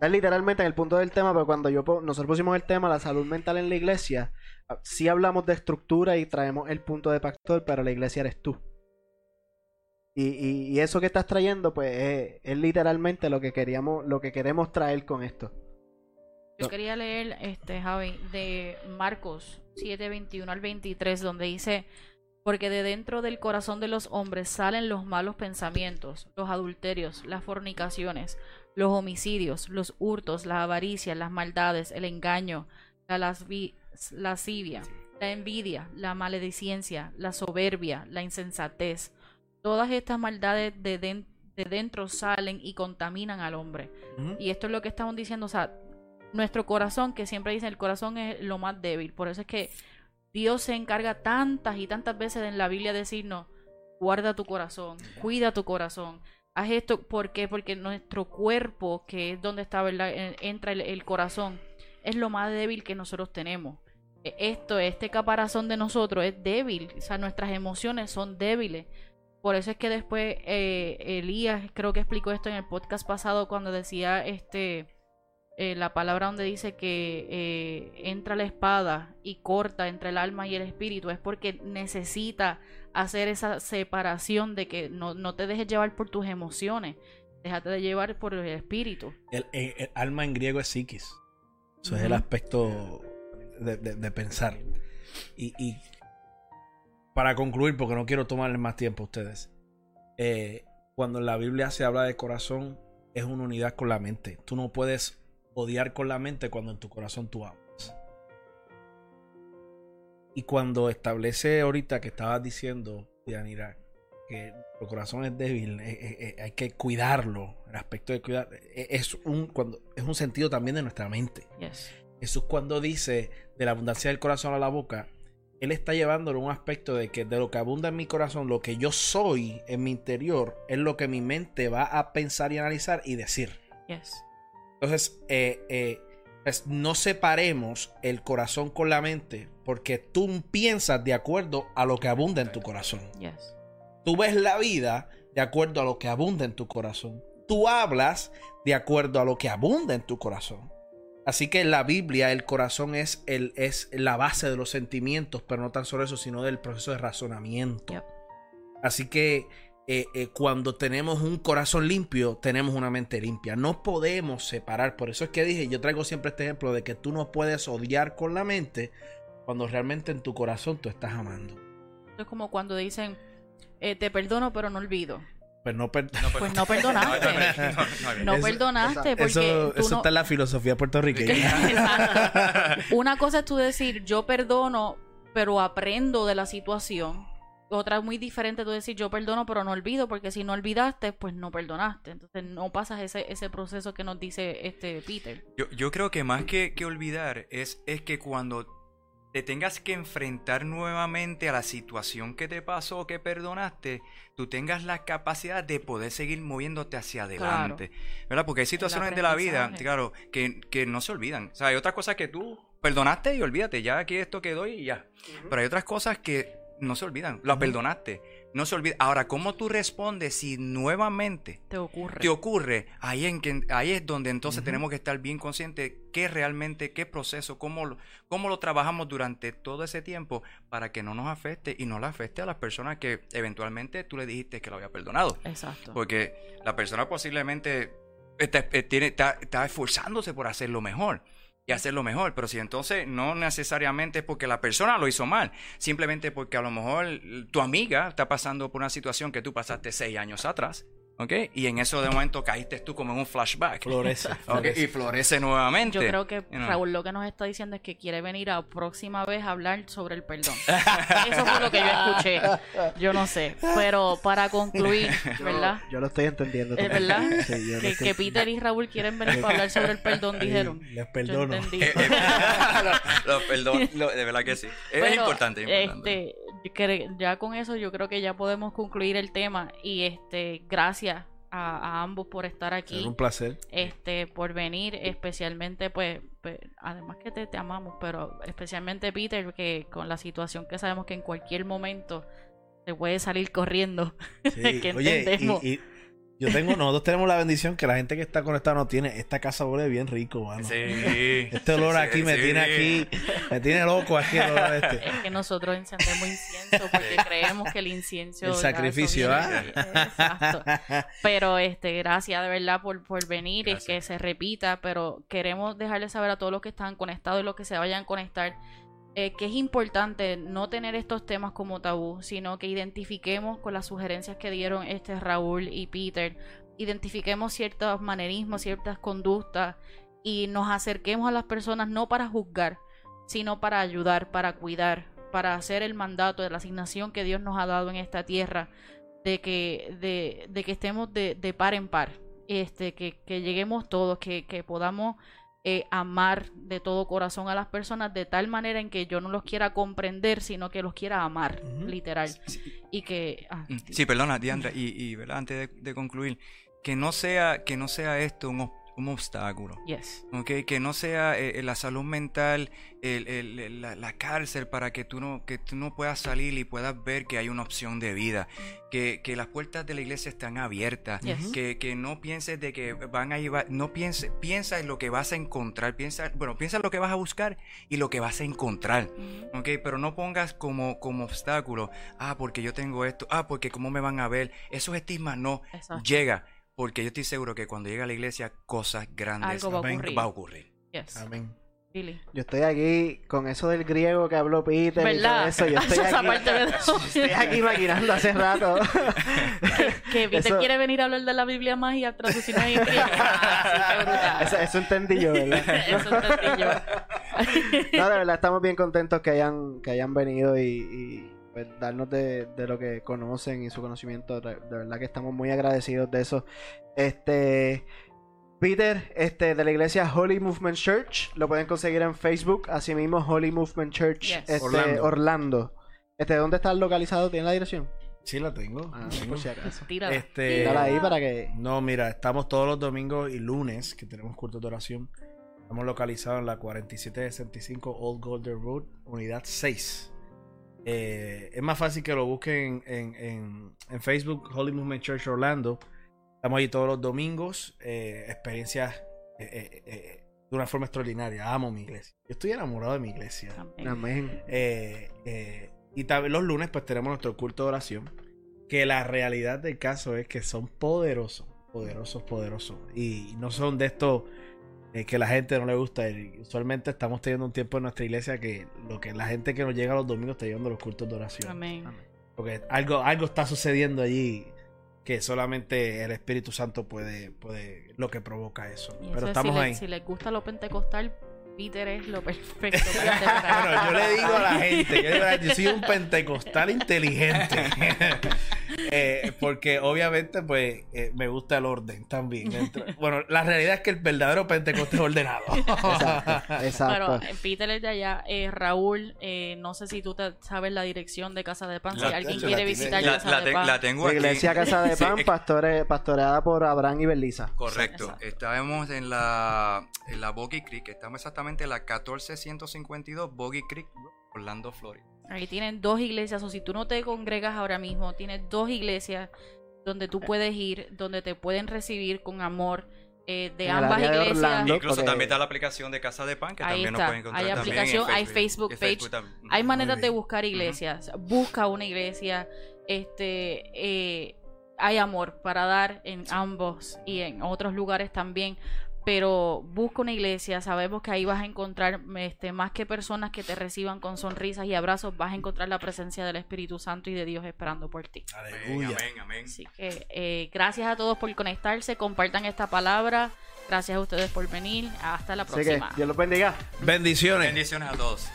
[0.00, 2.98] Da literalmente en el punto del tema, pero cuando yo nosotros pusimos el tema la
[2.98, 4.32] salud mental en la iglesia,
[4.68, 8.40] ah, sí hablamos de estructura y traemos el punto de pastor, pero la iglesia eres
[8.40, 8.58] tú.
[10.14, 14.20] Y, y- y eso que estás trayendo, pues es, es literalmente lo que queríamos, lo
[14.20, 15.52] que queremos traer con esto.
[16.58, 21.86] Yo quería leer, este, Javi, de Marcos 7, 21 al 23, donde dice,
[22.42, 27.44] porque de dentro del corazón de los hombres salen los malos pensamientos, los adulterios, las
[27.44, 28.38] fornicaciones,
[28.74, 32.66] los homicidios, los hurtos, las avaricias, las maldades, el engaño,
[33.08, 33.18] la
[34.12, 34.82] lascivia,
[35.20, 39.12] la envidia, la maledicencia, la soberbia, la insensatez.
[39.60, 41.24] Todas estas maldades de
[41.68, 43.90] dentro salen y contaminan al hombre.
[44.38, 45.74] Y esto es lo que estamos diciendo, o sea,
[46.32, 49.12] nuestro corazón, que siempre dicen el corazón es lo más débil.
[49.12, 49.70] Por eso es que
[50.32, 53.46] Dios se encarga tantas y tantas veces en la Biblia de decirnos,
[54.00, 56.20] guarda tu corazón, cuida tu corazón.
[56.54, 57.48] Haz esto, ¿por qué?
[57.48, 60.12] Porque nuestro cuerpo, que es donde está, ¿verdad?
[60.12, 61.60] En- Entra el, el corazón,
[62.02, 63.78] es lo más débil que nosotros tenemos.
[64.24, 68.86] E- Esto, este caparazón de nosotros es débil, o sea, nuestras emociones son débiles.
[69.42, 73.48] Por eso es que después eh, Elías creo que explicó esto en el podcast pasado
[73.48, 74.86] cuando decía este
[75.62, 80.46] eh, la palabra donde dice que eh, entra la espada y corta entre el alma
[80.46, 82.60] y el espíritu es porque necesita
[82.94, 86.96] hacer esa separación de que no, no te dejes llevar por tus emociones,
[87.44, 89.12] déjate de llevar por el espíritu.
[89.32, 91.12] El, el- el alma en griego es psiquis.
[91.84, 93.02] Eso es el aspecto
[93.60, 94.56] de, de- de pensar.
[95.36, 95.76] Y, y
[97.14, 99.50] para concluir, porque no quiero tomarles más tiempo a ustedes,
[100.16, 100.64] eh,
[100.94, 102.78] cuando en la Biblia se habla de corazón,
[103.14, 104.38] es una unidad con la mente.
[104.46, 105.19] Tú no puedes
[105.54, 107.60] odiar con la mente cuando en tu corazón tú amas.
[110.34, 113.76] Y cuando establece ahorita que estabas diciendo, Dianira,
[114.28, 118.48] que el corazón es débil, eh, eh, eh, hay que cuidarlo, el aspecto de cuidar,
[118.74, 121.48] es un, cuando, es un sentido también de nuestra mente.
[121.58, 121.90] Yes.
[122.20, 125.08] Jesús cuando dice de la abundancia del corazón a la boca,
[125.60, 128.46] Él está llevándolo a un aspecto de que de lo que abunda en mi corazón,
[128.46, 132.52] lo que yo soy en mi interior, es lo que mi mente va a pensar
[132.52, 133.58] y analizar y decir.
[133.88, 134.22] Yes.
[134.80, 136.00] Entonces, eh, eh,
[136.44, 141.98] pues, no separemos el corazón con la mente, porque tú piensas de acuerdo a lo
[141.98, 143.00] que abunda en tu corazón.
[143.18, 143.54] Yes.
[144.04, 147.22] Tú ves la vida de acuerdo a lo que abunda en tu corazón.
[147.46, 148.32] Tú hablas
[148.64, 150.72] de acuerdo a lo que abunda en tu corazón.
[151.26, 155.42] Así que en la Biblia el corazón es, el, es la base de los sentimientos,
[155.42, 157.92] pero no tan solo eso, sino del proceso de razonamiento.
[157.92, 158.04] Yep.
[158.82, 159.46] Así que
[159.86, 163.56] eh, eh, cuando tenemos un corazón limpio, tenemos una mente limpia.
[163.56, 164.96] No podemos separar.
[164.96, 167.66] Por eso es que dije, yo traigo siempre este ejemplo de que tú no puedes
[167.68, 168.92] odiar con la mente
[169.46, 171.54] cuando realmente en tu corazón tú estás amando.
[172.18, 173.16] Es como cuando dicen,
[173.80, 175.20] eh, te perdono, pero no olvido.
[175.64, 177.26] Pues no, per- Pues no perdonaste.
[178.24, 179.96] No Eso- perdonaste porque eso, tú eso no...
[179.96, 182.78] está en la filosofía puertorriqueña.
[182.92, 184.96] Una cosa es tú decir, yo perdono,
[185.34, 187.26] pero aprendo de la situación.
[187.72, 191.34] Otra muy diferente tú decir, yo perdono, pero no olvido, porque si no olvidaste, pues
[191.34, 192.10] no perdonaste.
[192.10, 195.44] Entonces no pasas ese, ese proceso que nos dice este Peter.
[195.56, 198.66] Yo, yo creo que más que, que olvidar es, es que cuando
[199.32, 204.02] te tengas que enfrentar nuevamente a la situación que te pasó o que perdonaste,
[204.34, 207.92] tú tengas la capacidad de poder seguir moviéndote hacia adelante.
[208.28, 208.46] ¿Verdad?
[208.46, 211.50] Porque hay situaciones de la vida, claro, que, que no se olvidan.
[211.52, 214.84] O sea, hay otras cosas que tú perdonaste y olvídate, ya aquí esto quedó y
[214.84, 215.06] ya.
[215.48, 218.22] Pero hay otras cosas que no se olvidan, las perdonaste,
[218.54, 218.96] no se olvida.
[218.98, 222.20] Ahora, ¿cómo tú respondes si nuevamente Te ocurre.
[222.20, 226.28] te ocurre, ahí, en que, ahí es donde entonces tenemos que estar bien conscientes qué
[226.28, 227.98] realmente, qué proceso, cómo lo,
[228.28, 232.06] cómo lo trabajamos durante todo ese tiempo para que no nos afecte y no le
[232.06, 235.38] afecte a las personas que eventualmente tú le dijiste que lo había perdonado.
[235.44, 235.92] Exacto.
[235.92, 236.34] Porque
[236.64, 237.92] la persona posiblemente
[238.38, 241.22] está, eh, tiene, está, está esforzándose por hacerlo mejor
[241.66, 245.52] y hacerlo mejor, pero si entonces no necesariamente es porque la persona lo hizo mal,
[245.78, 247.20] simplemente porque a lo mejor
[247.50, 250.86] tu amiga está pasando por una situación que tú pasaste seis años atrás,
[251.22, 251.32] ¿ok?
[251.54, 253.82] Y en eso de momento caíste tú como en un flashback.
[253.82, 254.28] Florece.
[254.32, 254.38] ¿ok?
[254.44, 254.80] florece.
[254.82, 255.94] Y florece nuevamente.
[256.00, 256.68] Yo creo que you know.
[256.68, 259.84] Raúl lo que nos está diciendo es que quiere venir a próxima vez a hablar
[259.86, 260.54] sobre el perdón.
[261.30, 262.40] Eso fue lo que yo escuché.
[262.98, 263.56] Yo no sé.
[263.76, 265.10] Pero para concluir,
[265.40, 265.80] ¿verdad?
[265.90, 266.76] Yo lo estoy entendiendo.
[266.76, 267.22] ¿Es verdad?
[267.46, 270.38] Sí, yo Que, estoy- que Peter y Raúl quieren venir para hablar sobre el perdón,
[270.38, 270.80] dijeron.
[270.94, 271.54] Les Yo perdono.
[271.54, 271.82] entendí.
[271.84, 272.08] Eh, eh,
[273.26, 274.66] lo- lo- perdón, lo- de verdad que sí.
[274.66, 276.28] Es Pero, importante, es importante.
[276.28, 276.49] Este, yo
[277.18, 279.72] ya con eso yo creo que ya podemos concluir el tema.
[279.82, 283.04] Y este, gracias a, a ambos por estar Es aquí.
[283.06, 283.58] un placer.
[283.70, 289.86] este por venir especialmente pues, pues, además que te, te amamos pero especialmente Peter que
[289.90, 292.24] con la situación que sabemos que en cualquier momento
[292.86, 294.14] se puede salir corriendo
[294.44, 294.80] Sí.
[294.80, 295.80] que Oye, entendemos y, y
[296.40, 299.18] yo tengo, nosotros tenemos la bendición que la gente que está conectada no tiene.
[299.18, 300.66] Esta casa huele bien rico, mano.
[300.66, 300.74] Sí.
[300.74, 302.40] Este olor Sí, aquí me sí.
[302.42, 303.08] tiene aquí,
[303.50, 305.08] me tiene loco aquí el olor este.
[305.08, 309.62] es que nosotros encendemos incienso porque creemos que el incienso El sacrificio, ¿ah?
[309.66, 310.64] exacto
[311.22, 313.86] pero este gracias de verdad por, por venir y Gracias.
[313.86, 317.54] que se repita pero queremos dejarles saber a todos los que están conectados y los
[317.54, 318.54] que se vayan a conectar
[319.14, 323.86] eh, que es importante no tener estos temas como tabú sino que identifiquemos con las
[323.86, 326.36] sugerencias que dieron este Raúl y Peter.
[326.76, 329.76] Identifiquemos ciertos manerismos ciertas conductas
[330.22, 332.78] y nos acerquemos a las personas no para juzgar
[333.26, 337.58] sino para ayudar para cuidar para hacer el mandato de la asignación que Dios nos
[337.58, 338.68] ha dado en esta tierra
[339.24, 342.12] de que, de, de que estemos de, de par en par,
[342.48, 345.16] este, que, que lleguemos todos, que, que podamos
[345.64, 349.28] eh, amar de todo corazón a las personas de tal manera en que yo no
[349.28, 352.30] los quiera comprender, sino que los quiera amar, literal.
[352.90, 353.46] Y que...
[353.50, 355.38] ah, Mm, Sí, perdona, Diandra, y, y ¿verdad?
[355.38, 356.38] antes de, de concluir,
[356.82, 359.76] que no sea, que no sea esto un, un obstáculo.
[359.86, 360.24] yes.
[360.32, 360.50] ¿ok?
[360.66, 362.70] Que no sea eh, eh, la salud mental,
[363.02, 366.54] el- el- el- la, la cárcel para que tú, no, que tú no puedas salir
[366.56, 368.46] y puedas ver que hay una opción de vida,
[368.90, 371.48] que, que las puertas de la iglesia están abiertas, Yes.
[371.52, 375.10] que, que no pienses de que van a llevar, no pienses, piensa en lo que
[375.10, 377.56] vas a encontrar, piensa, bueno, piensa en lo que vas a buscar
[377.88, 379.04] y lo que vas a encontrar.
[379.04, 379.58] Ujú.
[379.58, 379.68] ¿ok?
[379.82, 384.00] Pero no pongas como, como obstáculo, ah, porque yo tengo esto, ah, porque cómo me
[384.00, 386.02] van a ver, esos estigmas no, Exacto.
[386.04, 386.44] llega,
[386.80, 389.80] porque yo estoy seguro que cuando llega a la iglesia cosas grandes Algo va a
[389.80, 389.98] Amén.
[389.98, 390.18] ocurrir.
[390.18, 390.72] va a ocurrir.
[390.92, 391.16] Yes.
[391.18, 391.54] Amén.
[391.92, 392.18] Billy.
[392.32, 395.48] Yo estoy aquí con eso del griego que habló Peter y todo ¿Verdad?
[395.48, 395.66] eso.
[395.66, 396.64] Yo estoy Esa aquí, da-
[397.06, 398.76] estoy aquí maquinando hace rato.
[400.12, 402.80] que Peter Eso- quiere venir a hablar de la Biblia más y a traducirnos en
[402.80, 403.02] griego.
[403.98, 404.42] Brutal.
[404.42, 405.88] Eso, eso entendí yo, ¿verdad?
[405.88, 407.98] Eso entendí yo.
[407.98, 412.08] No, de verdad estamos bien contentos que hayan, que hayan venido y, y, pues, darnos
[412.10, 414.40] de, de lo que conocen y su conocimiento.
[414.40, 416.44] De, de verdad que estamos muy agradecidos de eso.
[416.96, 417.84] Este.
[418.60, 423.16] Peter, este, de la iglesia Holy Movement Church, lo pueden conseguir en Facebook, así mismo
[423.26, 424.48] Holy Movement Church Yes.
[424.50, 425.02] este, Orlando.
[425.04, 425.74] Orlando.
[426.18, 427.30] Este, ¿dónde está localizado?
[427.30, 427.88] ¿Tiene la dirección?
[428.22, 428.90] Sí, la tengo.
[428.92, 429.28] Ah, tengo.
[429.30, 429.86] por si acaso.
[429.86, 430.14] Tírala.
[430.14, 431.50] Este, Dale ahí para que.
[431.56, 435.08] No, mira, estamos todos los domingos y lunes que tenemos culto de oración.
[435.62, 440.12] Estamos localizados en la 4765 Old Golden Road, unidad 6.
[440.84, 445.78] Eh, es más fácil que lo busquen en, en- en Facebook, Holy Movement Church Orlando.
[446.36, 447.76] Estamos ahí todos los domingos.
[447.80, 448.94] eh, experiencias
[449.38, 451.52] eh, eh, eh, de una forma extraordinaria.
[451.52, 452.14] Amo mi iglesia.
[452.28, 453.52] Yo estoy enamorado de mi iglesia.
[453.58, 453.88] Amén.
[453.88, 454.42] Amén.
[454.48, 458.10] Eh, eh, y también los lunes pues tenemos nuestro culto de oración.
[458.68, 462.78] Que la realidad del caso es que son poderosos, poderosos, poderosos.
[462.94, 464.22] Y no son de estos
[464.94, 466.08] eh, que la gente no le gusta.
[466.08, 469.64] Y usualmente estamos teniendo un tiempo en nuestra iglesia que lo que la gente que
[469.64, 471.50] nos llega los domingos está llevando los cultos de oración.
[471.50, 471.84] Amén.
[472.36, 474.46] Porque algo, algo está sucediendo allí
[475.04, 478.96] que solamente el Espíritu Santo puede, puede lo que provoca eso.
[479.02, 479.74] Y Pero eso es, estamos si, le- ahí.
[479.74, 481.12] si les gusta lo pentecostal,
[481.56, 482.78] Peter es lo perfecto.
[482.94, 487.64] Bueno, yo le digo a la gente, yo, digo, yo soy un pentecostal inteligente.
[488.92, 492.50] Eh, porque obviamente, pues, eh, me gusta el orden también.
[492.98, 495.42] Bueno, la realidad es que el verdadero pentecostal es ordenado.
[495.56, 496.54] Exacto.
[496.64, 497.06] Exacto.
[497.18, 498.24] Bueno, eh, Peter es de allá.
[498.26, 501.94] Eh, Raúl, eh, no sé si tú te sabes la dirección de Casa de Pan.
[501.94, 503.66] Si La- alguien la quiere visitar La, Casa la de te- Pan.
[503.66, 504.16] la tengo aquí.
[504.16, 507.50] iglesia Casa de Pan, pastore- pastoreada por Abraham y Belisa.
[507.56, 508.04] Correcto.
[508.04, 508.26] Exacto.
[508.26, 510.88] Estábamos en la, en la Boggy Creek.
[510.88, 513.86] Estamos exactamente en la 14152 Boggy Creek,
[514.34, 515.04] Orlando, Florida.
[515.30, 519.30] Ahí tienen dos iglesias, o si tú no te congregas ahora mismo, tienes dos iglesias
[519.84, 522.86] donde tú puedes ir, donde te pueden recibir con amor
[523.26, 524.36] eh, de En ambas de iglesias.
[524.38, 524.74] Orlando.
[524.74, 526.98] Incluso porque- también está la aplicación de Casa de Pan, que Ahí también está.
[526.98, 529.08] nos pueden encontrar Hay también en aplicación, hay Facebook page.
[529.08, 529.36] también.
[529.50, 531.12] Hay maneras de buscar iglesias.
[531.16, 532.48] Busca una iglesia.
[532.88, 534.34] Este, eh,
[534.78, 538.58] hay amor para dar en ambos y en otros lugares también.
[539.04, 540.60] Pero busca una iglesia.
[540.60, 544.66] Sabemos que ahí vas a encontrar este, más que personas que te reciban con sonrisas
[544.66, 545.16] y abrazos.
[545.16, 548.24] Vas a encontrar la presencia del Espíritu Santo y de Dios esperando por ti.
[548.34, 548.88] Amén, Aleluya.
[548.88, 549.44] amén, amén.
[549.46, 551.96] Así que eh, gracias a todos por conectarse.
[551.96, 553.30] Compartan esta palabra.
[553.68, 554.88] Gracias a ustedes por venir.
[555.02, 555.92] Hasta la Así que próxima.
[555.96, 556.54] Dios los bendiga.
[556.80, 557.46] Bendiciones.
[557.48, 558.28] Bendiciones a todos.